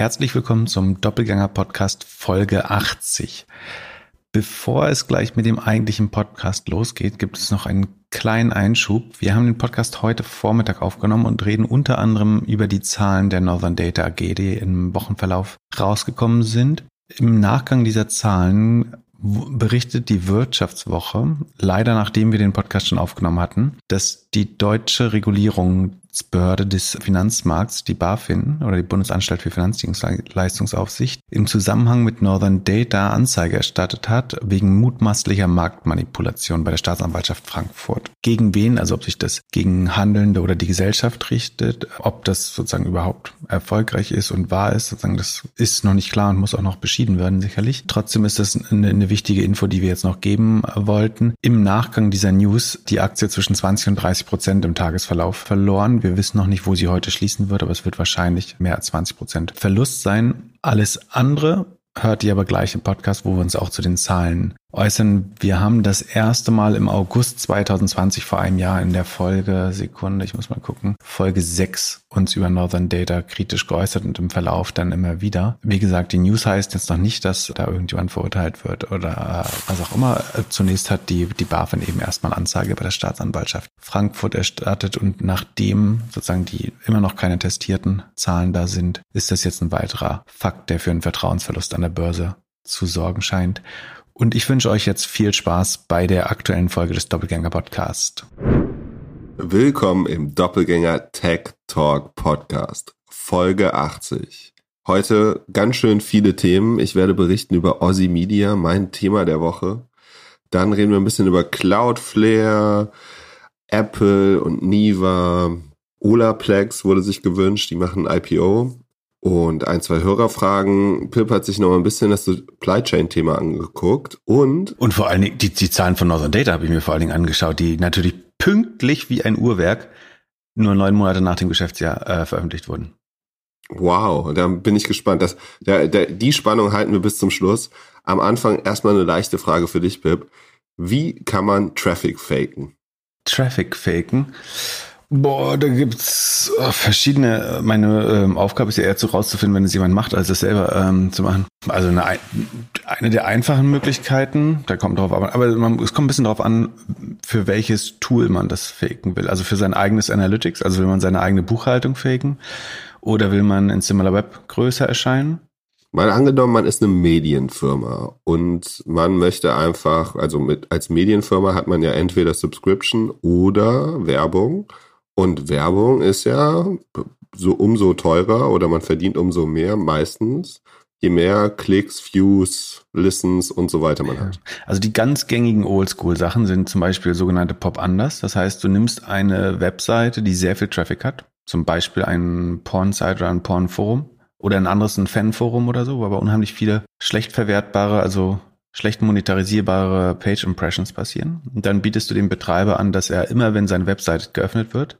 Herzlich 0.00 0.34
willkommen 0.34 0.66
zum 0.66 0.98
Doppelgänger 1.02 1.48
Podcast 1.48 2.04
Folge 2.04 2.70
80. 2.70 3.46
Bevor 4.32 4.88
es 4.88 5.06
gleich 5.06 5.36
mit 5.36 5.44
dem 5.44 5.58
eigentlichen 5.58 6.08
Podcast 6.08 6.70
losgeht, 6.70 7.18
gibt 7.18 7.36
es 7.36 7.50
noch 7.50 7.66
einen 7.66 7.86
kleinen 8.08 8.50
Einschub. 8.50 9.20
Wir 9.20 9.34
haben 9.34 9.44
den 9.44 9.58
Podcast 9.58 10.00
heute 10.00 10.22
Vormittag 10.22 10.80
aufgenommen 10.80 11.26
und 11.26 11.44
reden 11.44 11.66
unter 11.66 11.98
anderem 11.98 12.38
über 12.46 12.66
die 12.66 12.80
Zahlen 12.80 13.28
der 13.28 13.42
Northern 13.42 13.76
Data 13.76 14.06
AG, 14.06 14.16
die 14.16 14.54
im 14.54 14.94
Wochenverlauf 14.94 15.58
rausgekommen 15.78 16.44
sind. 16.44 16.82
Im 17.18 17.38
Nachgang 17.38 17.84
dieser 17.84 18.08
Zahlen 18.08 18.96
berichtet 19.18 20.08
die 20.08 20.26
Wirtschaftswoche, 20.26 21.36
leider 21.58 21.92
nachdem 21.92 22.32
wir 22.32 22.38
den 22.38 22.54
Podcast 22.54 22.88
schon 22.88 22.96
aufgenommen 22.96 23.38
hatten, 23.40 23.76
dass 23.88 24.30
die 24.30 24.56
deutsche 24.56 25.12
Regulierung 25.12 25.99
Aufsichtsbehörde 26.10 26.66
des 26.66 26.98
Finanzmarkts, 27.00 27.84
die 27.84 27.94
BaFin 27.94 28.58
oder 28.64 28.76
die 28.76 28.82
Bundesanstalt 28.82 29.42
für 29.42 29.52
Finanzdienstleistungsaufsicht, 29.52 31.20
im 31.30 31.46
Zusammenhang 31.46 32.02
mit 32.02 32.20
Northern 32.20 32.64
Data 32.64 33.10
Anzeige 33.10 33.56
erstattet 33.56 34.08
hat 34.08 34.36
wegen 34.42 34.80
mutmaßlicher 34.80 35.46
Marktmanipulation 35.46 36.64
bei 36.64 36.72
der 36.72 36.78
Staatsanwaltschaft 36.78 37.46
Frankfurt. 37.46 38.10
Gegen 38.22 38.56
wen, 38.56 38.78
also 38.78 38.96
ob 38.96 39.04
sich 39.04 39.18
das 39.18 39.42
gegen 39.52 39.96
Handelnde 39.96 40.40
oder 40.40 40.56
die 40.56 40.66
Gesellschaft 40.66 41.30
richtet, 41.30 41.86
ob 42.00 42.24
das 42.24 42.54
sozusagen 42.54 42.86
überhaupt 42.86 43.34
erfolgreich 43.46 44.10
ist 44.10 44.32
und 44.32 44.50
wahr 44.50 44.72
ist, 44.72 44.88
sozusagen 44.88 45.16
das 45.16 45.46
ist 45.54 45.84
noch 45.84 45.94
nicht 45.94 46.10
klar 46.10 46.30
und 46.30 46.38
muss 46.38 46.56
auch 46.56 46.62
noch 46.62 46.76
beschieden 46.76 47.20
werden, 47.20 47.40
sicherlich. 47.40 47.84
Trotzdem 47.86 48.24
ist 48.24 48.40
das 48.40 48.58
eine, 48.70 48.88
eine 48.88 49.10
wichtige 49.10 49.44
Info, 49.44 49.68
die 49.68 49.80
wir 49.80 49.88
jetzt 49.88 50.04
noch 50.04 50.20
geben 50.20 50.62
wollten. 50.74 51.34
Im 51.40 51.62
Nachgang 51.62 52.10
dieser 52.10 52.32
News 52.32 52.80
die 52.88 52.98
Aktie 52.98 53.28
zwischen 53.28 53.54
20 53.54 53.88
und 53.88 53.94
30 53.94 54.26
Prozent 54.26 54.64
im 54.64 54.74
Tagesverlauf 54.74 55.36
verloren 55.36 55.99
wir 56.02 56.16
wissen 56.16 56.38
noch 56.38 56.46
nicht, 56.46 56.66
wo 56.66 56.74
sie 56.74 56.88
heute 56.88 57.10
schließen 57.10 57.50
wird, 57.50 57.62
aber 57.62 57.72
es 57.72 57.84
wird 57.84 57.98
wahrscheinlich 57.98 58.58
mehr 58.58 58.76
als 58.76 58.86
20 58.86 59.16
Prozent 59.16 59.52
Verlust 59.56 60.02
sein. 60.02 60.52
Alles 60.62 61.10
andere 61.10 61.78
hört 61.96 62.22
ihr 62.24 62.32
aber 62.32 62.44
gleich 62.44 62.74
im 62.74 62.80
Podcast, 62.80 63.24
wo 63.24 63.34
wir 63.34 63.40
uns 63.40 63.56
auch 63.56 63.70
zu 63.70 63.82
den 63.82 63.96
Zahlen 63.96 64.54
äußern. 64.72 65.32
Wir 65.40 65.60
haben 65.60 65.82
das 65.82 66.02
erste 66.02 66.50
Mal 66.50 66.74
im 66.74 66.88
August 66.88 67.40
2020 67.40 68.24
vor 68.24 68.40
einem 68.40 68.58
Jahr 68.58 68.80
in 68.80 68.92
der 68.92 69.04
Folge, 69.04 69.70
Sekunde, 69.72 70.24
ich 70.24 70.34
muss 70.34 70.50
mal 70.50 70.60
gucken, 70.60 70.96
Folge 71.02 71.40
6 71.40 72.02
uns 72.08 72.34
über 72.34 72.50
Northern 72.50 72.88
Data 72.88 73.22
kritisch 73.22 73.66
geäußert 73.66 74.04
und 74.04 74.18
im 74.18 74.30
Verlauf 74.30 74.72
dann 74.72 74.92
immer 74.92 75.20
wieder. 75.20 75.58
Wie 75.62 75.78
gesagt, 75.78 76.12
die 76.12 76.18
News 76.18 76.46
heißt 76.46 76.74
jetzt 76.74 76.90
noch 76.90 76.96
nicht, 76.96 77.24
dass 77.24 77.52
da 77.54 77.66
irgendjemand 77.66 78.10
verurteilt 78.10 78.64
wird 78.64 78.90
oder 78.90 79.44
äh, 79.46 79.70
was 79.70 79.80
auch 79.80 79.94
immer. 79.94 80.22
Zunächst 80.48 80.90
hat 80.90 81.08
die, 81.08 81.26
die 81.26 81.44
BaFin 81.44 81.82
eben 81.82 82.00
erstmal 82.00 82.32
Anzeige 82.32 82.74
bei 82.74 82.84
der 82.84 82.90
Staatsanwaltschaft 82.90 83.70
Frankfurt 83.80 84.34
erstattet 84.34 84.96
und 84.96 85.22
nachdem 85.22 86.02
sozusagen 86.12 86.44
die 86.44 86.72
immer 86.86 87.00
noch 87.00 87.16
keine 87.16 87.38
testierten 87.38 88.02
Zahlen 88.14 88.52
da 88.52 88.66
sind, 88.66 89.02
ist 89.12 89.30
das 89.30 89.44
jetzt 89.44 89.62
ein 89.62 89.72
weiterer 89.72 90.24
Fakt, 90.26 90.70
der 90.70 90.80
für 90.80 90.90
einen 90.90 91.02
Vertrauensverlust 91.02 91.74
an 91.74 91.82
der 91.82 91.88
Börse 91.88 92.36
zu 92.64 92.86
sorgen 92.86 93.22
scheint. 93.22 93.62
Und 94.20 94.34
ich 94.34 94.46
wünsche 94.50 94.68
euch 94.68 94.84
jetzt 94.84 95.06
viel 95.06 95.32
Spaß 95.32 95.86
bei 95.88 96.06
der 96.06 96.30
aktuellen 96.30 96.68
Folge 96.68 96.92
des 96.92 97.08
Doppelgänger 97.08 97.48
Podcast. 97.48 98.26
Willkommen 99.38 100.04
im 100.04 100.34
Doppelgänger 100.34 101.10
Tech 101.10 101.54
Talk 101.66 102.14
Podcast, 102.16 102.94
Folge 103.08 103.72
80. 103.72 104.52
Heute 104.86 105.46
ganz 105.50 105.76
schön 105.76 106.02
viele 106.02 106.36
Themen. 106.36 106.78
Ich 106.80 106.94
werde 106.94 107.14
berichten 107.14 107.54
über 107.54 107.80
Aussie 107.80 108.08
Media, 108.08 108.56
mein 108.56 108.92
Thema 108.92 109.24
der 109.24 109.40
Woche. 109.40 109.88
Dann 110.50 110.74
reden 110.74 110.90
wir 110.90 110.98
ein 110.98 111.04
bisschen 111.04 111.26
über 111.26 111.42
Cloudflare, 111.42 112.92
Apple 113.68 114.42
und 114.42 114.60
Niva. 114.60 115.56
Olaplex 115.98 116.84
wurde 116.84 117.02
sich 117.02 117.22
gewünscht, 117.22 117.70
die 117.70 117.76
machen 117.76 118.06
IPO 118.06 118.79
und 119.20 119.68
ein, 119.68 119.82
zwei 119.82 120.00
Hörerfragen. 120.02 121.10
Pip 121.10 121.30
hat 121.30 121.44
sich 121.44 121.58
noch 121.58 121.74
ein 121.74 121.82
bisschen 121.82 122.10
das 122.10 122.24
Supply 122.24 122.82
Chain 122.82 123.08
Thema 123.08 123.38
angeguckt 123.38 124.18
und 124.24 124.78
und 124.78 124.94
vor 124.94 125.08
allen 125.08 125.22
Dingen 125.22 125.38
die, 125.38 125.50
die 125.50 125.70
Zahlen 125.70 125.96
von 125.96 126.08
Northern 126.08 126.32
Data 126.32 126.52
habe 126.52 126.64
ich 126.64 126.70
mir 126.70 126.80
vor 126.80 126.94
allen 126.94 127.00
Dingen 127.00 127.12
angeschaut, 127.12 127.58
die 127.58 127.76
natürlich 127.76 128.14
pünktlich 128.38 129.10
wie 129.10 129.22
ein 129.22 129.38
Uhrwerk 129.38 129.88
nur 130.54 130.74
neun 130.74 130.94
Monate 130.94 131.20
nach 131.20 131.36
dem 131.36 131.48
Geschäftsjahr 131.48 132.08
äh, 132.08 132.26
veröffentlicht 132.26 132.68
wurden. 132.68 132.94
Wow, 133.68 134.34
da 134.34 134.48
bin 134.48 134.74
ich 134.74 134.84
gespannt. 134.84 135.22
Das, 135.22 135.36
der, 135.60 135.86
der, 135.86 136.06
die 136.06 136.32
Spannung 136.32 136.72
halten 136.72 136.92
wir 136.92 137.00
bis 137.00 137.18
zum 137.18 137.30
Schluss. 137.30 137.70
Am 138.02 138.18
Anfang 138.18 138.60
erstmal 138.64 138.94
eine 138.94 139.04
leichte 139.04 139.38
Frage 139.38 139.68
für 139.68 139.80
dich, 139.80 140.02
Pip. 140.02 140.28
Wie 140.76 141.22
kann 141.24 141.44
man 141.44 141.74
Traffic 141.74 142.18
faken? 142.18 142.76
Traffic 143.24 143.76
faken? 143.76 144.34
Boah, 145.12 145.58
da 145.58 145.66
gibt's 145.66 146.52
äh, 146.60 146.70
verschiedene. 146.70 147.58
Meine 147.64 148.04
ähm, 148.04 148.38
Aufgabe 148.38 148.68
ist 148.68 148.76
ja 148.76 148.84
eher 148.84 148.96
zu 148.96 149.08
rauszufinden, 149.08 149.56
wenn 149.56 149.64
es 149.64 149.74
jemand 149.74 149.92
macht, 149.92 150.14
als 150.14 150.30
es 150.30 150.38
selber 150.38 150.72
ähm, 150.76 151.12
zu 151.12 151.24
machen. 151.24 151.46
Also 151.66 151.88
eine, 151.88 152.04
eine 152.84 153.10
der 153.10 153.26
einfachen 153.26 153.68
Möglichkeiten, 153.68 154.62
da 154.66 154.76
kommt 154.76 155.00
drauf 155.00 155.12
an, 155.12 155.24
aber 155.24 155.48
man, 155.56 155.80
es 155.80 155.94
kommt 155.94 156.04
ein 156.04 156.06
bisschen 156.06 156.26
drauf 156.26 156.40
an, 156.40 156.68
für 157.26 157.48
welches 157.48 157.98
Tool 157.98 158.28
man 158.28 158.46
das 158.46 158.68
faken 158.68 159.16
will. 159.16 159.28
Also 159.28 159.42
für 159.42 159.56
sein 159.56 159.74
eigenes 159.74 160.10
Analytics, 160.10 160.62
also 160.62 160.78
will 160.78 160.86
man 160.86 161.00
seine 161.00 161.20
eigene 161.20 161.42
Buchhaltung 161.42 161.96
faken 161.96 162.38
oder 163.00 163.32
will 163.32 163.42
man 163.42 163.68
in 163.68 163.80
SimilarWeb 163.80 164.46
größer 164.46 164.86
erscheinen? 164.86 165.40
Mal 165.90 166.12
angenommen, 166.12 166.52
man 166.52 166.66
ist 166.66 166.84
eine 166.84 166.92
Medienfirma 166.92 168.14
und 168.22 168.84
man 168.86 169.16
möchte 169.16 169.56
einfach, 169.56 170.14
also 170.14 170.38
mit 170.38 170.70
als 170.70 170.88
Medienfirma 170.88 171.54
hat 171.54 171.66
man 171.66 171.82
ja 171.82 171.90
entweder 171.90 172.32
Subscription 172.32 173.10
oder 173.22 174.06
Werbung. 174.06 174.68
Und 175.20 175.50
Werbung 175.50 176.00
ist 176.00 176.24
ja 176.24 176.64
so 177.36 177.52
umso 177.52 177.92
teurer 177.92 178.50
oder 178.50 178.68
man 178.68 178.80
verdient 178.80 179.18
umso 179.18 179.44
mehr 179.44 179.76
meistens, 179.76 180.62
je 180.98 181.10
mehr 181.10 181.50
Klicks, 181.50 182.02
Views, 182.14 182.86
Listens 182.94 183.50
und 183.50 183.70
so 183.70 183.82
weiter 183.82 184.02
man 184.02 184.18
hat. 184.18 184.40
Also 184.64 184.80
die 184.80 184.94
ganz 184.94 185.26
gängigen 185.26 185.64
Oldschool-Sachen 185.64 186.46
sind 186.46 186.70
zum 186.70 186.80
Beispiel 186.80 187.12
sogenannte 187.12 187.52
Pop-Unders. 187.52 188.20
Das 188.20 188.34
heißt, 188.34 188.64
du 188.64 188.68
nimmst 188.68 189.04
eine 189.04 189.60
Webseite, 189.60 190.22
die 190.22 190.34
sehr 190.34 190.56
viel 190.56 190.68
Traffic 190.68 191.04
hat, 191.04 191.26
zum 191.44 191.66
Beispiel 191.66 192.02
ein 192.02 192.62
Porn-Site 192.64 193.16
oder 193.16 193.28
ein 193.28 193.42
Porn-Forum 193.42 194.08
oder 194.38 194.56
ein 194.56 194.66
anderes 194.66 194.96
ein 194.96 195.06
Fan-Forum 195.06 195.68
oder 195.68 195.84
so, 195.84 195.98
wo 195.98 196.06
aber 196.06 196.22
unheimlich 196.22 196.54
viele 196.54 196.82
schlecht 196.98 197.32
verwertbare, 197.32 198.00
also 198.00 198.40
schlecht 198.72 199.02
monetarisierbare 199.02 200.14
Page 200.14 200.44
Impressions 200.44 200.92
passieren. 200.92 201.40
Und 201.54 201.66
dann 201.66 201.82
bietest 201.82 202.10
du 202.10 202.14
dem 202.14 202.28
Betreiber 202.28 202.78
an, 202.78 202.92
dass 202.92 203.10
er 203.10 203.30
immer, 203.30 203.54
wenn 203.54 203.66
seine 203.66 203.86
Website 203.86 204.34
geöffnet 204.34 204.74
wird, 204.74 204.98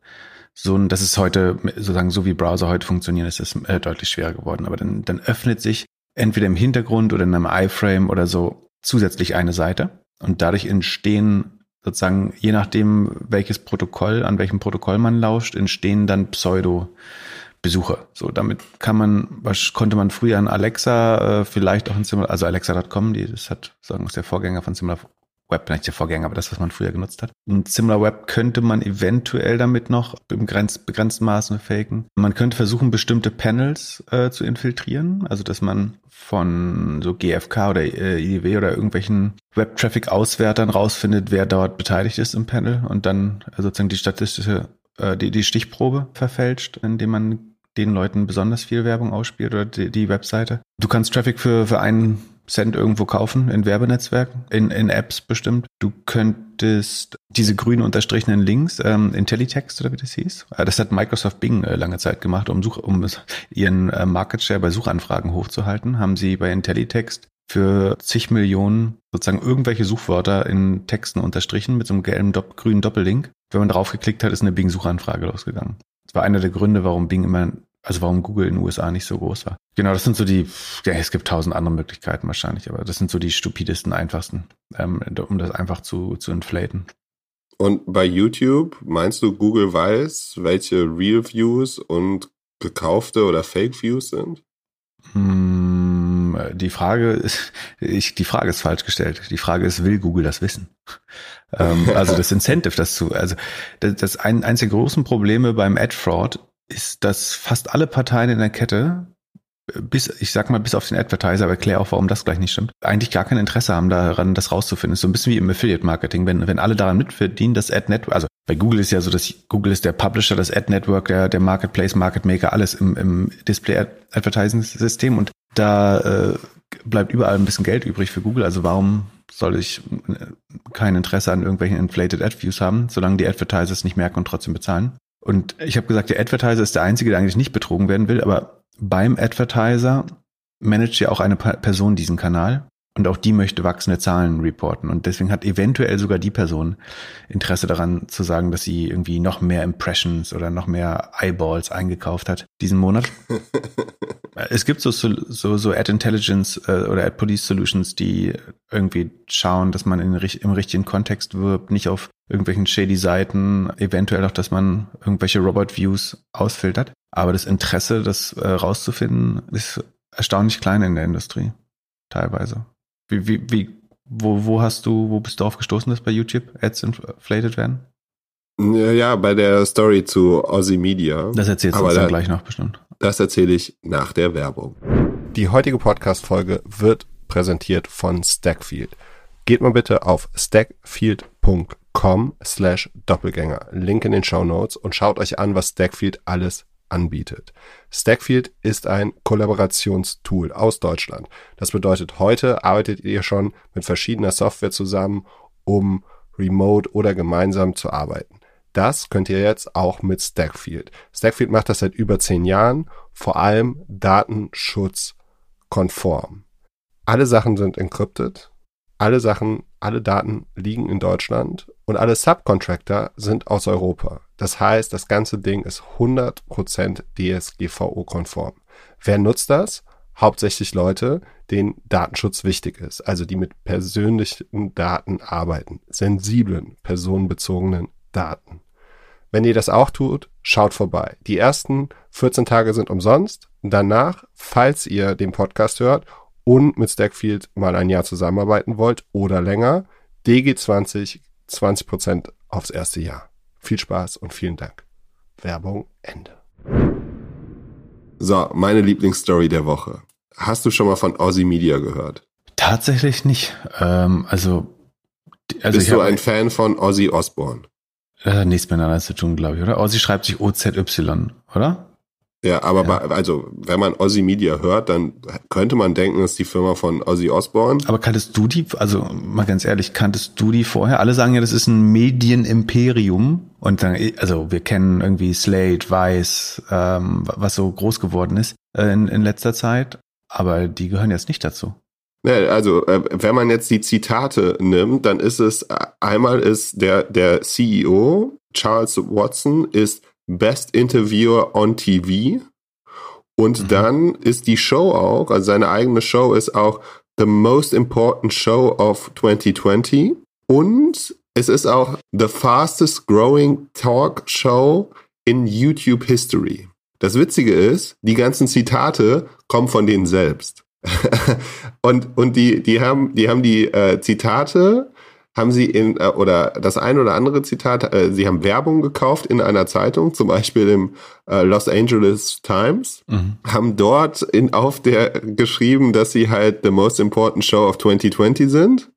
so 0.53 0.76
ein, 0.76 0.88
das 0.88 1.00
ist 1.00 1.16
heute 1.16 1.58
sozusagen 1.76 2.10
so 2.10 2.25
wie 2.25 2.34
Browser 2.34 2.69
heute 2.69 2.86
funktionieren, 2.86 3.26
ist 3.26 3.41
es 3.41 3.54
äh, 3.66 3.78
deutlich 3.78 4.09
schwerer 4.09 4.32
geworden. 4.32 4.66
Aber 4.66 4.76
dann, 4.76 5.03
dann 5.04 5.20
öffnet 5.20 5.60
sich 5.60 5.86
entweder 6.14 6.47
im 6.47 6.56
Hintergrund 6.56 7.12
oder 7.12 7.22
in 7.22 7.34
einem 7.34 7.47
iFrame 7.50 8.10
oder 8.10 8.26
so 8.26 8.69
zusätzlich 8.82 9.34
eine 9.34 9.53
Seite 9.53 9.91
und 10.20 10.42
dadurch 10.42 10.66
entstehen 10.66 11.60
sozusagen, 11.82 12.34
je 12.38 12.53
nachdem, 12.53 13.16
welches 13.20 13.59
Protokoll, 13.59 14.25
an 14.25 14.38
welchem 14.38 14.60
Protokoll 14.60 14.98
man 14.98 15.19
lauscht, 15.19 15.54
entstehen 15.54 16.06
dann 16.06 16.30
Pseudo 16.30 16.94
Besucher. 17.62 18.09
So, 18.15 18.31
damit 18.31 18.62
kann 18.78 18.97
man, 18.97 19.28
was 19.31 19.72
konnte 19.75 19.97
man 19.97 20.10
früher 20.10 20.38
an 20.38 20.48
Alexa, 20.48 21.41
äh, 21.41 21.44
vielleicht 21.44 21.91
auch 21.91 21.97
in 21.97 22.04
Similar, 22.04 22.31
also 22.31 22.47
Alexa.com, 22.47 23.12
die, 23.12 23.26
das 23.26 23.50
hat, 23.50 23.76
sagen 23.82 24.06
ist 24.06 24.16
der 24.16 24.25
Vorgänger 24.25 24.62
von 24.62 24.75
Similar 24.75 24.98
Web, 25.50 25.69
nicht 25.69 25.87
der 25.87 25.93
Vorgänger, 25.93 26.26
aber 26.26 26.34
das, 26.34 26.53
was 26.53 26.60
man 26.60 26.71
früher 26.71 26.93
genutzt 26.93 27.22
hat. 27.22 27.32
Und 27.47 27.69
Similar 27.69 28.00
Web 28.00 28.26
könnte 28.26 28.60
man 28.60 28.82
eventuell 28.82 29.59
damit 29.59 29.91
noch 29.91 30.15
im 30.31 30.47
begrenzten 30.47 31.25
Maße 31.25 31.59
faken. 31.59 32.06
Man 32.15 32.34
könnte 32.34 32.56
versuchen, 32.56 32.91
bestimmte 32.91 33.31
Panels 33.31 34.04
äh, 34.10 34.31
zu 34.31 34.44
infiltrieren, 34.44 35.27
also 35.27 35.42
dass 35.42 35.60
man 35.60 35.98
von 36.09 37.03
so 37.03 37.15
GFK 37.15 37.71
oder 37.71 37.82
äh, 37.82 38.22
IDW 38.22 38.56
oder 38.59 38.71
irgendwelchen 38.71 39.34
Web-Traffic-Auswertern 39.54 40.71
rausfindet, 40.71 41.31
wer 41.31 41.47
dort 41.47 41.78
beteiligt 41.78 42.19
ist 42.19 42.34
im 42.34 42.47
Panel 42.47 42.84
und 42.88 43.06
dann 43.06 43.44
äh, 43.56 43.62
sozusagen 43.62 43.88
die 43.88 43.97
statistische, 43.97 44.69
äh, 44.98 45.16
die, 45.16 45.31
die 45.31 45.42
Stichprobe 45.42 46.09
verfälscht, 46.15 46.78
indem 46.78 47.10
man 47.10 47.49
den 47.76 47.94
Leuten 47.94 48.26
besonders 48.26 48.64
viel 48.64 48.84
Werbung 48.84 49.12
ausspielt 49.12 49.54
oder 49.54 49.64
die, 49.64 49.91
die 49.91 50.08
Webseite. 50.08 50.60
Du 50.80 50.89
kannst 50.89 51.12
Traffic 51.12 51.39
für, 51.39 51.66
für 51.66 51.80
einen 51.80 52.22
Cent 52.50 52.74
irgendwo 52.74 53.04
kaufen 53.04 53.48
in 53.48 53.65
Werbenetzwerken, 53.65 54.44
in, 54.50 54.71
in 54.71 54.91
Apps 54.91 55.21
bestimmt. 55.21 55.66
Du 55.78 55.92
könntest 56.04 57.16
diese 57.28 57.54
grün 57.54 57.80
unterstrichenen 57.80 58.41
Links, 58.41 58.80
ähm, 58.84 59.15
IntelliText 59.15 59.80
oder 59.80 59.92
wie 59.92 59.97
das 59.97 60.12
hieß, 60.15 60.47
äh, 60.56 60.65
das 60.65 60.78
hat 60.78 60.91
Microsoft 60.91 61.39
Bing 61.39 61.62
äh, 61.62 61.77
lange 61.77 61.98
Zeit 61.98 62.21
gemacht, 62.21 62.48
um, 62.48 62.62
Such, 62.62 62.78
um 62.78 63.06
ihren 63.50 63.91
äh, 63.91 64.04
Market 64.04 64.42
Share 64.42 64.60
bei 64.60 64.71
Suchanfragen 64.71 65.33
hochzuhalten, 65.33 65.98
haben 65.98 66.16
sie 66.16 66.36
bei 66.36 66.50
IntelliText 66.50 67.28
für 67.50 67.97
zig 67.98 68.30
Millionen 68.30 68.98
sozusagen 69.12 69.44
irgendwelche 69.44 69.84
Suchwörter 69.84 70.47
in 70.47 70.86
Texten 70.86 71.21
unterstrichen 71.21 71.77
mit 71.77 71.86
so 71.86 71.94
einem 71.94 72.03
gelben, 72.03 72.33
grünen 72.33 72.80
Doppellink. 72.80 73.30
Wenn 73.50 73.60
man 73.60 73.68
drauf 73.68 73.91
geklickt 73.91 74.22
hat, 74.22 74.33
ist 74.33 74.42
eine 74.42 74.53
Bing-Suchanfrage 74.53 75.27
losgegangen. 75.27 75.77
Das 76.06 76.15
war 76.15 76.22
einer 76.22 76.39
der 76.39 76.50
Gründe, 76.50 76.84
warum 76.84 77.09
Bing 77.09 77.24
immer, 77.24 77.53
also 77.82 78.03
warum 78.03 78.22
Google 78.22 78.47
in 78.47 78.54
den 78.54 78.62
USA 78.62 78.91
nicht 78.91 79.06
so 79.06 79.18
groß 79.18 79.47
war. 79.47 79.56
Genau, 79.74 79.92
das 79.92 80.04
sind 80.04 80.16
so 80.16 80.24
die, 80.24 80.48
ja, 80.84 80.92
es 80.92 81.10
gibt 81.10 81.28
tausend 81.28 81.54
andere 81.54 81.74
Möglichkeiten 81.74 82.27
wahrscheinlich, 82.27 82.68
aber 82.71 82.84
das 82.84 82.98
sind 82.98 83.10
so 83.10 83.18
die 83.18 83.30
stupidesten, 83.30 83.92
einfachsten, 83.92 84.44
ähm, 84.77 85.00
um 85.28 85.38
das 85.38 85.50
einfach 85.50 85.80
zu, 85.80 86.16
zu 86.16 86.32
inflaten. 86.32 86.86
Und 87.56 87.82
bei 87.86 88.04
YouTube, 88.04 88.78
meinst 88.82 89.22
du, 89.22 89.32
Google 89.32 89.72
weiß, 89.72 90.34
welche 90.38 90.84
Real 90.84 91.24
Views 91.30 91.78
und 91.78 92.30
gekaufte 92.59 93.24
oder 93.24 93.42
Fake 93.42 93.82
Views 93.82 94.10
sind? 94.10 94.42
Hm, 95.12 96.38
die 96.53 96.71
Frage 96.71 97.12
ist, 97.12 97.53
ich, 97.80 98.15
die 98.15 98.24
Frage 98.24 98.50
ist 98.50 98.60
falsch 98.60 98.84
gestellt. 98.84 99.22
Die 99.30 99.38
Frage 99.38 99.66
ist, 99.66 99.84
will 99.84 99.98
Google 99.98 100.24
das 100.24 100.42
wissen? 100.42 100.68
ähm, 101.53 101.91
also 101.94 102.16
das 102.16 102.32
Incentive, 102.32 102.77
das 102.77 102.94
zu, 102.94 103.12
also 103.12 103.36
das, 103.80 103.94
das 103.97 104.16
ein, 104.16 104.44
eins 104.44 104.60
der 104.60 104.68
großen 104.68 105.04
Probleme 105.04 105.53
beim 105.53 105.77
Ad 105.77 105.94
Fraud 105.94 106.38
ist, 106.70 107.04
dass 107.04 107.34
fast 107.34 107.74
alle 107.74 107.86
Parteien 107.86 108.30
in 108.30 108.38
der 108.38 108.50
Kette 108.50 109.06
bis, 109.74 110.08
ich 110.20 110.32
sag 110.32 110.50
mal, 110.50 110.58
bis 110.58 110.74
auf 110.74 110.88
den 110.88 110.98
Advertiser, 110.98 111.44
aber 111.44 111.52
erkläre 111.52 111.80
auch, 111.80 111.92
warum 111.92 112.08
das 112.08 112.24
gleich 112.24 112.38
nicht 112.38 112.52
stimmt, 112.52 112.72
eigentlich 112.82 113.10
gar 113.10 113.24
kein 113.24 113.38
Interesse 113.38 113.74
haben 113.74 113.88
daran, 113.88 114.34
das 114.34 114.52
rauszufinden. 114.52 114.94
ist 114.94 115.00
so 115.00 115.08
ein 115.08 115.12
bisschen 115.12 115.32
wie 115.32 115.36
im 115.36 115.50
Affiliate-Marketing. 115.50 116.26
Wenn, 116.26 116.46
wenn 116.46 116.58
alle 116.58 116.76
daran 116.76 116.96
mitverdienen, 116.96 117.54
das 117.54 117.70
Ad-Network, 117.70 118.14
also 118.14 118.26
bei 118.46 118.54
Google 118.54 118.80
ist 118.80 118.90
ja 118.90 119.00
so, 119.00 119.10
dass 119.10 119.32
Google 119.48 119.72
ist 119.72 119.84
der 119.84 119.92
Publisher, 119.92 120.36
das 120.36 120.50
Ad-Network, 120.50 121.08
der, 121.08 121.28
der 121.28 121.40
Marketplace, 121.40 121.94
Market 121.94 122.24
Maker, 122.24 122.52
alles 122.52 122.74
im, 122.74 122.96
im 122.96 123.30
Display-Advertising-System 123.46 125.18
und 125.18 125.30
da 125.54 125.98
äh, 125.98 126.38
bleibt 126.84 127.12
überall 127.12 127.34
ein 127.34 127.44
bisschen 127.44 127.64
Geld 127.64 127.84
übrig 127.84 128.10
für 128.10 128.20
Google. 128.20 128.44
Also 128.44 128.62
warum 128.62 129.06
soll 129.30 129.56
ich 129.56 129.82
äh, 130.08 130.26
kein 130.72 130.96
Interesse 130.96 131.32
an 131.32 131.42
irgendwelchen 131.42 131.78
inflated 131.78 132.22
Ad-Views 132.22 132.60
haben, 132.60 132.88
solange 132.88 133.16
die 133.16 133.26
Advertisers 133.26 133.84
nicht 133.84 133.96
merken 133.96 134.18
und 134.18 134.26
trotzdem 134.26 134.54
bezahlen? 134.54 134.92
Und 135.20 135.56
ich 135.58 135.76
habe 135.76 135.86
gesagt, 135.86 136.10
der 136.10 136.20
Advertiser 136.20 136.62
ist 136.62 136.74
der 136.74 136.82
Einzige, 136.82 137.10
der 137.10 137.18
eigentlich 137.18 137.36
nicht 137.36 137.52
betrogen 137.52 137.88
werden 137.88 138.08
will, 138.08 138.22
aber 138.22 138.62
beim 138.78 139.16
Advertiser 139.18 140.06
managt 140.60 140.98
ja 140.98 141.10
auch 141.10 141.20
eine 141.20 141.36
Person 141.36 141.96
diesen 141.96 142.16
Kanal 142.16 142.69
und 142.97 143.07
auch 143.07 143.16
die 143.16 143.33
möchte 143.33 143.63
wachsende 143.63 143.98
Zahlen 143.98 144.41
reporten. 144.41 144.91
Und 144.91 145.07
deswegen 145.07 145.31
hat 145.31 145.45
eventuell 145.45 145.98
sogar 145.98 146.19
die 146.19 146.31
Person 146.31 146.77
Interesse 147.28 147.66
daran 147.66 148.09
zu 148.09 148.25
sagen, 148.25 148.51
dass 148.51 148.63
sie 148.63 148.89
irgendwie 148.89 149.21
noch 149.21 149.41
mehr 149.41 149.63
Impressions 149.63 150.33
oder 150.34 150.51
noch 150.51 150.66
mehr 150.66 151.13
Eyeballs 151.19 151.71
eingekauft 151.71 152.28
hat 152.28 152.47
diesen 152.60 152.78
Monat. 152.78 153.10
es 154.34 154.65
gibt 154.65 154.81
so, 154.81 154.91
so, 154.91 155.57
so 155.57 155.72
Ad 155.72 155.91
Intelligence 155.91 156.60
äh, 156.66 156.83
oder 156.83 157.04
Ad 157.04 157.16
Police 157.16 157.47
Solutions, 157.47 157.95
die 157.95 158.33
irgendwie 158.71 159.10
schauen, 159.28 159.71
dass 159.71 159.87
man 159.87 160.01
in, 160.01 160.15
im 160.15 160.51
richtigen 160.51 160.84
Kontext 160.84 161.34
wirbt, 161.34 161.71
nicht 161.71 161.89
auf 161.89 162.10
irgendwelchen 162.28 162.66
shady 162.66 162.97
Seiten, 162.97 163.71
eventuell 163.78 164.25
auch, 164.25 164.31
dass 164.31 164.51
man 164.51 164.89
irgendwelche 165.01 165.41
Robot 165.41 165.77
Views 165.77 166.25
ausfiltert. 166.33 166.92
Aber 167.13 167.33
das 167.33 167.45
Interesse, 167.45 168.03
das 168.03 168.33
äh, 168.34 168.48
rauszufinden, 168.48 169.42
ist 169.53 169.83
erstaunlich 170.15 170.60
klein 170.60 170.83
in 170.83 170.95
der 170.97 171.04
Industrie. 171.04 171.53
Teilweise. 172.09 172.66
Wie, 173.10 173.27
wie, 173.27 173.51
wie, 173.51 173.71
wo, 174.04 174.45
wo 174.45 174.62
hast 174.62 174.86
du, 174.86 175.10
wo 175.10 175.21
bist 175.21 175.41
du 175.41 175.45
aufgestoßen, 175.45 175.91
dass 175.91 176.01
bei 176.01 176.10
YouTube 176.10 176.45
Ads 176.62 176.84
inflated 176.84 177.57
werden? 177.57 177.80
Ja, 178.60 179.16
bei 179.16 179.34
der 179.34 179.65
Story 179.66 180.04
zu 180.04 180.45
Aussie 180.45 180.77
Media. 180.77 181.33
Das 181.34 181.48
erzählst 181.48 181.80
du 181.80 181.84
uns 181.84 181.95
dann 181.95 182.09
gleich 182.09 182.28
noch 182.28 182.42
bestimmt. 182.42 182.80
Das 182.98 183.18
erzähle 183.18 183.54
ich 183.54 183.78
nach 183.83 184.12
der 184.12 184.34
Werbung. 184.34 184.77
Die 185.34 185.48
heutige 185.48 185.78
Podcast-Folge 185.78 186.62
wird 186.65 187.07
präsentiert 187.27 187.86
von 187.86 188.22
Stackfield. 188.22 188.91
Geht 189.47 189.63
mal 189.63 189.72
bitte 189.72 190.04
auf 190.04 190.28
stackfield.com 190.34 192.34
slash 192.45 192.91
Doppelgänger. 193.06 193.68
Link 193.72 194.04
in 194.04 194.13
den 194.13 194.24
Show 194.24 194.45
Notes 194.45 194.77
und 194.77 194.95
schaut 194.95 195.18
euch 195.18 195.39
an, 195.39 195.54
was 195.54 195.71
Stackfield 195.71 196.21
alles 196.27 196.66
anbietet. 196.91 197.53
Stackfield 197.91 198.53
ist 198.63 198.87
ein 198.87 199.13
Kollaborationstool 199.25 200.53
aus 200.53 200.81
Deutschland. 200.81 201.28
Das 201.57 201.71
bedeutet, 201.71 202.19
heute 202.19 202.65
arbeitet 202.65 203.01
ihr 203.01 203.22
schon 203.22 203.54
mit 203.75 203.84
verschiedener 203.84 204.33
Software 204.33 204.71
zusammen, 204.71 205.27
um 205.65 206.04
remote 206.39 206.91
oder 206.92 207.15
gemeinsam 207.15 207.77
zu 207.77 207.92
arbeiten. 207.92 208.41
Das 208.72 209.10
könnt 209.10 209.28
ihr 209.28 209.41
jetzt 209.41 209.75
auch 209.75 210.01
mit 210.03 210.22
Stackfield. 210.22 210.92
Stackfield 211.13 211.51
macht 211.51 211.69
das 211.69 211.81
seit 211.81 211.92
über 211.95 212.21
zehn 212.21 212.45
Jahren, 212.45 212.89
vor 213.13 213.34
allem 213.37 213.83
datenschutzkonform. 213.89 216.45
Alle 217.04 217.27
Sachen 217.27 217.57
sind 217.57 217.78
encrypted, 217.78 218.53
alle 218.98 219.19
Sachen, 219.19 219.65
alle 219.81 220.03
Daten 220.03 220.47
liegen 220.54 220.89
in 220.89 221.01
Deutschland 221.01 221.66
und 221.91 221.97
alle 221.97 222.15
Subcontractor 222.15 223.10
sind 223.16 223.48
aus 223.48 223.66
Europa. 223.66 224.21
Das 224.37 224.60
heißt, 224.60 224.92
das 224.92 225.09
ganze 225.09 225.39
Ding 225.39 225.65
ist 225.65 225.83
100% 225.98 227.03
DSGVO-konform. 227.19 228.53
Wer 229.03 229.19
nutzt 229.19 229.51
das? 229.51 229.83
Hauptsächlich 230.16 230.72
Leute, 230.72 231.21
denen 231.51 231.83
Datenschutz 231.89 232.45
wichtig 232.45 232.78
ist, 232.81 233.01
also 233.01 233.25
die 233.25 233.34
mit 233.34 233.65
persönlichen 233.65 234.72
Daten 234.77 235.21
arbeiten, 235.21 235.81
sensiblen, 235.89 236.77
personenbezogenen 236.84 237.89
Daten. 238.13 238.60
Wenn 239.33 239.42
ihr 239.42 239.54
das 239.54 239.69
auch 239.69 239.91
tut, 239.91 240.31
schaut 240.42 240.75
vorbei. 240.75 241.16
Die 241.27 241.39
ersten 241.39 241.89
14 242.10 242.45
Tage 242.45 242.72
sind 242.72 242.89
umsonst. 242.89 243.48
Danach, 243.63 244.22
falls 244.33 244.87
ihr 244.87 245.16
den 245.16 245.33
Podcast 245.33 245.81
hört 245.81 246.07
und 246.45 246.78
mit 246.78 246.89
Stackfield 246.89 247.51
mal 247.57 247.75
ein 247.75 247.91
Jahr 247.91 248.04
zusammenarbeiten 248.04 248.78
wollt 248.78 249.03
oder 249.10 249.41
länger, 249.41 249.87
DG20 250.25 251.19
20% 251.50 252.30
aufs 252.48 252.70
erste 252.70 253.00
Jahr. 253.00 253.30
Viel 253.58 253.78
Spaß 253.78 254.16
und 254.16 254.32
vielen 254.32 254.56
Dank. 254.56 254.84
Werbung 255.42 255.86
Ende. 256.02 256.32
So, 258.18 258.50
meine 258.52 258.80
Lieblingsstory 258.80 259.49
der 259.49 259.66
Woche. 259.66 260.02
Hast 260.37 260.64
du 260.64 260.70
schon 260.70 260.87
mal 260.87 260.97
von 260.97 261.16
Aussie 261.16 261.44
Media 261.44 261.78
gehört? 261.78 262.26
Tatsächlich 262.56 263.25
nicht. 263.25 263.56
Ähm, 263.78 264.26
also, 264.28 264.66
also 265.62 265.78
bist 265.78 265.90
du 265.90 266.00
ein 266.00 266.18
Fan 266.18 266.50
von 266.50 266.78
Ozzy 266.78 267.08
Osbourne? 267.08 267.62
Äh, 268.25 268.44
nichts 268.44 268.68
miteinander 268.68 269.00
zu 269.00 269.14
tun, 269.14 269.37
glaube 269.37 269.56
ich, 269.56 269.62
oder? 269.62 269.80
Ozzy 269.80 269.99
schreibt 269.99 270.26
sich 270.26 270.40
OZY, 270.40 271.28
oder? 271.54 271.89
Ja, 272.42 272.62
aber 272.62 272.83
ja. 272.85 272.99
Bei, 272.99 273.14
also 273.14 273.49
wenn 273.52 273.78
man 273.78 273.95
Ozzy 273.95 274.23
Media 274.23 274.61
hört, 274.61 274.88
dann 274.88 275.12
könnte 275.50 275.76
man 275.76 275.95
denken, 275.95 276.21
das 276.21 276.33
ist 276.33 276.38
die 276.38 276.45
Firma 276.45 276.75
von 276.75 277.02
Ozzy 277.02 277.28
Osbourne. 277.28 277.85
Aber 277.87 277.99
kanntest 277.99 278.37
du 278.37 278.49
die, 278.49 278.64
also 278.78 279.07
mal 279.12 279.45
ganz 279.45 279.64
ehrlich, 279.64 279.92
kanntest 279.92 280.40
du 280.40 280.50
die 280.50 280.64
vorher? 280.64 281.00
Alle 281.00 281.12
sagen 281.12 281.35
ja, 281.35 281.40
das 281.40 281.52
ist 281.52 281.66
ein 281.66 281.92
Medienimperium 281.92 283.50
und 283.59 283.83
dann, 283.83 283.97
also 284.16 284.50
wir 284.50 284.61
kennen 284.61 285.02
irgendwie 285.02 285.35
Slate, 285.35 285.90
Weiß, 285.90 286.62
ähm, 286.71 287.25
was 287.26 287.54
so 287.54 287.71
groß 287.71 288.00
geworden 288.00 288.38
ist 288.38 288.57
äh, 288.76 288.90
in, 288.90 289.09
in 289.09 289.23
letzter 289.23 289.52
Zeit, 289.52 289.99
aber 290.31 290.66
die 290.66 290.88
gehören 290.88 291.11
jetzt 291.11 291.28
nicht 291.28 291.45
dazu. 291.45 291.75
Also 292.26 292.87
äh, 292.87 293.02
wenn 293.12 293.35
man 293.35 293.49
jetzt 293.49 293.71
die 293.71 293.81
Zitate 293.81 294.57
nimmt, 294.61 295.07
dann 295.07 295.21
ist 295.21 295.40
es 295.40 295.62
äh, 295.62 295.76
einmal 296.00 296.40
ist 296.40 296.81
der 296.81 297.02
der 297.04 297.40
CEO 297.40 298.38
Charles 298.52 298.99
Watson 298.99 299.69
ist 299.73 300.02
Best 300.38 300.75
Interviewer 300.75 301.54
on 301.54 301.76
TV. 301.76 302.40
Und 303.37 303.62
mhm. 303.62 303.68
dann 303.68 304.14
ist 304.16 304.47
die 304.47 304.56
Show 304.56 304.90
auch, 304.92 305.30
also 305.30 305.44
seine 305.44 305.68
eigene 305.68 306.02
Show 306.02 306.35
ist 306.35 306.54
auch 306.54 306.80
The 307.18 307.26
Most 307.26 307.75
Important 307.75 308.32
Show 308.32 308.75
of 308.78 309.10
2020. 309.14 310.14
Und 310.46 311.14
es 311.34 311.49
ist 311.49 311.66
auch 311.66 311.99
The 312.12 312.28
Fastest 312.28 313.06
Growing 313.06 313.68
Talk 313.75 314.22
Show 314.26 314.90
in 315.25 315.46
YouTube 315.46 316.04
History. 316.04 316.68
Das 316.99 317.14
Witzige 317.14 317.54
ist, 317.54 317.96
die 318.02 318.14
ganzen 318.14 318.46
Zitate 318.46 319.28
kommen 319.49 319.68
von 319.68 319.87
denen 319.87 320.06
selbst. 320.06 320.64
und 321.82 322.08
und 322.16 322.37
die, 322.37 322.62
die 322.62 322.80
haben 322.80 323.14
die, 323.14 323.28
haben 323.28 323.42
die 323.42 323.66
äh, 323.66 324.00
Zitate 324.00 324.90
haben 325.37 325.52
sie 325.52 325.66
in, 325.66 325.96
äh, 325.96 326.06
oder 326.08 326.52
das 326.60 326.76
ein 326.76 326.99
oder 326.99 327.14
andere 327.14 327.42
Zitat, 327.42 327.94
äh, 327.94 328.12
sie 328.12 328.26
haben 328.26 328.42
Werbung 328.42 328.82
gekauft 328.82 329.26
in 329.26 329.40
einer 329.40 329.66
Zeitung, 329.66 330.14
zum 330.14 330.28
Beispiel 330.28 330.68
im 330.68 330.94
äh, 331.28 331.42
Los 331.42 331.68
Angeles 331.68 332.42
Times, 332.42 333.02
mhm. 333.06 333.37
haben 333.46 333.76
dort 333.76 334.22
in, 334.22 334.52
auf 334.52 334.80
der 334.80 335.10
geschrieben, 335.10 335.92
dass 335.92 336.12
sie 336.12 336.28
halt 336.28 336.60
the 336.62 336.70
most 336.70 337.00
important 337.00 337.44
show 337.44 337.68
of 337.68 337.78
2020 337.78 338.50
sind 338.50 338.90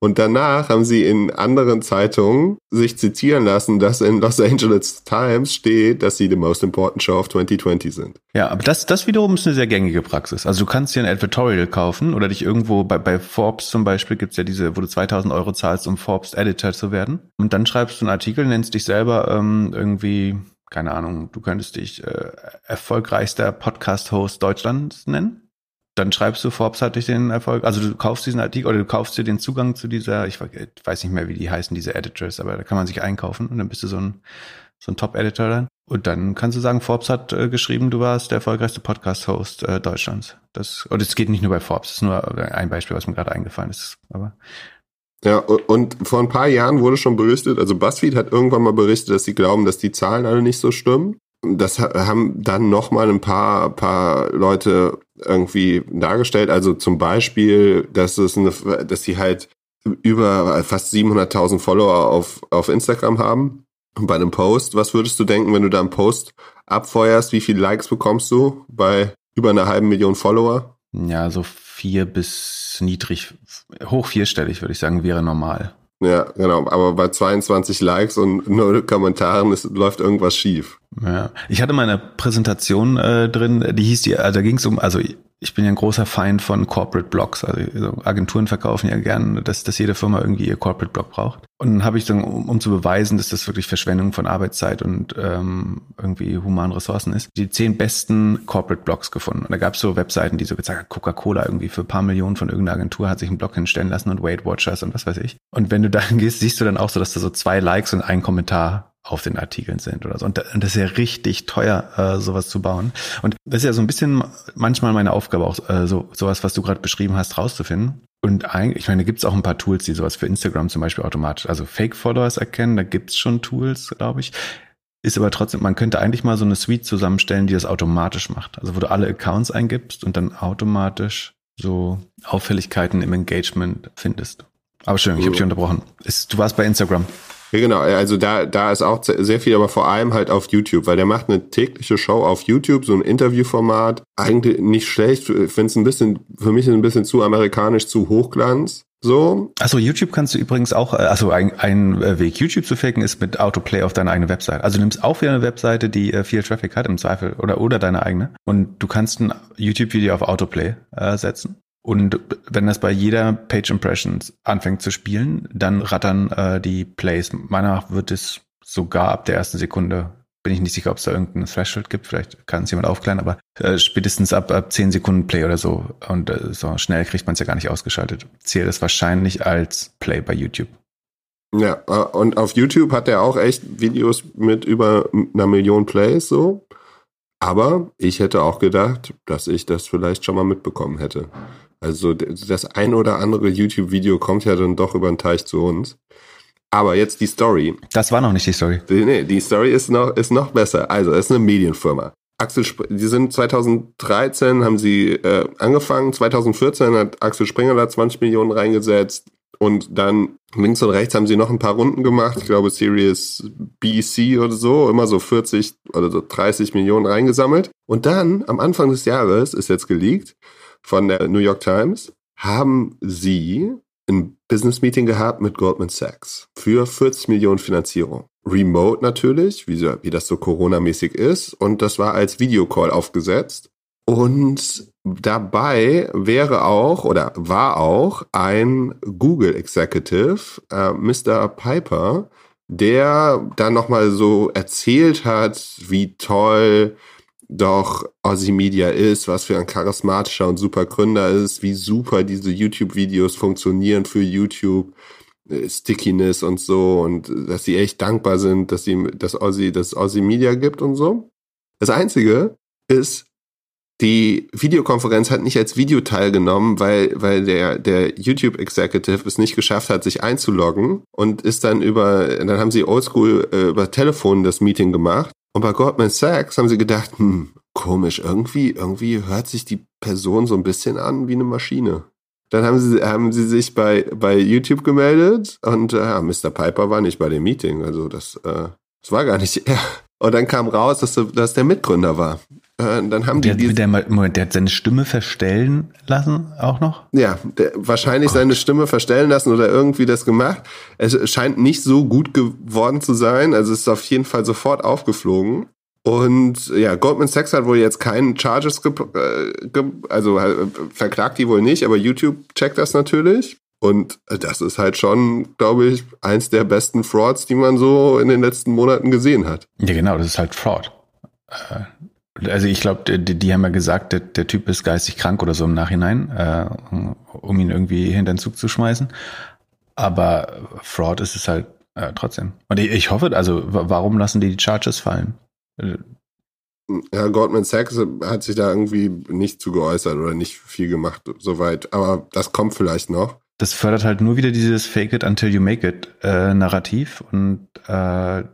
und 0.00 0.18
danach 0.18 0.68
haben 0.68 0.84
sie 0.84 1.04
in 1.04 1.30
anderen 1.30 1.82
Zeitungen 1.82 2.58
sich 2.70 2.98
zitieren 2.98 3.44
lassen, 3.44 3.78
dass 3.78 4.00
in 4.00 4.20
Los 4.20 4.40
Angeles 4.40 5.04
Times 5.04 5.54
steht, 5.54 6.02
dass 6.02 6.16
sie 6.16 6.28
the 6.28 6.36
most 6.36 6.62
important 6.62 7.02
show 7.02 7.18
of 7.18 7.28
2020 7.28 7.94
sind. 7.94 8.20
Ja, 8.34 8.48
aber 8.48 8.62
das, 8.62 8.86
das 8.86 9.06
wiederum 9.06 9.34
ist 9.34 9.46
eine 9.46 9.54
sehr 9.54 9.66
gängige 9.66 10.02
Praxis. 10.02 10.46
Also 10.46 10.64
du 10.64 10.70
kannst 10.70 10.94
dir 10.94 11.00
ein 11.00 11.08
Advertorial 11.08 11.66
kaufen 11.66 12.14
oder 12.14 12.28
dich 12.28 12.42
irgendwo 12.42 12.84
bei, 12.84 12.98
bei 12.98 13.18
Forbes 13.18 13.70
zum 13.70 13.84
Beispiel 13.84 14.16
gibt's 14.16 14.36
ja 14.36 14.44
diese, 14.44 14.76
wo 14.76 14.80
du 14.80 14.86
2000 14.86 15.32
Euro 15.32 15.52
zahlst, 15.52 15.86
um 15.86 15.96
Forbes 15.96 16.34
Editor 16.34 16.72
zu 16.72 16.92
werden. 16.92 17.20
Und 17.38 17.52
dann 17.52 17.66
schreibst 17.66 18.00
du 18.00 18.04
einen 18.04 18.10
Artikel, 18.10 18.44
nennst 18.44 18.74
dich 18.74 18.84
selber 18.84 19.28
ähm, 19.28 19.72
irgendwie 19.74 20.36
keine 20.68 20.92
Ahnung, 20.92 21.30
du 21.30 21.40
könntest 21.40 21.76
dich 21.76 22.02
äh, 22.02 22.32
erfolgreichster 22.66 23.52
Podcast-Host 23.52 24.42
Deutschlands 24.42 25.06
nennen 25.06 25.45
dann 25.96 26.12
schreibst 26.12 26.44
du, 26.44 26.50
Forbes 26.50 26.82
hat 26.82 26.94
dich 26.96 27.06
den 27.06 27.30
Erfolg, 27.30 27.64
also 27.64 27.80
du 27.80 27.96
kaufst 27.96 28.26
diesen 28.26 28.38
Artikel 28.38 28.68
oder 28.68 28.78
du 28.78 28.84
kaufst 28.84 29.16
dir 29.16 29.24
den 29.24 29.38
Zugang 29.38 29.74
zu 29.74 29.88
dieser, 29.88 30.26
ich 30.26 30.38
weiß 30.40 31.02
nicht 31.02 31.12
mehr, 31.12 31.26
wie 31.26 31.34
die 31.34 31.50
heißen, 31.50 31.74
diese 31.74 31.94
Editors, 31.94 32.38
aber 32.38 32.56
da 32.56 32.62
kann 32.62 32.76
man 32.76 32.86
sich 32.86 33.02
einkaufen 33.02 33.46
und 33.46 33.56
dann 33.58 33.68
bist 33.68 33.82
du 33.82 33.86
so 33.86 33.96
ein, 33.96 34.20
so 34.78 34.92
ein 34.92 34.96
Top-Editor 34.96 35.48
dann. 35.48 35.68
Und 35.88 36.06
dann 36.06 36.34
kannst 36.34 36.56
du 36.56 36.60
sagen, 36.60 36.80
Forbes 36.82 37.08
hat 37.08 37.32
äh, 37.32 37.48
geschrieben, 37.48 37.90
du 37.90 38.00
warst 38.00 38.30
der 38.30 38.36
erfolgreichste 38.36 38.80
Podcast-Host 38.80 39.62
äh, 39.62 39.80
Deutschlands. 39.80 40.36
Das, 40.52 40.84
und 40.86 41.00
es 41.00 41.14
geht 41.14 41.30
nicht 41.30 41.42
nur 41.42 41.50
bei 41.50 41.60
Forbes, 41.60 41.88
das 41.88 41.96
ist 41.96 42.02
nur 42.02 42.38
ein 42.54 42.68
Beispiel, 42.68 42.96
was 42.96 43.06
mir 43.06 43.14
gerade 43.14 43.32
eingefallen 43.32 43.70
ist. 43.70 43.96
Aber 44.10 44.36
ja, 45.24 45.38
und 45.38 45.96
vor 46.06 46.20
ein 46.20 46.28
paar 46.28 46.46
Jahren 46.46 46.80
wurde 46.80 46.98
schon 46.98 47.16
berichtet, 47.16 47.58
also 47.58 47.74
BuzzFeed 47.74 48.14
hat 48.14 48.32
irgendwann 48.32 48.62
mal 48.62 48.74
berichtet, 48.74 49.14
dass 49.14 49.24
sie 49.24 49.34
glauben, 49.34 49.64
dass 49.64 49.78
die 49.78 49.92
Zahlen 49.92 50.26
alle 50.26 50.42
nicht 50.42 50.58
so 50.58 50.70
stimmen 50.70 51.16
das 51.54 51.78
haben 51.78 52.42
dann 52.42 52.68
nochmal 52.70 53.08
ein 53.08 53.20
paar, 53.20 53.70
paar 53.70 54.30
Leute 54.32 54.98
irgendwie 55.16 55.82
dargestellt. 55.90 56.50
Also 56.50 56.74
zum 56.74 56.98
Beispiel, 56.98 57.88
dass 57.92 58.18
es 58.18 58.36
eine, 58.36 58.50
dass 58.84 59.02
sie 59.02 59.16
halt 59.16 59.48
über 60.02 60.62
fast 60.64 60.92
700.000 60.92 61.58
Follower 61.58 62.10
auf, 62.10 62.40
auf 62.50 62.68
Instagram 62.68 63.18
haben. 63.18 63.64
Und 63.96 64.06
bei 64.06 64.14
einem 64.16 64.30
Post, 64.30 64.74
was 64.74 64.92
würdest 64.92 65.18
du 65.18 65.24
denken, 65.24 65.54
wenn 65.54 65.62
du 65.62 65.70
da 65.70 65.80
einen 65.80 65.90
Post 65.90 66.34
abfeuerst? 66.66 67.32
Wie 67.32 67.40
viele 67.40 67.60
Likes 67.60 67.88
bekommst 67.88 68.30
du 68.30 68.64
bei 68.68 69.14
über 69.34 69.50
einer 69.50 69.66
halben 69.66 69.88
Million 69.88 70.14
Follower? 70.14 70.76
Ja, 70.92 71.30
so 71.30 71.42
vier 71.42 72.04
bis 72.04 72.78
niedrig, 72.80 73.34
hoch 73.84 74.06
vierstellig, 74.06 74.60
würde 74.62 74.72
ich 74.72 74.78
sagen, 74.78 75.02
wäre 75.02 75.22
normal. 75.22 75.74
Ja, 76.00 76.24
genau. 76.36 76.66
Aber 76.68 76.92
bei 76.94 77.08
22 77.08 77.80
Likes 77.80 78.18
und 78.18 78.48
null 78.48 78.82
Kommentaren 78.82 79.52
ist, 79.52 79.64
läuft 79.64 80.00
irgendwas 80.00 80.36
schief. 80.36 80.78
Ja. 81.02 81.30
Ich 81.48 81.62
hatte 81.62 81.72
meine 81.72 81.98
Präsentation 81.98 82.96
äh, 82.96 83.28
drin, 83.28 83.64
die 83.74 83.84
hieß 83.84 84.02
die, 84.02 84.16
also 84.16 84.38
da 84.38 84.42
ging 84.42 84.56
es 84.56 84.66
um, 84.66 84.78
also 84.78 85.00
ich 85.38 85.52
bin 85.52 85.64
ja 85.64 85.70
ein 85.70 85.76
großer 85.76 86.06
Feind 86.06 86.40
von 86.40 86.66
Corporate 86.66 87.10
Blogs. 87.10 87.44
Also 87.44 87.92
Agenturen 88.04 88.46
verkaufen 88.46 88.88
ja 88.88 88.96
gern, 88.96 89.44
dass, 89.44 89.64
dass 89.64 89.76
jede 89.76 89.94
Firma 89.94 90.20
irgendwie 90.20 90.48
ihr 90.48 90.56
Corporate 90.56 90.90
Blog 90.90 91.10
braucht. 91.10 91.40
Und 91.58 91.74
dann 91.74 91.84
habe 91.84 91.98
ich 91.98 92.06
dann, 92.06 92.24
um, 92.24 92.48
um, 92.48 92.60
zu 92.60 92.70
beweisen, 92.70 93.18
dass 93.18 93.28
das 93.28 93.46
wirklich 93.46 93.66
Verschwendung 93.66 94.12
von 94.12 94.26
Arbeitszeit 94.26 94.80
und 94.80 95.14
ähm, 95.18 95.82
irgendwie 95.98 96.38
humanen 96.38 96.72
Ressourcen 96.72 97.12
ist, 97.12 97.28
die 97.36 97.50
zehn 97.50 97.76
besten 97.76 98.46
Corporate 98.46 98.82
Blogs 98.82 99.10
gefunden. 99.10 99.44
Und 99.44 99.50
da 99.50 99.58
gab 99.58 99.74
es 99.74 99.80
so 99.80 99.94
Webseiten, 99.94 100.38
die 100.38 100.46
so 100.46 100.56
gezeigt 100.56 100.78
haben, 100.78 100.88
Coca-Cola 100.88 101.44
irgendwie 101.44 101.68
für 101.68 101.82
ein 101.82 101.86
paar 101.86 102.02
Millionen 102.02 102.36
von 102.36 102.48
irgendeiner 102.48 102.76
Agentur 102.76 103.10
hat 103.10 103.18
sich 103.18 103.28
einen 103.28 103.38
Blog 103.38 103.54
hinstellen 103.54 103.90
lassen 103.90 104.10
und 104.10 104.22
Weight 104.22 104.46
Watchers 104.46 104.82
und 104.82 104.94
was 104.94 105.06
weiß 105.06 105.18
ich. 105.18 105.36
Und 105.50 105.70
wenn 105.70 105.82
du 105.82 105.90
da 105.90 106.00
gehst, 106.10 106.40
siehst 106.40 106.60
du 106.60 106.64
dann 106.64 106.78
auch 106.78 106.88
so, 106.88 106.98
dass 106.98 107.12
da 107.12 107.20
so 107.20 107.28
zwei 107.28 107.60
Likes 107.60 107.92
und 107.92 108.00
ein 108.00 108.22
Kommentar 108.22 108.95
auf 109.06 109.22
den 109.22 109.38
Artikeln 109.38 109.78
sind 109.78 110.04
oder 110.04 110.18
so. 110.18 110.26
Und, 110.26 110.38
das 110.38 110.70
ist 110.70 110.76
ja 110.76 110.86
richtig 110.86 111.46
teuer, 111.46 111.90
äh, 111.96 112.20
sowas 112.20 112.48
zu 112.48 112.60
bauen. 112.60 112.92
Und 113.22 113.36
das 113.44 113.58
ist 113.58 113.64
ja 113.64 113.72
so 113.72 113.80
ein 113.80 113.86
bisschen 113.86 114.24
manchmal 114.54 114.92
meine 114.92 115.12
Aufgabe, 115.12 115.46
auch 115.46 115.68
äh, 115.68 115.86
so 115.86 116.08
sowas, 116.12 116.42
was 116.44 116.54
du 116.54 116.62
gerade 116.62 116.80
beschrieben 116.80 117.16
hast, 117.16 117.38
rauszufinden. 117.38 118.02
Und 118.22 118.54
eigentlich, 118.54 118.84
ich 118.84 118.88
meine, 118.88 119.02
da 119.02 119.06
gibt 119.06 119.18
es 119.18 119.24
auch 119.24 119.34
ein 119.34 119.42
paar 119.42 119.58
Tools, 119.58 119.84
die 119.84 119.94
sowas 119.94 120.16
für 120.16 120.26
Instagram 120.26 120.68
zum 120.68 120.80
Beispiel 120.80 121.04
automatisch, 121.04 121.48
also 121.48 121.64
Fake-Followers 121.64 122.38
erkennen, 122.38 122.76
da 122.76 122.82
gibt 122.82 123.10
es 123.10 123.16
schon 123.16 123.42
Tools, 123.42 123.94
glaube 123.96 124.20
ich. 124.20 124.32
Ist 125.02 125.16
aber 125.16 125.30
trotzdem, 125.30 125.62
man 125.62 125.76
könnte 125.76 126.00
eigentlich 126.00 126.24
mal 126.24 126.36
so 126.36 126.44
eine 126.44 126.56
Suite 126.56 126.84
zusammenstellen, 126.84 127.46
die 127.46 127.54
das 127.54 127.64
automatisch 127.64 128.28
macht. 128.30 128.58
Also 128.58 128.74
wo 128.74 128.80
du 128.80 128.90
alle 128.90 129.06
Accounts 129.06 129.52
eingibst 129.52 130.02
und 130.02 130.16
dann 130.16 130.34
automatisch 130.34 131.34
so 131.56 132.00
Auffälligkeiten 132.24 133.02
im 133.02 133.12
Engagement 133.12 133.90
findest. 133.94 134.44
Aber 134.84 134.98
schön, 134.98 135.18
ich 135.18 135.24
habe 135.24 135.32
dich 135.32 135.42
unterbrochen. 135.42 135.82
Ist, 136.02 136.32
du 136.32 136.38
warst 136.38 136.56
bei 136.56 136.64
Instagram. 136.64 137.06
Ja, 137.52 137.60
genau. 137.60 137.78
Also 137.78 138.16
da, 138.16 138.46
da 138.46 138.72
ist 138.72 138.82
auch 138.82 139.02
sehr 139.02 139.40
viel, 139.40 139.54
aber 139.54 139.68
vor 139.68 139.88
allem 139.88 140.14
halt 140.14 140.30
auf 140.30 140.48
YouTube, 140.48 140.86
weil 140.86 140.96
der 140.96 141.06
macht 141.06 141.28
eine 141.28 141.50
tägliche 141.50 141.98
Show 141.98 142.24
auf 142.24 142.42
YouTube, 142.42 142.84
so 142.84 142.94
ein 142.94 143.02
Interviewformat. 143.02 144.02
Eigentlich 144.16 144.58
nicht 144.58 144.88
schlecht. 144.88 145.24
Finde 145.24 145.80
ein 145.80 145.84
bisschen, 145.84 146.18
für 146.38 146.52
mich 146.52 146.68
ein 146.68 146.82
bisschen 146.82 147.04
zu 147.04 147.22
amerikanisch, 147.22 147.86
zu 147.86 148.08
Hochglanz. 148.08 148.82
So. 149.02 149.52
Also 149.60 149.78
YouTube 149.78 150.10
kannst 150.10 150.34
du 150.34 150.38
übrigens 150.38 150.72
auch, 150.72 150.94
äh, 150.94 150.96
also 150.96 151.30
ein, 151.30 151.52
ein 151.58 152.02
äh, 152.02 152.18
Weg 152.18 152.40
YouTube 152.40 152.66
zu 152.66 152.76
faken 152.76 153.02
ist 153.02 153.20
mit 153.20 153.38
Autoplay 153.38 153.82
auf 153.82 153.92
deine 153.92 154.10
eigene 154.10 154.28
Website. 154.28 154.64
Also 154.64 154.78
du 154.78 154.80
nimmst 154.80 155.04
auch 155.04 155.20
wieder 155.20 155.32
eine 155.32 155.42
Webseite, 155.42 155.88
die 155.88 156.12
äh, 156.12 156.24
viel 156.24 156.42
Traffic 156.42 156.74
hat 156.76 156.86
im 156.86 156.98
Zweifel 156.98 157.34
oder 157.34 157.60
oder 157.60 157.78
deine 157.78 158.04
eigene 158.04 158.30
und 158.46 158.76
du 158.78 158.86
kannst 158.86 159.20
ein 159.20 159.32
YouTube-Video 159.56 160.14
auf 160.14 160.22
Autoplay 160.22 160.74
äh, 160.96 161.16
setzen 161.18 161.56
und 161.86 162.18
wenn 162.50 162.66
das 162.66 162.80
bei 162.80 162.90
jeder 162.90 163.32
Page 163.32 163.70
Impressions 163.70 164.36
anfängt 164.42 164.82
zu 164.82 164.90
spielen, 164.90 165.48
dann 165.54 165.82
rattern 165.82 166.32
äh, 166.32 166.60
die 166.60 166.84
Plays. 166.84 167.30
Meiner 167.32 167.84
wird 167.90 168.10
es 168.10 168.40
sogar 168.64 169.10
ab 169.10 169.24
der 169.26 169.36
ersten 169.36 169.58
Sekunde, 169.58 170.10
bin 170.42 170.52
ich 170.52 170.60
nicht 170.60 170.72
sicher, 170.72 170.90
ob 170.90 170.96
es 170.96 171.04
da 171.04 171.12
irgendein 171.12 171.44
Threshold 171.44 171.88
gibt, 171.88 172.08
vielleicht 172.08 172.44
kann 172.48 172.64
es 172.64 172.72
jemand 172.72 172.88
aufklären, 172.88 173.20
aber 173.20 173.38
äh, 173.60 173.78
spätestens 173.78 174.32
ab, 174.32 174.50
ab 174.50 174.72
10 174.72 174.90
Sekunden 174.90 175.28
Play 175.28 175.44
oder 175.44 175.58
so. 175.58 175.84
Und 176.08 176.28
äh, 176.28 176.52
so 176.52 176.76
schnell 176.76 177.04
kriegt 177.04 177.26
man 177.26 177.34
es 177.34 177.38
ja 177.38 177.46
gar 177.46 177.54
nicht 177.54 177.70
ausgeschaltet. 177.70 178.26
Zählt 178.40 178.66
es 178.66 178.82
wahrscheinlich 178.82 179.46
als 179.46 179.94
Play 180.00 180.20
bei 180.20 180.34
YouTube. 180.34 180.68
Ja, 181.54 181.84
äh, 181.86 182.16
und 182.16 182.36
auf 182.36 182.56
YouTube 182.56 182.90
hat 182.90 183.06
er 183.06 183.22
auch 183.22 183.36
echt 183.36 183.80
Videos 183.80 184.24
mit 184.34 184.64
über 184.64 185.08
einer 185.12 185.46
Million 185.46 185.86
Plays 185.86 186.26
so. 186.26 186.66
Aber 187.38 187.92
ich 187.96 188.18
hätte 188.18 188.42
auch 188.42 188.58
gedacht, 188.58 189.14
dass 189.24 189.46
ich 189.46 189.66
das 189.66 189.86
vielleicht 189.86 190.24
schon 190.24 190.34
mal 190.34 190.42
mitbekommen 190.42 190.98
hätte. 190.98 191.28
Also 191.86 192.14
das 192.14 192.64
ein 192.64 192.94
oder 192.94 193.18
andere 193.20 193.48
YouTube-Video 193.48 194.18
kommt 194.18 194.44
ja 194.44 194.56
dann 194.56 194.74
doch 194.74 194.94
über 194.94 195.08
den 195.08 195.18
Teich 195.18 195.44
zu 195.46 195.62
uns. 195.62 195.96
Aber 196.70 196.96
jetzt 196.96 197.20
die 197.20 197.26
Story. 197.26 197.76
Das 197.92 198.10
war 198.10 198.20
noch 198.20 198.32
nicht 198.32 198.46
die 198.46 198.52
Story. 198.52 198.80
Nee, 198.88 199.22
die 199.22 199.40
Story 199.40 199.72
ist 199.72 199.88
noch, 199.88 200.16
ist 200.16 200.32
noch 200.32 200.50
besser. 200.50 200.90
Also, 200.90 201.12
es 201.12 201.26
ist 201.26 201.30
eine 201.30 201.38
Medienfirma. 201.38 202.12
Axel, 202.38 202.64
Sp 202.66 202.84
die 202.90 203.06
sind 203.06 203.32
2013 203.32 204.64
haben 204.64 204.76
sie 204.76 205.12
äh, 205.12 205.48
angefangen. 205.58 206.12
2014 206.12 206.94
hat 206.94 207.22
Axel 207.22 207.46
Springer 207.46 207.74
da 207.74 207.88
20 207.88 208.20
Millionen 208.20 208.50
reingesetzt. 208.50 209.28
Und 209.58 209.96
dann 209.96 210.36
links 210.54 210.82
und 210.82 210.90
rechts 210.90 211.14
haben 211.14 211.26
sie 211.26 211.36
noch 211.36 211.48
ein 211.48 211.60
paar 211.60 211.74
Runden 211.76 212.02
gemacht. 212.02 212.36
Ich 212.38 212.44
glaube, 212.44 212.68
Series 212.68 213.42
BC 213.80 214.38
oder 214.38 214.52
so. 214.52 214.90
Immer 214.90 215.06
so 215.06 215.18
40 215.18 215.74
oder 215.94 216.10
so 216.10 216.20
30 216.20 216.74
Millionen 216.74 217.06
reingesammelt. 217.06 217.70
Und 217.86 218.04
dann, 218.04 218.44
am 218.48 218.60
Anfang 218.60 218.90
des 218.90 219.04
Jahres, 219.06 219.54
ist 219.54 219.68
jetzt 219.68 219.86
geleakt, 219.86 220.36
von 220.86 221.08
der 221.08 221.26
New 221.26 221.40
York 221.40 221.60
Times, 221.60 222.12
haben 222.36 222.96
sie 223.00 223.72
ein 224.08 224.36
Business 224.46 224.82
Meeting 224.82 225.04
gehabt 225.04 225.40
mit 225.40 225.58
Goldman 225.58 225.88
Sachs 225.88 226.46
für 226.56 226.86
40 226.86 227.26
Millionen 227.26 227.58
Finanzierung. 227.58 228.26
Remote 228.46 229.02
natürlich, 229.02 229.66
wie, 229.66 229.80
wie 230.02 230.10
das 230.10 230.28
so 230.28 230.36
Corona-mäßig 230.36 231.12
ist. 231.16 231.54
Und 231.54 231.82
das 231.82 231.98
war 231.98 232.14
als 232.14 232.38
Videocall 232.38 232.92
aufgesetzt. 232.92 233.70
Und 234.08 234.92
dabei 235.02 236.08
wäre 236.14 236.64
auch 236.64 237.04
oder 237.04 237.32
war 237.34 237.78
auch 237.78 238.22
ein 238.30 238.94
Google 239.00 239.56
Executive, 239.56 240.62
äh, 240.70 240.92
Mr. 240.92 241.48
Piper, 241.48 242.30
der 242.68 243.50
dann 243.56 243.74
nochmal 243.74 244.10
so 244.10 244.50
erzählt 244.50 245.24
hat, 245.24 245.60
wie 245.88 246.16
toll 246.16 246.96
doch 247.48 248.04
Aussie 248.22 248.52
Media 248.52 248.90
ist, 248.90 249.28
was 249.28 249.44
für 249.44 249.58
ein 249.58 249.66
charismatischer 249.66 250.48
und 250.48 250.56
super 250.56 250.86
Gründer 250.86 251.30
ist, 251.30 251.62
wie 251.62 251.74
super 251.74 252.24
diese 252.24 252.50
YouTube-Videos 252.50 253.36
funktionieren 253.36 254.04
für 254.04 254.20
YouTube, 254.20 254.94
äh, 255.48 255.68
Stickiness 255.68 256.42
und 256.42 256.58
so 256.60 257.00
und 257.00 257.30
dass 257.48 257.64
sie 257.64 257.76
echt 257.76 258.02
dankbar 258.02 258.38
sind, 258.38 258.72
dass 258.72 258.84
sie, 258.84 259.06
dass 259.14 259.36
Aussie, 259.36 259.72
dass 259.72 259.94
Aussie 259.94 260.22
Media 260.22 260.54
gibt 260.54 260.82
und 260.82 260.96
so. 260.96 261.30
Das 261.78 261.90
einzige 261.90 262.56
ist, 262.88 263.26
die 264.02 264.48
Videokonferenz 264.52 265.30
hat 265.30 265.42
nicht 265.42 265.56
als 265.56 265.76
Video 265.76 266.02
teilgenommen, 266.02 266.78
weil, 266.78 267.12
weil 267.14 267.44
der, 267.44 267.78
der 267.78 268.18
YouTube 268.18 268.58
Executive 268.58 269.26
es 269.26 269.38
nicht 269.38 269.56
geschafft 269.56 269.88
hat, 269.88 270.04
sich 270.04 270.22
einzuloggen 270.22 271.04
und 271.12 271.42
ist 271.42 271.64
dann 271.64 271.80
über, 271.80 272.28
dann 272.28 272.58
haben 272.58 272.70
sie 272.70 272.86
oldschool 272.86 273.48
äh, 273.52 273.68
über 273.68 273.90
Telefon 273.90 274.44
das 274.44 274.60
Meeting 274.60 274.92
gemacht 274.92 275.32
und 275.56 275.62
bei 275.62 275.72
Goldman 275.72 276.10
Sachs 276.10 276.58
haben 276.58 276.68
sie 276.68 276.76
gedacht, 276.76 277.18
hm, 277.18 277.54
komisch, 277.72 278.18
irgendwie, 278.18 278.72
irgendwie 278.72 279.24
hört 279.24 279.46
sich 279.46 279.64
die 279.64 279.86
Person 280.00 280.46
so 280.46 280.54
ein 280.54 280.62
bisschen 280.62 280.98
an 280.98 281.28
wie 281.28 281.32
eine 281.32 281.44
Maschine. 281.44 282.04
Dann 282.50 282.62
haben 282.62 282.78
sie, 282.78 283.02
haben 283.02 283.32
sie 283.32 283.48
sich 283.48 283.74
bei, 283.74 284.02
bei 284.02 284.36
YouTube 284.36 284.84
gemeldet 284.84 285.56
und 285.62 285.94
äh, 285.94 286.20
Mr. 286.20 286.50
Piper 286.50 286.90
war 286.90 287.00
nicht 287.00 287.18
bei 287.18 287.30
dem 287.30 287.42
Meeting. 287.42 287.86
Also 287.86 288.06
das, 288.06 288.36
äh, 288.44 288.68
das 289.00 289.12
war 289.12 289.24
gar 289.24 289.38
nicht 289.38 289.56
er. 289.66 289.78
Und 290.18 290.34
dann 290.34 290.46
kam 290.46 290.68
raus, 290.68 290.98
dass, 290.98 291.18
dass 291.32 291.54
der 291.54 291.64
Mitgründer 291.64 292.18
war. 292.18 292.38
Äh, 292.78 293.08
dann 293.08 293.26
haben 293.26 293.40
der, 293.40 293.54
die 293.54 293.72
der, 293.72 293.86
Moment, 293.86 294.36
der 294.36 294.42
hat 294.42 294.52
seine 294.52 294.68
Stimme 294.68 295.06
verstellen 295.06 295.94
lassen 296.06 296.52
auch 296.60 296.80
noch? 296.80 297.04
Ja, 297.12 297.38
der, 297.56 297.72
wahrscheinlich 297.74 298.28
Gott. 298.28 298.38
seine 298.38 298.54
Stimme 298.54 298.86
verstellen 298.86 299.30
lassen 299.30 299.52
oder 299.52 299.68
irgendwie 299.68 300.04
das 300.04 300.26
gemacht. 300.26 300.62
Es 300.98 301.30
scheint 301.30 301.56
nicht 301.56 301.82
so 301.82 302.04
gut 302.04 302.34
geworden 302.34 303.00
zu 303.00 303.14
sein. 303.14 303.54
Also 303.54 303.72
es 303.72 303.80
ist 303.80 303.88
auf 303.88 304.04
jeden 304.04 304.24
Fall 304.24 304.44
sofort 304.44 304.84
aufgeflogen. 304.84 305.66
Und 306.02 306.68
ja, 306.68 306.94
Goldman 306.94 307.28
Sachs 307.28 307.52
hat 307.52 307.64
wohl 307.64 307.78
jetzt 307.78 307.98
keinen 307.98 308.38
Charges, 308.38 308.80
ge 308.82 308.92
äh, 309.14 309.82
also 310.08 310.38
äh, 310.38 310.66
verklagt 310.92 311.38
die 311.38 311.48
wohl 311.48 311.62
nicht, 311.62 311.82
aber 311.82 311.96
YouTube 311.96 312.36
checkt 312.54 312.78
das 312.78 312.94
natürlich. 312.94 313.56
Und 313.80 314.18
das 314.28 314.60
ist 314.60 314.78
halt 314.78 314.96
schon, 314.96 315.56
glaube 315.56 315.86
ich, 315.86 316.04
eins 316.20 316.48
der 316.48 316.64
besten 316.64 317.04
Frauds, 317.04 317.46
die 317.46 317.54
man 317.54 317.76
so 317.76 318.18
in 318.18 318.28
den 318.28 318.40
letzten 318.40 318.72
Monaten 318.72 319.10
gesehen 319.10 319.48
hat. 319.48 319.66
Ja, 319.78 319.94
genau, 319.94 320.16
das 320.16 320.28
ist 320.28 320.38
halt 320.38 320.54
Fraud. 320.54 320.92
Also 322.44 322.66
ich 322.66 322.80
glaube, 322.80 323.18
die, 323.18 323.38
die, 323.38 323.52
haben 323.52 323.62
ja 323.62 323.68
gesagt, 323.70 324.12
der, 324.12 324.20
der, 324.20 324.46
Typ 324.46 324.68
ist 324.68 324.84
geistig 324.84 325.16
krank 325.16 325.42
oder 325.42 325.54
so 325.54 325.64
im 325.64 325.74
Nachhinein, 325.74 326.30
äh, 326.30 326.66
um 327.32 327.58
ihn 327.58 327.70
irgendwie 327.70 328.10
hinter 328.10 328.34
den 328.34 328.38
Zug 328.38 328.56
zu 328.56 328.68
schmeißen. 328.68 329.08
Aber 329.94 330.68
Fraud 330.82 331.20
ist 331.20 331.36
es 331.36 331.48
halt 331.48 331.66
äh, 331.94 332.12
trotzdem. 332.14 332.52
Und 332.68 332.78
ich, 332.78 332.90
ich, 332.90 333.10
hoffe, 333.10 333.34
also 333.34 333.62
warum 333.66 334.18
lassen 334.18 334.40
die 334.40 334.54
die 334.54 334.62
Charges 334.62 334.98
fallen? 334.98 335.34
Ja, 337.12 337.28
Goldman 337.28 337.64
Sachs 337.64 337.98
hat 338.24 338.42
sich 338.42 338.54
da 338.54 338.68
irgendwie 338.68 339.08
nicht 339.08 339.60
zu 339.60 339.72
geäußert 339.72 340.14
oder 340.14 340.34
nicht 340.34 340.56
viel 340.56 340.88
gemacht, 340.88 341.22
soweit. 341.38 341.92
Aber 341.92 342.28
das 342.32 342.52
kommt 342.52 342.74
vielleicht 342.74 343.10
noch. 343.10 343.40
Das 343.58 343.72
fördert 343.72 344.04
halt 344.04 344.20
nur 344.20 344.36
wieder 344.36 344.50
dieses 344.50 344.86
Fake 344.86 345.12
it 345.14 345.24
until 345.24 345.48
you 345.48 345.60
make 345.60 345.86
it 345.86 346.08
äh, 346.22 346.52
Narrativ 346.52 347.24
und 347.32 347.68
äh, 347.88 348.44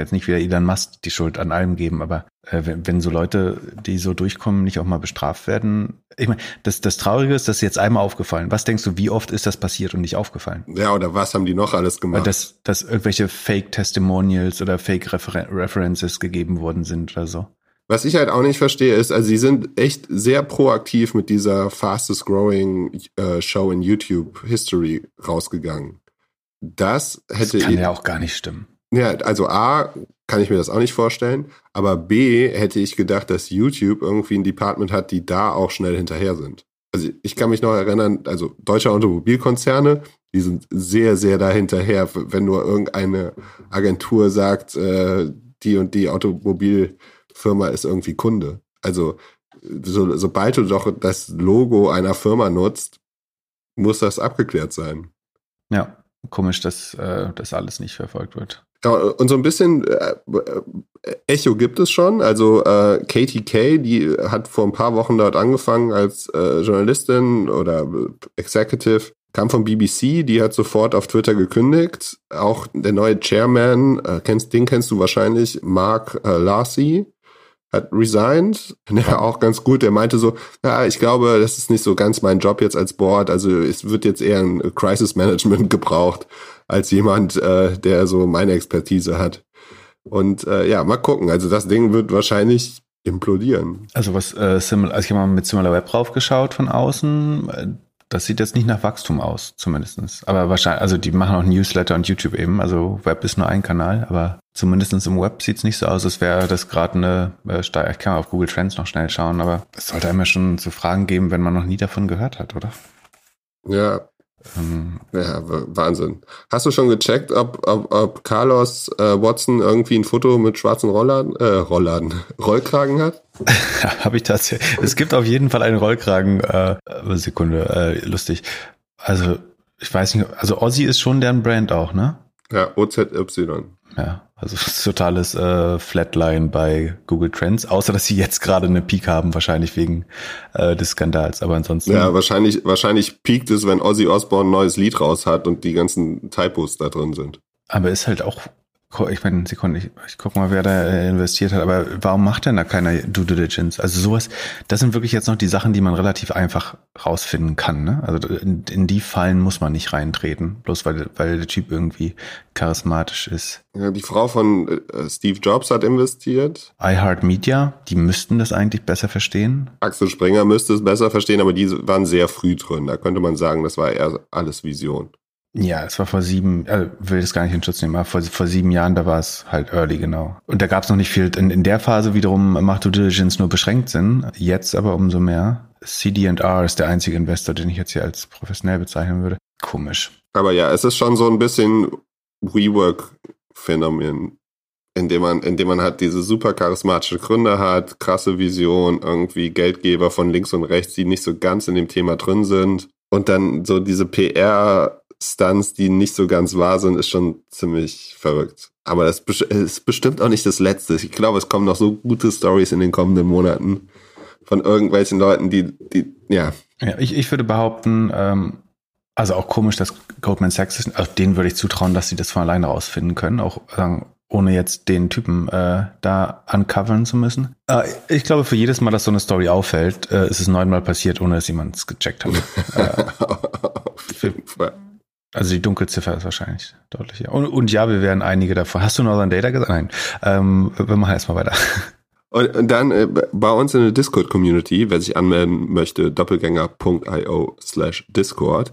jetzt 0.00 0.12
nicht 0.12 0.26
wieder 0.26 0.38
Elon 0.38 0.64
Musk 0.64 1.02
die 1.02 1.10
Schuld 1.10 1.38
an 1.38 1.52
allem 1.52 1.76
geben, 1.76 2.02
aber 2.02 2.26
äh, 2.46 2.62
wenn, 2.64 2.86
wenn 2.86 3.00
so 3.00 3.10
Leute, 3.10 3.60
die 3.86 3.98
so 3.98 4.14
durchkommen, 4.14 4.64
nicht 4.64 4.78
auch 4.78 4.84
mal 4.84 4.98
bestraft 4.98 5.46
werden. 5.46 6.02
Ich 6.16 6.28
meine, 6.28 6.40
das, 6.62 6.80
das 6.80 6.96
Traurige 6.96 7.34
ist, 7.34 7.48
das 7.48 7.56
ist 7.56 7.62
jetzt 7.62 7.78
einmal 7.78 8.02
aufgefallen. 8.02 8.50
Was 8.50 8.64
denkst 8.64 8.82
du, 8.84 8.96
wie 8.96 9.10
oft 9.10 9.30
ist 9.30 9.46
das 9.46 9.56
passiert 9.56 9.94
und 9.94 10.00
nicht 10.00 10.16
aufgefallen? 10.16 10.64
Ja, 10.74 10.92
oder 10.94 11.14
was 11.14 11.34
haben 11.34 11.46
die 11.46 11.54
noch 11.54 11.74
alles 11.74 12.00
gemacht? 12.00 12.26
Dass, 12.26 12.60
dass 12.62 12.82
irgendwelche 12.82 13.28
Fake-Testimonials 13.28 14.60
oder 14.62 14.78
Fake-References 14.78 16.20
gegeben 16.20 16.60
worden 16.60 16.84
sind 16.84 17.16
oder 17.16 17.26
so. 17.26 17.46
Was 17.90 18.04
ich 18.04 18.14
halt 18.14 18.28
auch 18.28 18.42
nicht 18.42 18.58
verstehe, 18.58 18.94
ist, 18.94 19.10
also 19.10 19.26
sie 19.26 19.36
sind 19.36 19.70
echt 19.76 20.06
sehr 20.08 20.44
proaktiv 20.44 21.12
mit 21.12 21.28
dieser 21.28 21.70
fastest 21.70 22.24
growing 22.24 23.00
äh, 23.16 23.42
Show 23.42 23.72
in 23.72 23.82
YouTube 23.82 24.44
History 24.46 25.08
rausgegangen. 25.26 26.00
Das 26.60 27.24
hätte. 27.28 27.58
Das 27.58 27.66
kann 27.66 27.78
ja 27.78 27.90
auch 27.90 28.04
gar 28.04 28.20
nicht 28.20 28.36
stimmen. 28.36 28.68
Ja, 28.92 29.10
also 29.10 29.48
A, 29.48 29.94
kann 30.26 30.40
ich 30.40 30.50
mir 30.50 30.56
das 30.56 30.70
auch 30.70 30.78
nicht 30.78 30.92
vorstellen, 30.92 31.50
aber 31.72 31.96
B, 31.96 32.48
hätte 32.48 32.80
ich 32.80 32.96
gedacht, 32.96 33.30
dass 33.30 33.50
YouTube 33.50 34.02
irgendwie 34.02 34.36
ein 34.36 34.44
Department 34.44 34.92
hat, 34.92 35.10
die 35.10 35.24
da 35.24 35.52
auch 35.52 35.70
schnell 35.70 35.96
hinterher 35.96 36.34
sind. 36.34 36.66
Also 36.92 37.08
ich 37.22 37.36
kann 37.36 37.50
mich 37.50 37.62
noch 37.62 37.72
erinnern, 37.72 38.20
also 38.26 38.54
deutsche 38.58 38.90
Automobilkonzerne, 38.90 40.02
die 40.34 40.40
sind 40.40 40.66
sehr, 40.70 41.16
sehr 41.16 41.38
da 41.38 41.50
hinterher, 41.50 42.08
wenn 42.14 42.44
nur 42.44 42.64
irgendeine 42.64 43.32
Agentur 43.70 44.30
sagt, 44.30 44.76
äh, 44.76 45.32
die 45.62 45.76
und 45.76 45.94
die 45.94 46.08
Automobilfirma 46.08 47.68
ist 47.68 47.84
irgendwie 47.84 48.14
Kunde. 48.14 48.60
Also 48.82 49.18
so, 49.62 50.16
sobald 50.16 50.56
du 50.56 50.64
doch 50.64 50.90
das 50.98 51.28
Logo 51.28 51.90
einer 51.90 52.14
Firma 52.14 52.50
nutzt, 52.50 53.00
muss 53.76 53.98
das 53.98 54.18
abgeklärt 54.18 54.72
sein. 54.72 55.10
Ja, 55.70 55.96
komisch, 56.30 56.60
dass 56.60 56.94
äh, 56.94 57.32
das 57.34 57.52
alles 57.52 57.78
nicht 57.78 57.94
verfolgt 57.94 58.36
wird. 58.36 58.64
Ja, 58.84 58.92
und 58.92 59.28
so 59.28 59.34
ein 59.34 59.42
bisschen 59.42 59.86
äh, 59.86 60.14
äh, 61.02 61.14
Echo 61.26 61.54
gibt 61.54 61.78
es 61.78 61.90
schon. 61.90 62.22
Also 62.22 62.64
äh, 62.64 63.04
KTK, 63.06 63.78
die 63.78 64.16
hat 64.18 64.48
vor 64.48 64.64
ein 64.64 64.72
paar 64.72 64.94
Wochen 64.94 65.18
dort 65.18 65.36
angefangen 65.36 65.92
als 65.92 66.28
äh, 66.30 66.60
Journalistin 66.60 67.48
oder 67.48 67.86
Executive, 68.36 69.12
kam 69.32 69.50
vom 69.50 69.64
BBC, 69.64 70.24
die 70.24 70.42
hat 70.42 70.54
sofort 70.54 70.94
auf 70.94 71.06
Twitter 71.06 71.34
gekündigt. 71.34 72.18
Auch 72.30 72.66
der 72.72 72.92
neue 72.92 73.20
Chairman, 73.20 74.00
äh, 74.00 74.20
kennst, 74.24 74.52
den 74.52 74.66
kennst 74.66 74.90
du 74.90 74.98
wahrscheinlich, 74.98 75.60
Mark 75.62 76.20
äh, 76.24 76.36
Larcy, 76.36 77.06
hat 77.72 77.88
resigned. 77.92 78.76
Ja, 78.90 79.20
auch 79.20 79.40
ganz 79.40 79.62
gut. 79.64 79.82
Der 79.82 79.90
meinte 79.90 80.18
so, 80.18 80.34
ja, 80.64 80.84
ich 80.86 80.98
glaube, 80.98 81.38
das 81.40 81.58
ist 81.58 81.70
nicht 81.70 81.82
so 81.82 81.94
ganz 81.94 82.22
mein 82.22 82.38
Job 82.38 82.60
jetzt 82.60 82.76
als 82.76 82.92
Board. 82.92 83.30
Also 83.30 83.50
es 83.60 83.88
wird 83.88 84.04
jetzt 84.04 84.22
eher 84.22 84.40
ein 84.40 84.74
Crisis 84.74 85.16
Management 85.16 85.70
gebraucht 85.70 86.26
als 86.68 86.90
jemand, 86.90 87.36
äh, 87.36 87.78
der 87.78 88.06
so 88.06 88.26
meine 88.26 88.52
Expertise 88.52 89.18
hat. 89.18 89.44
Und 90.02 90.46
äh, 90.46 90.66
ja, 90.66 90.82
mal 90.84 90.96
gucken. 90.96 91.30
Also 91.30 91.48
das 91.48 91.68
Ding 91.68 91.92
wird 91.92 92.12
wahrscheinlich 92.12 92.82
implodieren. 93.04 93.86
Also 93.94 94.14
was 94.14 94.36
äh, 94.36 94.60
Similar, 94.60 94.94
also 94.94 95.06
ich 95.06 95.10
habe 95.10 95.26
mal 95.26 95.32
mit 95.32 95.46
Similar 95.46 95.72
Web 95.72 95.86
draufgeschaut 95.86 96.54
von 96.54 96.68
außen. 96.68 97.78
Das 98.10 98.26
sieht 98.26 98.40
jetzt 98.40 98.56
nicht 98.56 98.66
nach 98.66 98.82
Wachstum 98.82 99.20
aus, 99.20 99.54
zumindestens. 99.56 100.24
Aber 100.24 100.50
wahrscheinlich, 100.50 100.82
also 100.82 100.98
die 100.98 101.12
machen 101.12 101.36
auch 101.36 101.44
Newsletter 101.44 101.94
und 101.94 102.08
YouTube 102.08 102.34
eben. 102.34 102.60
Also 102.60 102.98
Web 103.04 103.22
ist 103.22 103.38
nur 103.38 103.48
ein 103.48 103.62
Kanal, 103.62 104.04
aber 104.08 104.40
zumindestens 104.52 105.06
im 105.06 105.20
Web 105.20 105.40
sieht 105.42 105.58
es 105.58 105.64
nicht 105.64 105.78
so 105.78 105.86
aus, 105.86 106.04
als 106.04 106.20
wäre 106.20 106.48
das 106.48 106.68
gerade 106.68 106.94
eine 106.94 107.32
äh, 107.48 107.60
Ich 107.60 107.98
kann 107.98 108.16
auf 108.16 108.30
Google 108.30 108.48
Trends 108.48 108.76
noch 108.76 108.88
schnell 108.88 109.08
schauen, 109.10 109.40
aber 109.40 109.64
es 109.76 109.86
sollte 109.86 110.08
einem 110.08 110.18
ja 110.18 110.24
schon 110.24 110.58
zu 110.58 110.72
Fragen 110.72 111.06
geben, 111.06 111.30
wenn 111.30 111.40
man 111.40 111.54
noch 111.54 111.64
nie 111.64 111.76
davon 111.76 112.08
gehört 112.08 112.40
hat, 112.40 112.56
oder? 112.56 112.72
Ja, 113.64 114.09
ähm, 114.56 115.00
ja, 115.12 115.42
Wahnsinn. 115.44 116.22
Hast 116.50 116.66
du 116.66 116.70
schon 116.70 116.88
gecheckt, 116.88 117.32
ob, 117.32 117.66
ob, 117.66 117.92
ob 117.92 118.24
Carlos 118.24 118.88
äh, 118.98 119.20
Watson 119.20 119.60
irgendwie 119.60 119.98
ein 119.98 120.04
Foto 120.04 120.38
mit 120.38 120.58
schwarzen 120.58 120.90
Rollladen, 120.90 121.36
äh, 121.36 121.44
Rollladen, 121.44 122.14
Rollkragen 122.38 123.00
hat? 123.00 123.22
Habe 124.04 124.16
ich 124.16 124.22
tatsächlich. 124.22 124.78
Es 124.82 124.96
gibt 124.96 125.14
auf 125.14 125.24
jeden 125.24 125.50
Fall 125.50 125.62
einen 125.62 125.76
Rollkragen. 125.76 126.40
Äh, 126.40 126.76
Sekunde, 127.16 127.68
äh, 127.68 128.06
lustig. 128.06 128.42
Also 128.96 129.38
ich 129.78 129.92
weiß 129.92 130.14
nicht, 130.14 130.26
also 130.36 130.60
Ozzy 130.60 130.84
ist 130.84 131.00
schon 131.00 131.20
deren 131.20 131.42
Brand 131.42 131.72
auch, 131.72 131.92
ne? 131.92 132.18
Ja, 132.52 132.70
OZY. 132.76 133.64
Ja, 133.96 134.22
also 134.40 134.56
totales 134.84 135.34
äh, 135.34 135.78
Flatline 135.78 136.48
bei 136.48 136.96
Google 137.06 137.30
Trends, 137.30 137.66
außer 137.66 137.92
dass 137.92 138.06
sie 138.06 138.16
jetzt 138.16 138.40
gerade 138.40 138.66
eine 138.66 138.82
Peak 138.82 139.06
haben, 139.06 139.34
wahrscheinlich 139.34 139.76
wegen 139.76 140.06
äh, 140.54 140.74
des 140.74 140.90
Skandals. 140.90 141.42
Aber 141.42 141.54
ansonsten. 141.54 141.92
Ja, 141.92 142.12
wahrscheinlich, 142.14 142.64
wahrscheinlich 142.64 143.22
peakt 143.22 143.50
es, 143.50 143.66
wenn 143.66 143.80
Ozzy 143.80 144.06
Osbourne 144.06 144.48
ein 144.48 144.52
neues 144.52 144.76
Lied 144.76 145.00
raus 145.00 145.26
hat 145.26 145.46
und 145.46 145.64
die 145.64 145.72
ganzen 145.72 146.30
Typos 146.30 146.76
da 146.76 146.88
drin 146.88 147.12
sind. 147.12 147.40
Aber 147.68 147.90
ist 147.90 148.06
halt 148.06 148.22
auch 148.22 148.40
ich 149.10 149.22
meine, 149.22 149.46
Sekunde, 149.46 149.78
ich, 149.78 149.90
ich 150.08 150.18
guck 150.18 150.34
mal, 150.34 150.50
wer 150.50 150.62
da 150.64 150.82
äh, 150.82 151.08
investiert 151.08 151.52
hat, 151.52 151.62
aber 151.62 151.86
warum 152.02 152.24
macht 152.24 152.46
denn 152.46 152.56
da 152.56 152.64
keiner 152.64 152.94
Due 152.98 153.24
Diligence? 153.24 153.78
Also 153.78 154.00
sowas, 154.00 154.28
das 154.66 154.80
sind 154.80 154.94
wirklich 154.94 155.12
jetzt 155.12 155.28
noch 155.28 155.36
die 155.36 155.46
Sachen, 155.46 155.72
die 155.72 155.80
man 155.80 155.94
relativ 155.94 156.32
einfach 156.32 156.76
rausfinden 157.04 157.54
kann. 157.54 157.84
Ne? 157.84 158.02
Also 158.04 158.28
in, 158.28 158.64
in 158.68 158.86
die 158.88 159.00
Fallen 159.00 159.40
muss 159.40 159.60
man 159.60 159.72
nicht 159.72 159.92
reintreten, 159.92 160.56
bloß 160.62 160.84
weil, 160.86 161.08
weil 161.14 161.38
der 161.38 161.46
Typ 161.46 161.70
irgendwie 161.70 162.16
charismatisch 162.54 163.28
ist. 163.28 163.62
Ja, 163.76 163.92
die 163.92 164.02
Frau 164.02 164.26
von 164.26 164.66
äh, 164.68 165.08
Steve 165.08 165.38
Jobs 165.38 165.70
hat 165.70 165.84
investiert. 165.84 166.74
iHeartMedia, 166.80 167.74
die 167.88 167.94
müssten 167.94 168.40
das 168.40 168.52
eigentlich 168.52 168.82
besser 168.82 169.08
verstehen. 169.08 169.70
Axel 169.78 170.08
Springer 170.08 170.44
müsste 170.44 170.74
es 170.74 170.84
besser 170.84 171.12
verstehen, 171.12 171.40
aber 171.40 171.52
die 171.52 171.70
waren 171.86 172.06
sehr 172.06 172.26
früh 172.26 172.56
drin. 172.56 172.88
Da 172.88 172.96
könnte 172.96 173.20
man 173.20 173.36
sagen, 173.36 173.62
das 173.62 173.78
war 173.78 173.92
eher 173.92 174.18
alles 174.32 174.64
Vision. 174.64 175.10
Ja, 175.52 175.84
es 175.84 175.98
war 175.98 176.06
vor 176.06 176.22
sieben, 176.22 176.66
äh, 176.66 176.90
will 177.00 177.20
das 177.20 177.32
gar 177.32 177.42
nicht 177.44 177.54
in 177.54 177.62
Schutz 177.62 177.82
nehmen, 177.82 177.96
aber 177.96 178.04
vor, 178.04 178.22
vor 178.22 178.46
sieben 178.46 178.70
Jahren, 178.70 178.94
da 178.94 179.04
war 179.04 179.18
es 179.18 179.44
halt 179.50 179.72
early, 179.72 179.98
genau. 179.98 180.36
Und 180.46 180.62
da 180.62 180.68
gab 180.68 180.84
es 180.84 180.88
noch 180.88 180.96
nicht 180.96 181.10
viel. 181.10 181.30
In, 181.36 181.50
in 181.50 181.64
der 181.64 181.80
Phase 181.80 182.14
wiederum 182.14 182.52
macht 182.64 182.84
Due 182.84 182.92
Diligence 182.92 183.38
nur 183.40 183.48
beschränkt 183.48 183.88
Sinn, 183.88 184.26
jetzt 184.36 184.76
aber 184.76 184.94
umso 184.94 185.18
mehr. 185.18 185.68
CD&R 185.82 186.64
ist 186.64 186.78
der 186.78 186.88
einzige 186.88 187.16
Investor, 187.16 187.54
den 187.54 187.68
ich 187.68 187.76
jetzt 187.76 187.92
hier 187.92 188.02
als 188.02 188.26
professionell 188.26 188.78
bezeichnen 188.78 189.22
würde. 189.22 189.38
Komisch. 189.60 190.12
Aber 190.34 190.52
ja, 190.52 190.70
es 190.72 190.84
ist 190.84 190.96
schon 190.96 191.16
so 191.16 191.28
ein 191.28 191.38
bisschen 191.38 191.90
WeWork-Phänomen, 192.42 194.38
indem 194.94 195.22
man, 195.22 195.42
indem 195.42 195.68
man 195.68 195.80
halt 195.80 196.00
diese 196.00 196.22
super 196.22 196.52
charismatische 196.52 197.18
Gründer 197.18 197.58
hat, 197.58 197.98
krasse 197.98 198.38
Vision, 198.38 199.00
irgendwie 199.02 199.50
Geldgeber 199.50 200.12
von 200.12 200.30
links 200.30 200.52
und 200.52 200.62
rechts, 200.64 200.94
die 200.94 201.04
nicht 201.04 201.24
so 201.24 201.36
ganz 201.36 201.66
in 201.66 201.74
dem 201.74 201.88
Thema 201.88 202.16
drin 202.16 202.44
sind. 202.44 202.88
Und 203.12 203.28
dann 203.28 203.64
so 203.64 203.80
diese 203.80 204.06
PR 204.06 204.99
Stunts, 205.22 205.74
die 205.74 205.88
nicht 205.88 206.14
so 206.14 206.26
ganz 206.26 206.56
wahr 206.56 206.78
sind, 206.78 206.98
ist 206.98 207.08
schon 207.08 207.42
ziemlich 207.50 208.14
verrückt. 208.18 208.70
Aber 208.84 209.04
das 209.04 209.20
ist 209.20 209.84
bestimmt 209.84 210.20
auch 210.20 210.28
nicht 210.28 210.46
das 210.46 210.58
Letzte. 210.58 210.94
Ich 210.94 211.10
glaube, 211.10 211.38
es 211.38 211.48
kommen 211.48 211.66
noch 211.66 211.76
so 211.76 211.92
gute 211.92 212.32
Stories 212.32 212.72
in 212.72 212.80
den 212.80 212.92
kommenden 212.92 213.26
Monaten 213.26 213.88
von 214.44 214.60
irgendwelchen 214.60 215.18
Leuten, 215.18 215.50
die, 215.50 215.78
die, 215.92 216.14
ja. 216.28 216.52
Ja, 216.80 216.98
ich, 216.98 217.14
ich 217.16 217.30
würde 217.30 217.44
behaupten, 217.44 218.10
ähm, 218.12 218.54
also 219.14 219.34
auch 219.34 219.48
komisch, 219.48 219.76
dass 219.76 219.94
Goldman 220.22 220.50
Sachs 220.50 220.80
ist, 220.80 220.96
also 220.96 221.10
denen 221.12 221.36
würde 221.36 221.48
ich 221.48 221.56
zutrauen, 221.56 221.94
dass 221.94 222.08
sie 222.08 222.16
das 222.16 222.30
von 222.30 222.42
alleine 222.42 222.66
rausfinden 222.66 223.14
können, 223.14 223.38
auch 223.38 223.60
sagen, 223.68 224.06
ohne 224.28 224.54
jetzt 224.54 224.88
den 224.88 225.10
Typen 225.10 225.48
äh, 225.48 225.86
da 226.00 226.44
uncovern 226.50 227.04
zu 227.04 227.16
müssen. 227.16 227.54
Äh, 227.68 227.82
ich 228.08 228.24
glaube, 228.24 228.44
für 228.44 228.56
jedes 228.56 228.80
Mal, 228.80 228.90
dass 228.90 229.04
so 229.04 229.10
eine 229.10 229.20
Story 229.20 229.48
auffällt, 229.48 230.10
äh, 230.10 230.28
ist 230.28 230.40
es 230.40 230.48
neunmal 230.48 230.80
passiert, 230.80 231.20
ohne 231.20 231.34
dass 231.34 231.48
jemand 231.48 231.76
es 231.76 231.86
gecheckt 231.86 232.24
hat. 232.24 232.32
äh, 232.76 233.04
Auf 233.20 234.22
jeden 234.22 234.46
Fall. 234.46 234.72
Also 235.32 235.54
die 235.54 235.62
Dunkelziffer 235.62 236.16
ist 236.16 236.24
wahrscheinlich 236.24 236.74
deutlicher. 236.90 237.32
Und, 237.32 237.46
und 237.46 237.70
ja, 237.70 237.88
wir 237.88 238.02
werden 238.02 238.22
einige 238.22 238.54
davon. 238.54 238.82
Hast 238.82 238.98
du 238.98 239.02
Northern 239.02 239.30
Data 239.30 239.50
gesagt? 239.50 239.70
Nein. 239.70 239.90
Ähm, 240.22 240.72
wir 240.76 240.96
machen 240.96 241.12
erstmal 241.12 241.44
weiter. 241.44 241.52
Und, 242.32 242.54
und 242.56 242.70
dann 242.70 242.92
äh, 242.92 243.08
bei 243.32 243.50
uns 243.50 243.74
in 243.74 243.80
der 243.80 243.90
Discord-Community, 243.90 244.88
wer 244.88 245.00
sich 245.00 245.16
anmelden 245.16 245.72
möchte, 245.72 246.12
doppelgänger.io 246.12 247.56
slash 247.60 248.06
Discord, 248.08 248.72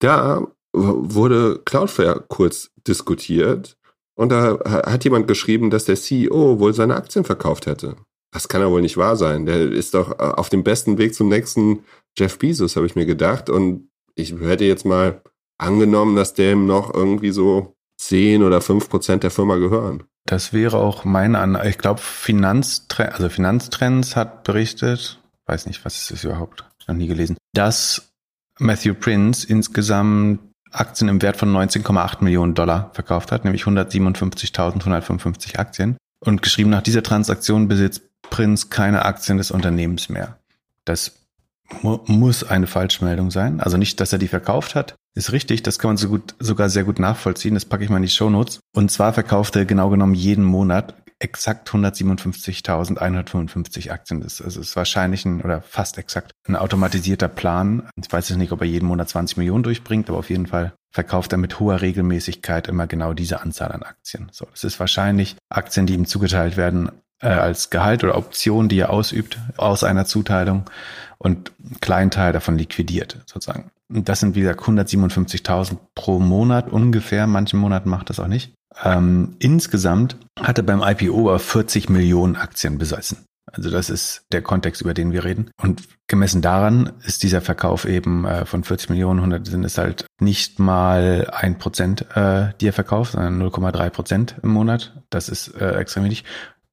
da 0.00 0.44
wurde 0.72 1.60
Cloudflare 1.64 2.24
kurz 2.26 2.72
diskutiert 2.86 3.76
und 4.16 4.30
da 4.30 4.58
hat 4.64 5.04
jemand 5.04 5.28
geschrieben, 5.28 5.70
dass 5.70 5.84
der 5.84 5.96
CEO 5.96 6.58
wohl 6.58 6.74
seine 6.74 6.96
Aktien 6.96 7.24
verkauft 7.24 7.66
hätte. 7.66 7.96
Das 8.32 8.48
kann 8.48 8.60
ja 8.60 8.70
wohl 8.70 8.82
nicht 8.82 8.96
wahr 8.96 9.16
sein. 9.16 9.46
Der 9.46 9.70
ist 9.70 9.94
doch 9.94 10.18
äh, 10.18 10.22
auf 10.22 10.48
dem 10.48 10.64
besten 10.64 10.98
Weg 10.98 11.14
zum 11.14 11.28
nächsten 11.28 11.84
Jeff 12.18 12.38
Bezos, 12.38 12.76
habe 12.76 12.86
ich 12.86 12.96
mir 12.96 13.06
gedacht. 13.06 13.48
Und 13.48 13.88
ich 14.14 14.34
hätte 14.40 14.64
jetzt 14.64 14.84
mal 14.84 15.22
angenommen, 15.58 16.16
dass 16.16 16.34
dem 16.34 16.66
noch 16.66 16.92
irgendwie 16.92 17.30
so 17.30 17.74
10 17.98 18.42
oder 18.42 18.60
5 18.60 18.88
Prozent 18.88 19.22
der 19.22 19.30
Firma 19.30 19.56
gehören. 19.56 20.04
Das 20.26 20.52
wäre 20.52 20.78
auch 20.78 21.04
meine 21.04 21.38
Annahme. 21.38 21.68
Ich 21.68 21.78
glaube, 21.78 22.00
Finanztrends, 22.00 23.14
also 23.14 23.28
Finanztrends 23.28 24.16
hat 24.16 24.44
berichtet, 24.44 25.22
weiß 25.46 25.66
nicht, 25.66 25.84
was 25.84 25.96
ist 25.96 26.10
das 26.10 26.24
überhaupt? 26.24 26.64
Ich 26.80 26.88
noch 26.88 26.96
nie 26.96 27.06
gelesen, 27.06 27.36
dass 27.54 28.12
Matthew 28.58 28.94
Prince 28.94 29.46
insgesamt 29.46 30.40
Aktien 30.72 31.08
im 31.08 31.22
Wert 31.22 31.36
von 31.36 31.52
19,8 31.52 32.24
Millionen 32.24 32.54
Dollar 32.54 32.90
verkauft 32.92 33.30
hat, 33.32 33.44
nämlich 33.44 33.62
157.155 33.62 35.58
Aktien. 35.58 35.96
Und 36.20 36.42
geschrieben, 36.42 36.70
nach 36.70 36.82
dieser 36.82 37.02
Transaktion 37.02 37.68
besitzt 37.68 38.02
Prince 38.30 38.68
keine 38.68 39.04
Aktien 39.04 39.38
des 39.38 39.50
Unternehmens 39.50 40.08
mehr. 40.08 40.38
Das 40.84 41.20
mu 41.82 41.98
muss 42.06 42.44
eine 42.44 42.66
Falschmeldung 42.66 43.30
sein. 43.30 43.60
Also 43.60 43.76
nicht, 43.76 44.00
dass 44.00 44.12
er 44.12 44.18
die 44.18 44.28
verkauft 44.28 44.74
hat, 44.74 44.96
ist 45.16 45.32
richtig. 45.32 45.62
Das 45.62 45.78
kann 45.78 45.90
man 45.90 45.96
so 45.96 46.08
gut, 46.08 46.34
sogar 46.38 46.68
sehr 46.68 46.84
gut 46.84 46.98
nachvollziehen. 46.98 47.54
Das 47.54 47.64
packe 47.64 47.82
ich 47.82 47.90
mal 47.90 47.96
in 47.96 48.02
die 48.02 48.08
Show 48.08 48.30
Notes. 48.30 48.60
Und 48.74 48.90
zwar 48.90 49.12
verkauft 49.12 49.56
er 49.56 49.64
genau 49.64 49.90
genommen 49.90 50.14
jeden 50.14 50.44
Monat 50.44 50.94
exakt 51.18 51.70
157.155 51.70 53.90
Aktien. 53.90 54.20
Das 54.20 54.42
also 54.42 54.60
ist 54.60 54.76
wahrscheinlich 54.76 55.24
ein, 55.24 55.40
oder 55.40 55.62
fast 55.62 55.96
exakt 55.96 56.32
ein 56.46 56.56
automatisierter 56.56 57.28
Plan. 57.28 57.88
Ich 57.96 58.12
weiß 58.12 58.28
jetzt 58.28 58.36
nicht, 58.36 58.52
ob 58.52 58.60
er 58.60 58.66
jeden 58.66 58.86
Monat 58.86 59.08
20 59.08 59.38
Millionen 59.38 59.62
durchbringt, 59.62 60.10
aber 60.10 60.18
auf 60.18 60.28
jeden 60.28 60.46
Fall 60.46 60.74
verkauft 60.90 61.32
er 61.32 61.38
mit 61.38 61.58
hoher 61.58 61.80
Regelmäßigkeit 61.80 62.68
immer 62.68 62.86
genau 62.86 63.14
diese 63.14 63.40
Anzahl 63.40 63.72
an 63.72 63.82
Aktien. 63.82 64.28
So, 64.32 64.46
das 64.50 64.64
ist 64.64 64.78
wahrscheinlich 64.78 65.36
Aktien, 65.48 65.86
die 65.86 65.94
ihm 65.94 66.04
zugeteilt 66.04 66.58
werden 66.58 66.90
äh, 67.20 67.28
als 67.28 67.70
Gehalt 67.70 68.04
oder 68.04 68.16
Option, 68.16 68.68
die 68.68 68.80
er 68.80 68.90
ausübt 68.90 69.38
aus 69.56 69.84
einer 69.84 70.04
Zuteilung 70.04 70.68
und 71.18 71.52
einen 71.64 71.80
kleinen 71.80 72.10
Teil 72.10 72.34
davon 72.34 72.58
liquidiert 72.58 73.22
sozusagen. 73.26 73.70
Das 73.88 74.20
sind 74.20 74.34
wie 74.34 74.40
gesagt 74.40 74.60
157.000 74.60 75.76
pro 75.94 76.18
Monat 76.18 76.70
ungefähr. 76.70 77.26
Manchen 77.26 77.60
Monaten 77.60 77.88
macht 77.88 78.10
das 78.10 78.20
auch 78.20 78.26
nicht. 78.26 78.52
Ähm, 78.82 79.36
insgesamt 79.38 80.16
hat 80.38 80.58
er 80.58 80.64
beim 80.64 80.82
IPO 80.82 81.28
aber 81.28 81.38
40 81.38 81.88
Millionen 81.88 82.36
Aktien 82.36 82.78
besessen. 82.78 83.26
Also 83.52 83.70
das 83.70 83.90
ist 83.90 84.26
der 84.32 84.42
Kontext, 84.42 84.82
über 84.82 84.92
den 84.92 85.12
wir 85.12 85.24
reden. 85.24 85.50
Und 85.62 85.84
gemessen 86.08 86.42
daran 86.42 86.92
ist 87.06 87.22
dieser 87.22 87.40
Verkauf 87.40 87.84
eben 87.84 88.24
äh, 88.24 88.44
von 88.44 88.64
40 88.64 88.90
Millionen, 88.90 89.20
100 89.20 89.46
sind 89.46 89.64
es 89.64 89.78
halt 89.78 90.06
nicht 90.20 90.58
mal 90.58 91.30
ein 91.32 91.58
Prozent, 91.58 92.06
äh, 92.16 92.48
die 92.60 92.68
er 92.68 92.72
verkauft, 92.72 93.12
sondern 93.12 93.40
0,3 93.40 93.90
Prozent 93.90 94.34
im 94.42 94.50
Monat. 94.50 95.00
Das 95.10 95.28
ist 95.28 95.48
äh, 95.60 95.76
extrem 95.76 96.04
wenig. 96.04 96.24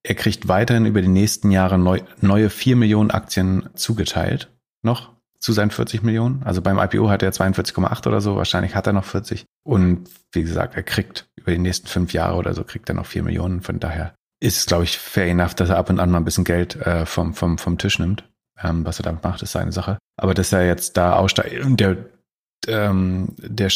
Er 0.01 0.15
kriegt 0.15 0.47
weiterhin 0.47 0.85
über 0.85 1.01
die 1.01 1.07
nächsten 1.07 1.51
Jahre 1.51 1.77
neu, 1.77 2.01
neue 2.19 2.49
4 2.49 2.75
Millionen 2.75 3.11
Aktien 3.11 3.69
zugeteilt. 3.75 4.49
Noch 4.81 5.13
zu 5.43 5.51
seinen 5.51 5.71
40 5.71 6.03
Millionen. 6.03 6.41
Also 6.43 6.61
beim 6.61 6.79
IPO 6.79 7.09
hat 7.09 7.21
er 7.21 7.31
42,8 7.31 8.07
oder 8.07 8.21
so, 8.21 8.37
wahrscheinlich 8.37 8.75
hat 8.75 8.87
er 8.87 8.93
noch 8.93 9.03
40. 9.03 9.45
Und 9.63 10.09
wie 10.31 10.41
gesagt, 10.41 10.75
er 10.75 10.83
kriegt 10.83 11.27
über 11.35 11.51
die 11.51 11.57
nächsten 11.57 11.87
fünf 11.87 12.13
Jahre 12.13 12.37
oder 12.37 12.53
so, 12.53 12.63
kriegt 12.63 12.87
er 12.87 12.95
noch 12.95 13.05
4 13.05 13.23
Millionen. 13.23 13.61
Von 13.61 13.81
daher 13.81 14.15
ist 14.39 14.57
es, 14.57 14.65
glaube 14.65 14.85
ich, 14.85 14.97
fair 14.97 15.27
enough, 15.27 15.53
dass 15.53 15.69
er 15.69 15.77
ab 15.77 15.89
und 15.89 15.99
an 15.99 16.11
mal 16.11 16.19
ein 16.19 16.23
bisschen 16.23 16.45
Geld 16.45 16.77
äh, 16.77 17.05
vom, 17.05 17.33
vom, 17.33 17.57
vom 17.57 17.77
Tisch 17.77 17.99
nimmt. 17.99 18.23
Ähm, 18.57 18.85
was 18.85 18.99
er 18.99 19.03
damit 19.03 19.23
macht, 19.23 19.41
ist 19.41 19.51
seine 19.51 19.73
Sache. 19.73 19.97
Aber 20.15 20.33
dass 20.33 20.53
er 20.53 20.65
jetzt 20.65 20.95
da 20.95 21.15
aussteigt, 21.15 21.61
der, 21.77 21.97
ähm, 22.67 23.35
der 23.37 23.69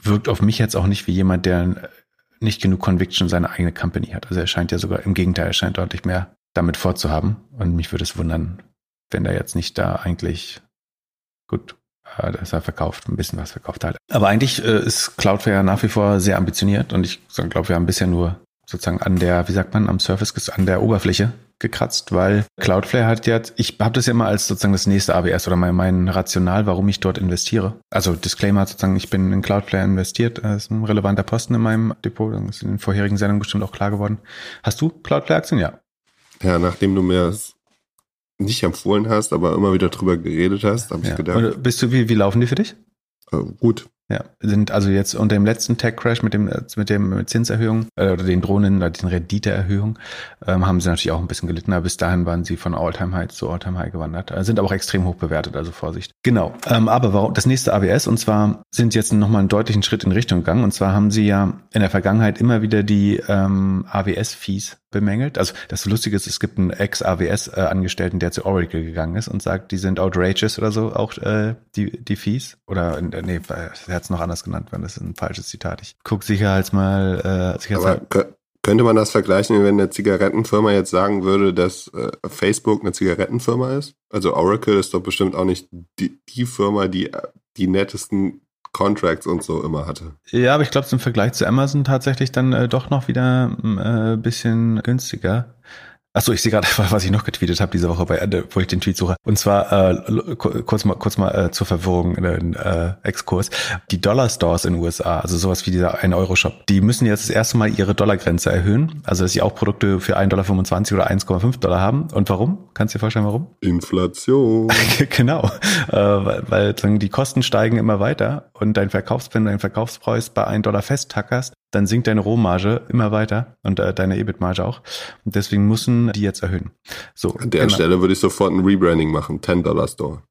wirkt 0.00 0.28
auf 0.28 0.40
mich 0.40 0.58
jetzt 0.58 0.76
auch 0.76 0.86
nicht 0.86 1.08
wie 1.08 1.12
jemand, 1.12 1.46
der 1.46 1.90
nicht 2.38 2.62
genug 2.62 2.80
Conviction 2.80 3.28
seine 3.28 3.50
eigene 3.50 3.72
Company 3.72 4.08
hat. 4.08 4.28
Also 4.28 4.40
er 4.40 4.46
scheint 4.46 4.70
ja 4.70 4.78
sogar, 4.78 5.04
im 5.04 5.14
Gegenteil, 5.14 5.48
er 5.48 5.52
scheint 5.52 5.78
deutlich 5.78 6.04
mehr 6.04 6.36
damit 6.54 6.76
vorzuhaben. 6.76 7.36
Und 7.58 7.74
mich 7.74 7.90
würde 7.90 8.04
es 8.04 8.16
wundern, 8.16 8.62
wenn 9.10 9.24
er 9.24 9.34
jetzt 9.34 9.56
nicht 9.56 9.78
da 9.78 9.96
eigentlich 9.96 10.60
gut, 11.52 11.76
äh, 12.18 12.32
das 12.32 12.52
er 12.52 12.62
verkauft, 12.62 13.08
ein 13.08 13.16
bisschen 13.16 13.38
was 13.38 13.52
verkauft 13.52 13.84
halt. 13.84 13.96
Aber 14.10 14.28
eigentlich 14.28 14.64
äh, 14.64 14.84
ist 14.84 15.16
Cloudflare 15.18 15.62
nach 15.62 15.82
wie 15.82 15.88
vor 15.88 16.18
sehr 16.18 16.36
ambitioniert 16.36 16.92
und 16.92 17.04
ich 17.04 17.20
glaube, 17.50 17.68
wir 17.68 17.76
haben 17.76 17.86
bisher 17.86 18.06
nur 18.06 18.40
sozusagen 18.66 19.02
an 19.02 19.16
der, 19.16 19.46
wie 19.48 19.52
sagt 19.52 19.74
man, 19.74 19.88
am 19.88 20.00
Surface, 20.00 20.48
an 20.48 20.66
der 20.66 20.82
Oberfläche 20.82 21.32
gekratzt, 21.58 22.12
weil 22.12 22.44
Cloudflare 22.58 23.06
hat 23.06 23.26
jetzt, 23.26 23.52
ich 23.56 23.76
habe 23.80 23.92
das 23.92 24.06
ja 24.06 24.12
immer 24.12 24.26
als 24.26 24.48
sozusagen 24.48 24.72
das 24.72 24.86
nächste 24.86 25.14
AWS 25.14 25.46
oder 25.46 25.56
mein, 25.56 25.74
mein 25.74 26.08
Rational, 26.08 26.66
warum 26.66 26.88
ich 26.88 26.98
dort 26.98 27.18
investiere. 27.18 27.74
Also 27.90 28.14
Disclaimer 28.14 28.66
sozusagen, 28.66 28.96
ich 28.96 29.10
bin 29.10 29.32
in 29.32 29.42
Cloudflare 29.42 29.84
investiert, 29.84 30.42
das 30.42 30.64
ist 30.64 30.70
ein 30.70 30.84
relevanter 30.84 31.22
Posten 31.22 31.54
in 31.54 31.60
meinem 31.60 31.94
Depot, 32.04 32.34
das 32.34 32.56
ist 32.56 32.62
in 32.62 32.70
den 32.70 32.78
vorherigen 32.78 33.16
Sendungen 33.16 33.40
bestimmt 33.40 33.62
auch 33.62 33.72
klar 33.72 33.90
geworden. 33.90 34.18
Hast 34.62 34.80
du 34.80 34.88
Cloudflare-Aktien? 34.88 35.60
Ja. 35.60 35.78
Ja, 36.42 36.58
nachdem 36.58 36.94
du 36.94 37.02
mir 37.02 37.32
nicht 38.42 38.62
empfohlen 38.62 39.08
hast, 39.08 39.32
aber 39.32 39.54
immer 39.54 39.72
wieder 39.72 39.88
drüber 39.88 40.16
geredet 40.16 40.64
hast, 40.64 40.90
habe 40.90 41.04
ja. 41.04 41.10
ich 41.10 41.16
gedacht. 41.16 41.36
Und 41.36 41.62
bist 41.62 41.82
du, 41.82 41.92
wie, 41.92 42.08
wie 42.08 42.14
laufen 42.14 42.40
die 42.40 42.46
für 42.46 42.54
dich? 42.54 42.74
Äh, 43.32 43.38
gut. 43.58 43.86
Ja, 44.12 44.24
sind 44.40 44.70
also 44.70 44.90
jetzt 44.90 45.14
unter 45.14 45.36
dem 45.36 45.46
letzten 45.46 45.78
Tech-Crash 45.78 46.22
mit 46.22 46.34
dem, 46.34 46.50
mit 46.76 46.90
dem 46.90 47.26
Zinserhöhung 47.26 47.86
äh, 47.96 48.10
oder 48.10 48.24
den 48.24 48.42
Drohnen 48.42 48.76
oder 48.76 48.90
den 48.90 49.08
Renditeerhöhungen 49.08 49.98
ähm, 50.46 50.66
haben 50.66 50.82
sie 50.82 50.90
natürlich 50.90 51.12
auch 51.12 51.20
ein 51.20 51.28
bisschen 51.28 51.46
gelitten, 51.46 51.72
aber 51.72 51.84
bis 51.84 51.96
dahin 51.96 52.26
waren 52.26 52.44
sie 52.44 52.58
von 52.58 52.74
All-Time-High 52.74 53.30
zu 53.30 53.48
All-Time-High 53.48 53.90
gewandert, 53.90 54.30
äh, 54.30 54.44
sind 54.44 54.58
aber 54.58 54.68
auch 54.68 54.72
extrem 54.72 55.06
hoch 55.06 55.14
bewertet, 55.14 55.56
also 55.56 55.72
Vorsicht. 55.72 56.12
Genau, 56.24 56.52
ähm, 56.66 56.88
aber 56.88 57.14
warum, 57.14 57.32
das 57.32 57.46
nächste 57.46 57.72
AWS 57.72 58.06
und 58.06 58.18
zwar 58.18 58.62
sind 58.70 58.94
jetzt 58.94 59.14
nochmal 59.14 59.40
einen 59.40 59.48
deutlichen 59.48 59.82
Schritt 59.82 60.04
in 60.04 60.12
Richtung 60.12 60.40
gegangen 60.40 60.64
und 60.64 60.74
zwar 60.74 60.92
haben 60.92 61.10
sie 61.10 61.26
ja 61.26 61.54
in 61.72 61.80
der 61.80 61.90
Vergangenheit 61.90 62.38
immer 62.38 62.60
wieder 62.60 62.82
die 62.82 63.16
ähm, 63.28 63.86
AWS-Fees 63.88 64.76
bemängelt. 64.92 65.38
Also 65.38 65.54
das 65.68 65.84
Lustige 65.84 66.14
ist, 66.14 66.28
es 66.28 66.38
gibt 66.38 66.58
einen 66.58 66.70
Ex-AWS-Angestellten, 66.70 68.20
der 68.20 68.30
zu 68.30 68.44
Oracle 68.44 68.84
gegangen 68.84 69.16
ist 69.16 69.26
und 69.26 69.42
sagt, 69.42 69.72
die 69.72 69.76
sind 69.76 69.98
outrageous 69.98 70.58
oder 70.58 70.70
so, 70.70 70.92
auch 70.92 71.18
äh, 71.18 71.56
die, 71.74 71.90
die 72.04 72.16
Fees. 72.16 72.58
Oder 72.68 72.98
äh, 72.98 73.22
nee, 73.22 73.40
er 73.48 73.72
hat 73.94 74.02
es 74.04 74.10
noch 74.10 74.20
anders 74.20 74.44
genannt, 74.44 74.68
wenn 74.70 74.82
das 74.82 74.96
ist 74.96 75.02
ein 75.02 75.16
falsches 75.16 75.48
Zitat. 75.48 75.82
Ich 75.82 75.96
guck 76.04 76.22
sicherheitsmal. 76.22 77.56
Äh, 77.56 77.60
sicherheitsmal 77.60 78.02
Aber 78.08 78.36
könnte 78.62 78.84
man 78.84 78.94
das 78.94 79.10
vergleichen, 79.10 79.64
wenn 79.64 79.80
eine 79.80 79.90
Zigarettenfirma 79.90 80.70
jetzt 80.70 80.90
sagen 80.90 81.24
würde, 81.24 81.52
dass 81.52 81.88
äh, 81.88 82.12
Facebook 82.28 82.82
eine 82.82 82.92
Zigarettenfirma 82.92 83.76
ist? 83.76 83.96
Also 84.08 84.34
Oracle 84.34 84.78
ist 84.78 84.94
doch 84.94 85.02
bestimmt 85.02 85.34
auch 85.34 85.44
nicht 85.44 85.68
die, 85.98 86.20
die 86.28 86.46
Firma, 86.46 86.86
die 86.86 87.10
die 87.56 87.66
nettesten 87.66 88.41
Contracts 88.72 89.26
und 89.26 89.42
so 89.42 89.62
immer 89.62 89.86
hatte. 89.86 90.14
Ja, 90.30 90.54
aber 90.54 90.62
ich 90.62 90.70
glaube, 90.70 90.86
im 90.90 90.98
Vergleich 90.98 91.32
zu 91.32 91.46
Amazon 91.46 91.84
tatsächlich 91.84 92.32
dann 92.32 92.52
äh, 92.52 92.68
doch 92.68 92.90
noch 92.90 93.06
wieder 93.06 93.56
ein 93.62 93.78
äh, 93.78 94.16
bisschen 94.16 94.82
günstiger. 94.82 95.54
Achso, 96.14 96.32
ich 96.32 96.42
sehe 96.42 96.52
gerade, 96.52 96.66
was 96.90 97.04
ich 97.04 97.10
noch 97.10 97.24
getweetet 97.24 97.60
habe 97.60 97.72
diese 97.72 97.88
Woche, 97.88 98.04
bei, 98.04 98.18
äh, 98.18 98.44
wo 98.50 98.60
ich 98.60 98.66
den 98.66 98.80
Tweet 98.80 98.96
suche. 98.96 99.16
Und 99.24 99.38
zwar 99.38 99.72
äh, 99.90 100.36
kurz 100.36 100.84
mal, 100.84 100.94
kurz 100.94 101.16
mal 101.16 101.30
äh, 101.30 101.50
zur 101.50 101.66
Verwirrung 101.66 102.16
in 102.16 102.54
äh, 102.54 102.94
Exkurs. 103.02 103.50
Die 103.90 104.00
Dollar 104.00 104.28
Stores 104.28 104.64
in 104.64 104.74
den 104.74 104.82
USA, 104.82 105.20
also 105.20 105.38
sowas 105.38 105.66
wie 105.66 105.70
dieser 105.70 106.02
1-Euro-Shop, 106.02 106.66
die 106.66 106.80
müssen 106.80 107.06
jetzt 107.06 107.28
das 107.28 107.30
erste 107.30 107.56
Mal 107.56 107.70
ihre 107.78 107.94
Dollargrenze 107.94 108.52
erhöhen. 108.52 109.02
Also 109.04 109.24
dass 109.24 109.32
sie 109.32 109.42
auch 109.42 109.54
Produkte 109.54 110.00
für 110.00 110.18
1,25 110.18 110.90
Dollar 110.90 111.06
oder 111.06 111.10
1,5 111.10 111.60
Dollar 111.60 111.80
haben. 111.80 112.08
Und 112.12 112.28
warum? 112.28 112.68
Kannst 112.74 112.94
du 112.94 112.98
dir 112.98 113.00
vorstellen, 113.00 113.24
warum? 113.24 113.46
Inflation. 113.60 114.68
genau. 115.10 115.50
Äh, 115.88 115.96
weil, 115.96 116.44
weil 116.48 116.98
die 116.98 117.08
Kosten 117.08 117.42
steigen 117.42 117.78
immer 117.78 118.00
weiter 118.00 118.50
und 118.52 118.76
dein 118.76 118.90
Verkaufs, 118.90 119.30
wenn 119.32 119.44
du 119.44 119.50
deinen 119.50 119.60
Verkaufspreis 119.60 120.30
bei 120.30 120.46
1 120.46 120.62
Dollar 120.62 120.82
festtackerst, 120.82 121.54
dann 121.72 121.86
sinkt 121.86 122.06
deine 122.06 122.20
Rohmarge 122.20 122.82
immer 122.88 123.10
weiter 123.10 123.56
und 123.62 123.80
äh, 123.80 123.92
deine 123.92 124.18
EBIT-Marge 124.18 124.64
auch. 124.64 124.82
Und 125.24 125.34
deswegen 125.34 125.66
müssen 125.66 126.12
die 126.12 126.20
jetzt 126.20 126.42
erhöhen. 126.42 126.70
So, 127.14 127.34
An 127.34 127.50
der 127.50 127.62
genau. 127.62 127.74
Stelle 127.74 128.00
würde 128.00 128.12
ich 128.12 128.20
sofort 128.20 128.52
ein 128.52 128.60
Rebranding 128.60 129.10
machen, 129.10 129.42
10 129.42 129.62
Dollar 129.62 129.88
Store. 129.88 130.22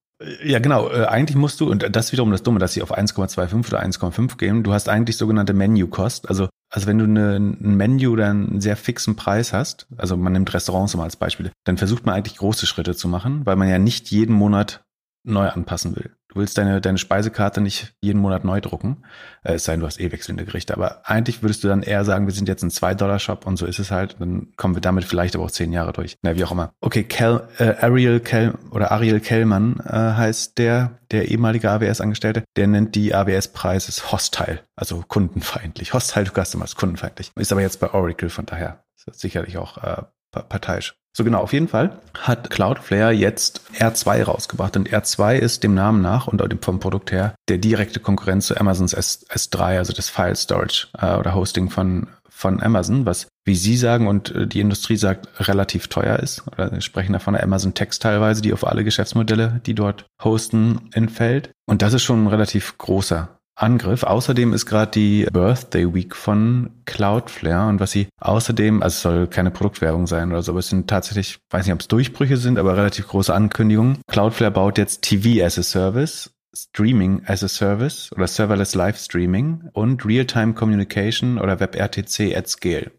Ja, 0.44 0.60
genau. 0.60 0.90
Äh, 0.90 1.06
eigentlich 1.06 1.36
musst 1.36 1.60
du, 1.60 1.70
und 1.70 1.96
das 1.96 2.08
ist 2.08 2.12
wiederum 2.12 2.32
das 2.32 2.44
Dumme, 2.44 2.60
dass 2.60 2.74
sie 2.74 2.84
auf 2.84 2.96
1,25 2.96 3.68
oder 3.70 3.84
1,5 3.84 4.38
gehen. 4.38 4.64
Du 4.64 4.72
hast 4.72 4.88
eigentlich 4.88 5.18
sogenannte 5.18 5.54
Menu-Cost. 5.54 6.30
Also, 6.30 6.48
also 6.70 6.88
wenn 6.88 7.00
du 7.00 7.06
eine, 7.06 7.38
ein 7.38 7.76
Menü 7.76 8.08
oder 8.08 8.30
einen 8.30 8.62
sehr 8.62 8.78
fixen 8.78 9.16
Preis 9.16 9.52
hast, 9.52 9.88
also 9.98 10.18
man 10.18 10.34
nimmt 10.34 10.54
Restaurants 10.54 10.96
mal 10.96 11.04
als 11.04 11.16
Beispiel, 11.16 11.52
dann 11.66 11.78
versucht 11.78 12.06
man 12.06 12.16
eigentlich 12.16 12.38
große 12.38 12.68
Schritte 12.68 12.96
zu 12.96 13.08
machen, 13.08 13.42
weil 13.46 13.56
man 13.56 13.68
ja 13.68 13.80
nicht 13.80 14.12
jeden 14.12 14.36
Monat 14.36 14.82
neu 15.24 15.48
anpassen 15.48 15.96
will. 15.96 16.16
Du 16.30 16.40
willst 16.40 16.58
deine, 16.58 16.80
deine 16.80 16.98
Speisekarte 16.98 17.60
nicht 17.60 17.94
jeden 18.02 18.22
Monat 18.22 18.46
neu 18.46 18.62
drucken, 18.62 19.04
äh, 19.44 19.54
es 19.54 19.66
sei 19.66 19.74
denn, 19.74 19.82
du 19.82 19.86
hast 19.86 20.00
eh 20.00 20.12
wechselnde 20.12 20.46
Gerichte. 20.46 20.74
Aber 20.74 21.08
eigentlich 21.10 21.44
würdest 21.44 21.64
du 21.64 21.68
dann 21.68 21.84
eher 21.84 22.06
sagen, 22.06 22.26
wir 22.26 22.34
sind 22.34 22.48
jetzt 22.48 22.64
ein 22.64 22.70
2-Dollar-Shop 22.70 23.46
und 23.46 23.58
so 23.58 23.66
ist 23.66 23.80
es 23.80 23.92
halt. 23.92 24.16
Dann 24.20 24.54
kommen 24.56 24.76
wir 24.76 24.82
damit 24.82 25.04
vielleicht 25.04 25.36
aber 25.36 25.44
auch 25.44 25.52
zehn 25.52 25.74
Jahre 25.74 25.92
durch. 25.92 26.18
Na, 26.22 26.36
wie 26.36 26.44
auch 26.46 26.52
immer. 26.52 26.72
Okay, 26.80 27.04
Kel, 27.04 27.42
äh, 27.58 27.76
Ariel 27.82 28.22
Kel 28.22 28.54
oder 28.72 28.92
Ariel 28.92 29.20
Kellmann 29.20 29.82
äh, 29.86 29.92
heißt 29.92 30.58
der, 30.58 31.00
der 31.12 31.30
ehemalige 31.30 31.70
AWS-Angestellte, 31.70 32.44
der 32.56 32.68
nennt 32.68 32.96
die 32.96 33.14
AWS-Preise 33.14 33.92
hostile, 34.12 34.62
also 34.76 35.04
kundenfeindlich. 35.06 35.94
Hostile 35.94 36.26
to 36.26 36.42
customers, 36.42 36.76
kundenfeindlich. 36.78 37.32
Ist 37.36 37.52
aber 37.52 37.62
jetzt 37.62 37.82
bei 37.82 37.94
Oracle, 37.94 38.30
von 38.30 38.46
daher 38.46 38.86
sicherlich 39.12 39.58
auch 39.58 39.78
äh, 39.78 40.04
parteiisch. 40.32 40.96
So 41.14 41.26
genau, 41.26 41.40
auf 41.40 41.52
jeden 41.52 41.68
Fall 41.68 42.00
hat 42.18 42.50
Cloudflare 42.50 43.12
jetzt 43.12 43.62
R2 43.78 44.24
rausgebracht 44.24 44.78
und 44.78 44.90
R2 44.90 45.36
ist 45.36 45.64
dem 45.64 45.74
Namen 45.74 46.02
nach 46.02 46.28
und 46.28 46.42
vom 46.64 46.80
Produkt 46.80 47.12
her 47.12 47.36
der 47.50 47.58
direkte 47.58 48.00
Konkurrent 48.00 48.44
zu 48.44 48.58
Amazons 48.58 48.94
S, 48.94 49.26
S3, 49.30 49.78
also 49.78 49.92
das 49.92 50.10
File 50.10 50.36
Storage 50.38 50.88
äh, 50.98 51.18
oder 51.18 51.36
Hosting 51.36 51.70
von, 51.70 52.08
von 52.30 52.64
Amazon, 52.64 53.06
was, 53.06 53.28
wie 53.44 53.56
Sie 53.56 53.76
sagen 53.76 54.08
und 54.08 54.34
äh, 54.34 54.48
die 54.48 54.62
Industrie 54.62 54.96
sagt, 54.96 55.28
relativ 55.50 55.90
teuer 55.90 56.18
ist. 56.18 56.48
Oder 56.48 56.72
wir 56.72 56.82
sprechen 56.82 57.12
davon 57.12 57.36
Amazon 57.36 57.74
Text 57.74 58.02
teilweise, 58.02 58.42
die 58.42 58.54
auf 58.54 58.66
alle 58.66 58.86
Geschäftsmodelle, 58.86 59.60
die 59.66 59.76
dort 59.76 60.06
hosten, 60.24 60.90
entfällt. 60.94 61.52
Und 61.66 61.82
das 61.82 61.94
ist 61.94 62.04
schon 62.04 62.24
ein 62.24 62.28
relativ 62.28 62.78
großer 62.78 63.41
Angriff. 63.62 64.04
Außerdem 64.04 64.54
ist 64.54 64.66
gerade 64.66 64.92
die 64.92 65.28
Birthday 65.32 65.94
Week 65.94 66.16
von 66.16 66.72
Cloudflare 66.86 67.70
und 67.70 67.80
was 67.80 67.92
sie 67.92 68.08
außerdem, 68.20 68.82
also 68.82 68.96
es 68.96 69.02
soll 69.02 69.28
keine 69.28 69.52
Produktwerbung 69.52 70.08
sein 70.08 70.32
oder 70.32 70.42
so, 70.42 70.52
aber 70.52 70.60
es 70.60 70.70
sind 70.70 70.90
tatsächlich, 70.90 71.40
weiß 71.50 71.66
nicht, 71.66 71.74
ob 71.74 71.82
es 71.82 71.88
Durchbrüche 71.88 72.38
sind, 72.38 72.58
aber 72.58 72.76
relativ 72.76 73.08
große 73.08 73.34
Ankündigungen. 73.34 74.00
Cloudflare 74.08 74.52
baut 74.52 74.78
jetzt 74.78 75.04
TV 75.04 75.46
as 75.46 75.58
a 75.58 75.64
Service, 75.64 76.32
Streaming 76.56 77.22
as 77.26 77.44
a 77.44 77.48
Service 77.48 78.12
oder 78.14 78.28
Serverless 78.28 78.76
Live 78.76 78.98
Streaming 78.98 79.70
und 79.74 80.06
Real-Time 80.06 80.54
Communication 80.54 81.38
oder 81.38 81.60
WebRTC 81.60 82.36
at 82.36 82.48
Scale. 82.48 82.92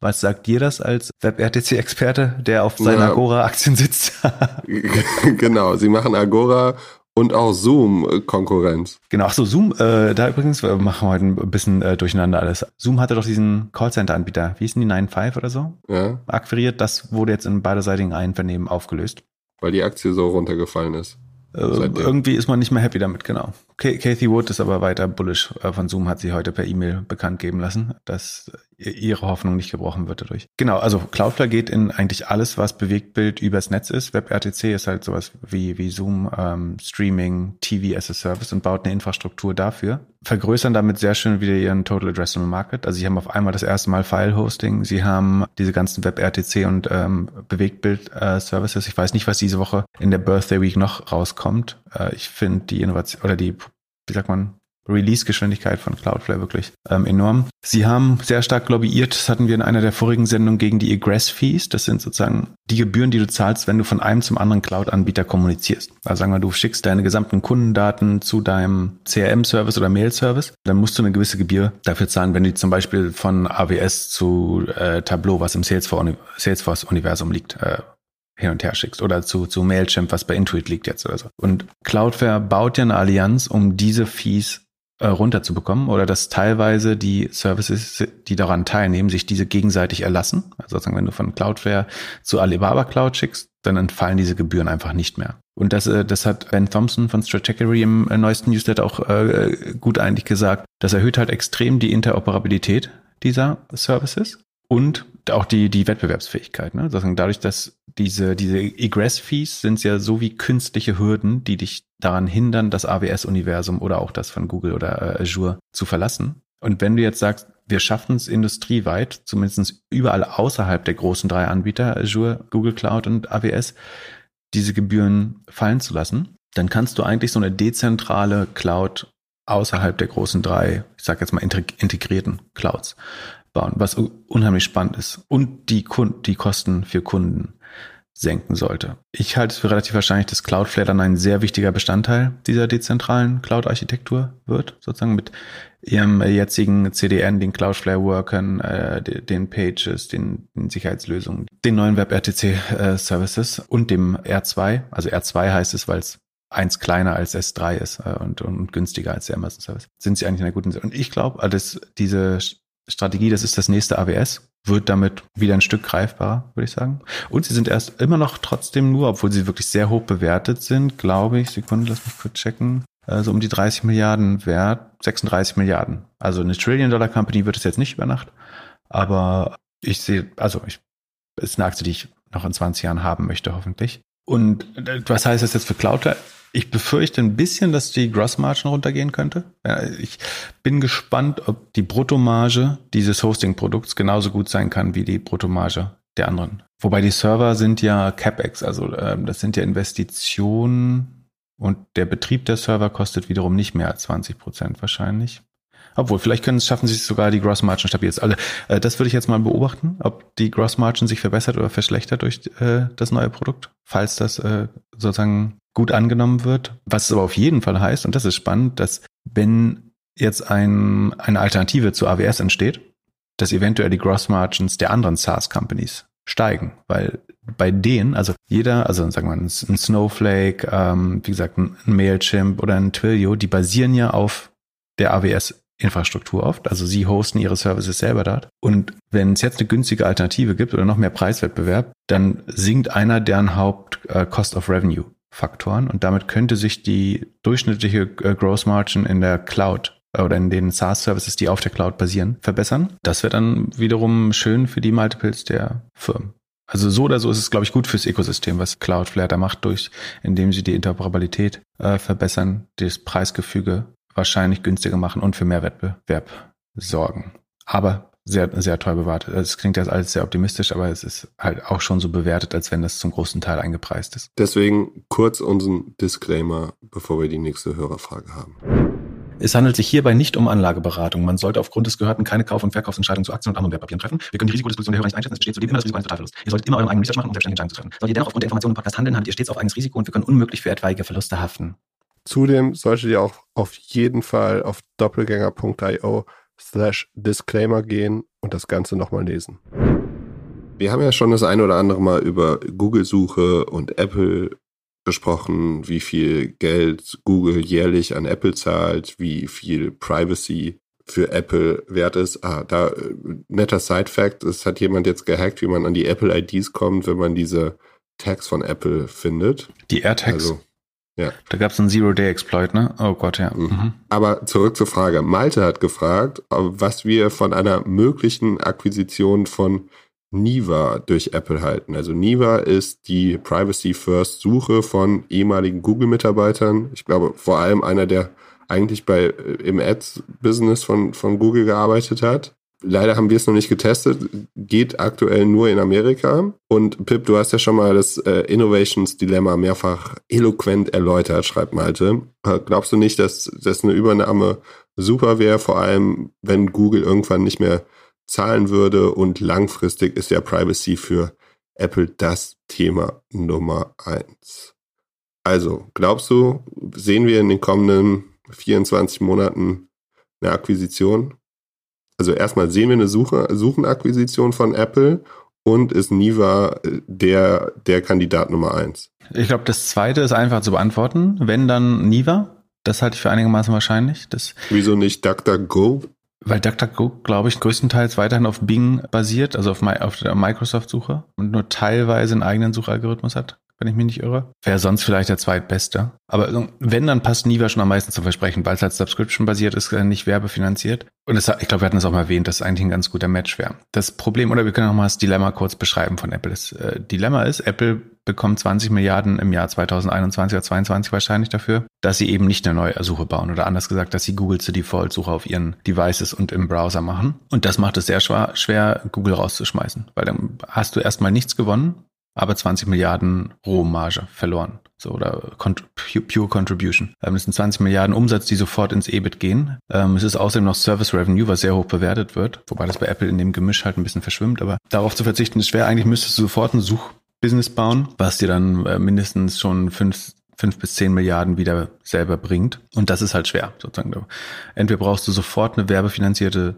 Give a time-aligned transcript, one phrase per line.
[0.00, 3.10] Was sagt dir das als WebRTC-Experte, der auf seinen ja.
[3.10, 4.12] Agora-Aktien sitzt?
[5.38, 6.76] genau, sie machen Agora
[7.18, 9.00] Und auch Zoom-Konkurrenz.
[9.08, 12.38] Genau, ach so, Zoom, äh, da übrigens wir machen wir heute ein bisschen äh, durcheinander
[12.38, 12.64] alles.
[12.76, 15.72] Zoom hatte doch diesen Callcenter-Anbieter, wie hießen die, 9.5 oder so?
[15.88, 16.20] Ja.
[16.28, 19.24] Akquiriert, das wurde jetzt in beiderseitigen Einvernehmen aufgelöst.
[19.60, 21.18] Weil die Aktie so runtergefallen ist.
[21.54, 23.52] Äh, irgendwie ist man nicht mehr happy damit, genau.
[23.78, 25.54] Kathy Wood ist aber weiter bullish.
[25.62, 29.70] Äh, von Zoom hat sie heute per E-Mail bekannt geben lassen, dass ihre Hoffnung nicht
[29.70, 30.48] gebrochen wird dadurch.
[30.56, 34.14] Genau, also Cloudflare geht in eigentlich alles, was Bewegtbild übers Netz ist.
[34.14, 38.84] WebRTC ist halt sowas wie, wie Zoom, ähm, Streaming, TV as a Service und baut
[38.84, 40.00] eine Infrastruktur dafür.
[40.22, 42.86] Vergrößern damit sehr schön wieder ihren Total Addressable Market.
[42.86, 46.88] Also sie haben auf einmal das erste Mal File-Hosting, sie haben diese ganzen WebRTC und
[46.90, 48.86] ähm, Bewegtbild-Services.
[48.86, 51.80] Äh, ich weiß nicht, was diese Woche in der Birthday Week noch rauskommt.
[51.94, 53.54] Äh, ich finde die Innovation oder die,
[54.08, 54.54] wie sagt man,
[54.88, 57.46] Release-Geschwindigkeit von Cloudflare wirklich ähm, enorm.
[57.64, 60.92] Sie haben sehr stark lobbyiert, das hatten wir in einer der vorigen Sendungen, gegen die
[60.92, 61.68] Egress-Fees.
[61.68, 65.24] Das sind sozusagen die Gebühren, die du zahlst, wenn du von einem zum anderen Cloud-Anbieter
[65.24, 65.92] kommunizierst.
[66.04, 70.98] Also sagen wir, du schickst deine gesamten Kundendaten zu deinem CRM-Service oder Mail-Service, dann musst
[70.98, 75.40] du eine gewisse Gebühr dafür zahlen, wenn du zum Beispiel von AWS zu äh, Tableau,
[75.40, 77.78] was im Salesforce-Universum liegt, äh,
[78.38, 81.28] hin und her schickst oder zu, zu Mailchimp, was bei Intuit liegt jetzt oder so.
[81.36, 84.62] Und Cloudflare baut ja eine Allianz, um diese Fees
[85.00, 90.44] äh, runterzubekommen oder dass teilweise die Services, die daran teilnehmen, sich diese gegenseitig erlassen.
[90.56, 91.86] Also sozusagen, wenn du von Cloudflare
[92.22, 95.40] zu Alibaba Cloud schickst, dann entfallen diese Gebühren einfach nicht mehr.
[95.54, 99.74] Und das, äh, das hat Ben Thompson von Stratechery im äh, neuesten Newsletter auch äh,
[99.80, 100.64] gut eigentlich gesagt.
[100.80, 102.90] Das erhöht halt extrem die Interoperabilität
[103.22, 106.74] dieser Services und auch die, die Wettbewerbsfähigkeit.
[106.74, 106.88] Ne?
[106.90, 112.70] Dadurch, dass diese, diese Egress-Fees sind ja so wie künstliche Hürden, die dich daran hindern,
[112.70, 116.42] das AWS-Universum oder auch das von Google oder äh, Azure zu verlassen.
[116.60, 121.46] Und wenn du jetzt sagst, wir schaffen es industrieweit, zumindest überall außerhalb der großen drei
[121.46, 123.74] Anbieter, Azure, Google Cloud und AWS,
[124.54, 129.12] diese Gebühren fallen zu lassen, dann kannst du eigentlich so eine dezentrale Cloud
[129.46, 132.96] außerhalb der großen drei, ich sage jetzt mal integrierten Clouds
[133.52, 137.57] bauen, was unheimlich spannend ist und die, Kunden, die Kosten für Kunden
[138.18, 138.96] senken sollte.
[139.12, 143.42] Ich halte es für relativ wahrscheinlich, dass Cloudflare dann ein sehr wichtiger Bestandteil dieser dezentralen
[143.42, 145.30] Cloud-Architektur wird, sozusagen mit
[145.82, 152.44] ihrem jetzigen CDN, den Cloudflare Workern, äh, den Pages, den, den Sicherheitslösungen, den neuen WebRTC
[152.72, 152.96] äh,
[153.68, 154.82] und dem R2.
[154.90, 156.18] Also R2 heißt es, weil es
[156.50, 159.88] eins kleiner als S3 ist äh, und, und günstiger als der Amazon Service.
[159.98, 162.38] Sind sie eigentlich in einer guten Und ich glaube, dass diese
[162.88, 167.00] Strategie, das ist das nächste AWS, wird damit wieder ein Stück greifbarer, würde ich sagen.
[167.30, 170.98] Und sie sind erst immer noch trotzdem nur, obwohl sie wirklich sehr hoch bewertet sind,
[170.98, 176.04] glaube ich, Sekunde, lass mich kurz checken, also um die 30 Milliarden wert, 36 Milliarden.
[176.18, 178.28] Also eine Trillion-Dollar-Company wird es jetzt nicht über Nacht,
[178.88, 180.80] aber ich sehe, also ich,
[181.40, 184.00] ist eine Aktie, die ich noch in 20 Jahren haben möchte, hoffentlich.
[184.26, 186.06] Und äh, was heißt das jetzt für Cloud?
[186.52, 189.44] Ich befürchte ein bisschen, dass die Grossmargin runtergehen könnte.
[189.98, 190.18] Ich
[190.62, 196.28] bin gespannt, ob die Bruttomarge dieses Hosting-Produkts genauso gut sein kann wie die Bruttomarge der
[196.28, 196.62] anderen.
[196.80, 202.44] Wobei die Server sind ja CapEx, also ähm, das sind ja Investitionen und der Betrieb
[202.44, 205.42] der Server kostet wiederum nicht mehr als 20 Prozent wahrscheinlich.
[205.98, 208.08] Obwohl, vielleicht können schaffen es sogar, die Gross Margin stabil.
[208.08, 208.36] Also,
[208.68, 212.22] äh, das würde ich jetzt mal beobachten, ob die Gross Margin sich verbessert oder verschlechtert
[212.22, 216.78] durch äh, das neue Produkt, falls das äh, sozusagen gut angenommen wird.
[216.84, 221.14] Was es aber auf jeden Fall heißt, und das ist spannend, dass wenn jetzt ein,
[221.18, 222.80] eine Alternative zu AWS entsteht,
[223.36, 227.18] dass eventuell die Gross Margins der anderen SaaS Companies steigen, weil
[227.56, 232.62] bei denen, also jeder, also sagen wir mal, ein Snowflake, ähm, wie gesagt, ein Mailchimp
[232.62, 234.52] oder ein Twilio, die basieren ja auf
[234.98, 236.68] der AWS Infrastruktur oft.
[236.68, 238.48] Also sie hosten ihre Services selber dort.
[238.60, 243.20] Und wenn es jetzt eine günstige Alternative gibt oder noch mehr Preiswettbewerb, dann sinkt einer
[243.20, 248.66] deren Haupt äh, Cost of Revenue Faktoren und damit könnte sich die durchschnittliche äh, Gross
[248.66, 252.94] Margin in der Cloud äh, oder in den SaaS-Services, die auf der Cloud basieren, verbessern.
[253.02, 256.32] Das wäre dann wiederum schön für die Multiples der Firmen.
[256.70, 259.64] Also so oder so ist es, glaube ich, gut fürs Ökosystem, was Cloudflare da macht,
[259.64, 259.90] durch,
[260.22, 263.86] indem sie die Interoperabilität äh, verbessern, das Preisgefüge
[264.18, 266.28] wahrscheinlich günstiger machen und für mehr Wettbewerb
[266.74, 267.32] sorgen.
[267.64, 269.34] Aber sehr, sehr teuer bewertet.
[269.34, 272.70] Es klingt jetzt alles sehr optimistisch, aber es ist halt auch schon so bewertet, als
[272.70, 274.30] wenn das zum großen Teil eingepreist ist.
[274.36, 278.56] Deswegen kurz unseren Disclaimer, bevor wir die nächste Hörerfrage haben.
[279.40, 281.24] Es handelt sich hierbei nicht um Anlageberatung.
[281.24, 284.18] Man sollte aufgrund des Gehörten keine Kauf- und Verkaufsentscheidungen zu Aktien und anderen Wertpapieren treffen.
[284.30, 285.34] Wir können die Risikodisposition der Hörer nicht einschätzen.
[285.34, 286.38] Es besteht zudem immer das Risiko eines Totalverlusts.
[286.44, 287.90] Ihr solltet immer euren eigenen Research machen, um selbstständige Entscheidungen zu treffen.
[287.92, 289.98] Solltet ihr dennoch aufgrund der Informationen im Podcast handeln, habt ihr stets auf eigenes Risiko
[289.98, 291.76] und wir können unmöglich für etwaige Verluste haften.
[292.24, 296.24] Zudem solltet ihr auch auf jeden Fall auf doppelgänger.io
[296.60, 299.58] slash Disclaimer gehen und das Ganze nochmal lesen.
[300.78, 304.50] Wir haben ja schon das ein oder andere Mal über Google-Suche und Apple
[305.04, 312.16] besprochen, wie viel Geld Google jährlich an Apple zahlt, wie viel Privacy für Apple wert
[312.16, 312.44] ist.
[312.44, 313.14] Ah, da äh,
[313.48, 317.34] netter Side-Fact, es hat jemand jetzt gehackt, wie man an die Apple-IDs kommt, wenn man
[317.34, 317.78] diese
[318.18, 319.70] Tags von Apple findet.
[319.90, 320.34] Die AirTags?
[320.34, 320.60] Also,
[321.18, 321.32] ja.
[321.48, 322.94] Da gab es einen Zero-Day-Exploit, ne?
[322.98, 323.52] Oh Gott, ja.
[323.54, 323.64] Mhm.
[323.64, 323.92] mhm.
[324.08, 325.22] Aber zurück zur Frage.
[325.22, 329.88] Malte hat gefragt, was wir von einer möglichen Akquisition von
[330.30, 331.96] Niva durch Apple halten.
[331.96, 336.90] Also Niva ist die Privacy First Suche von ehemaligen Google-Mitarbeitern.
[336.92, 338.30] Ich glaube, vor allem einer, der
[338.68, 339.26] eigentlich bei
[339.64, 342.54] im Ads-Business von, von Google gearbeitet hat.
[342.80, 346.52] Leider haben wir es noch nicht getestet, geht aktuell nur in Amerika.
[346.68, 351.74] Und Pip, du hast ja schon mal das äh, Innovations Dilemma mehrfach eloquent erläutert, schreibt
[351.74, 352.22] Malte.
[352.44, 354.58] Äh, glaubst du nicht, dass das eine Übernahme
[354.94, 357.84] super wäre, vor allem wenn Google irgendwann nicht mehr
[358.28, 361.36] zahlen würde und langfristig ist ja Privacy für
[361.74, 364.74] Apple das Thema Nummer eins.
[365.42, 366.62] Also, glaubst du,
[366.94, 369.88] sehen wir in den kommenden 24 Monaten
[370.40, 371.37] eine Akquisition?
[372.18, 375.22] Also erstmal sehen wir eine Suche, Suchenakquisition von Apple
[375.62, 379.10] und ist Niva äh, der, der Kandidat Nummer eins?
[379.32, 381.38] Ich glaube, das zweite ist einfach zu beantworten.
[381.40, 384.28] Wenn dann Niva, das halte ich für einigermaßen wahrscheinlich.
[384.28, 386.04] Das Wieso nicht DuckDuckGo?
[386.44, 391.50] Weil DuckDuckGo, glaube ich, größtenteils weiterhin auf Bing basiert, also auf, auf der Microsoft-Suche und
[391.50, 394.52] nur teilweise einen eigenen Suchalgorithmus hat wenn ich mich nicht irre.
[394.62, 396.12] Wäre sonst vielleicht der zweitbeste.
[396.26, 399.92] Aber wenn, dann passt Niva schon am meisten zu versprechen, weil es halt Subscription-basiert ist,
[399.92, 401.06] äh, nicht werbefinanziert.
[401.26, 403.10] Und es, ich glaube, wir hatten es auch mal erwähnt, dass es eigentlich ein ganz
[403.10, 403.74] guter Match wäre.
[403.92, 406.50] Das Problem, oder wir können auch mal das Dilemma kurz beschreiben von Apple.
[406.50, 411.86] Das äh, Dilemma ist, Apple bekommt 20 Milliarden im Jahr 2021 oder 2022 wahrscheinlich dafür,
[412.02, 414.74] dass sie eben nicht eine neue Suche bauen oder anders gesagt, dass sie Google zur
[414.74, 417.36] Default-Suche auf ihren Devices und im Browser machen.
[417.50, 422.04] Und das macht es sehr schwer Google rauszuschmeißen, weil dann hast du erstmal nichts gewonnen
[422.38, 424.78] aber 20 Milliarden Rohmarge verloren.
[425.00, 425.52] So, oder
[426.04, 427.14] Pure Contribution.
[427.22, 429.78] Ähm, es sind 20 Milliarden Umsatz, die sofort ins EBIT gehen.
[429.90, 433.06] Ähm, es ist außerdem noch Service Revenue, was sehr hoch bewertet wird, wobei das bei
[433.06, 435.86] Apple in dem Gemisch halt ein bisschen verschwimmt, aber darauf zu verzichten ist schwer.
[435.86, 440.78] Eigentlich müsstest du sofort ein Suchbusiness bauen, was dir dann äh, mindestens schon fünf, fünf
[440.78, 442.80] bis zehn Milliarden wieder selber bringt.
[442.96, 444.26] Und das ist halt schwer, sozusagen.
[444.74, 446.74] Entweder brauchst du sofort eine werbefinanzierte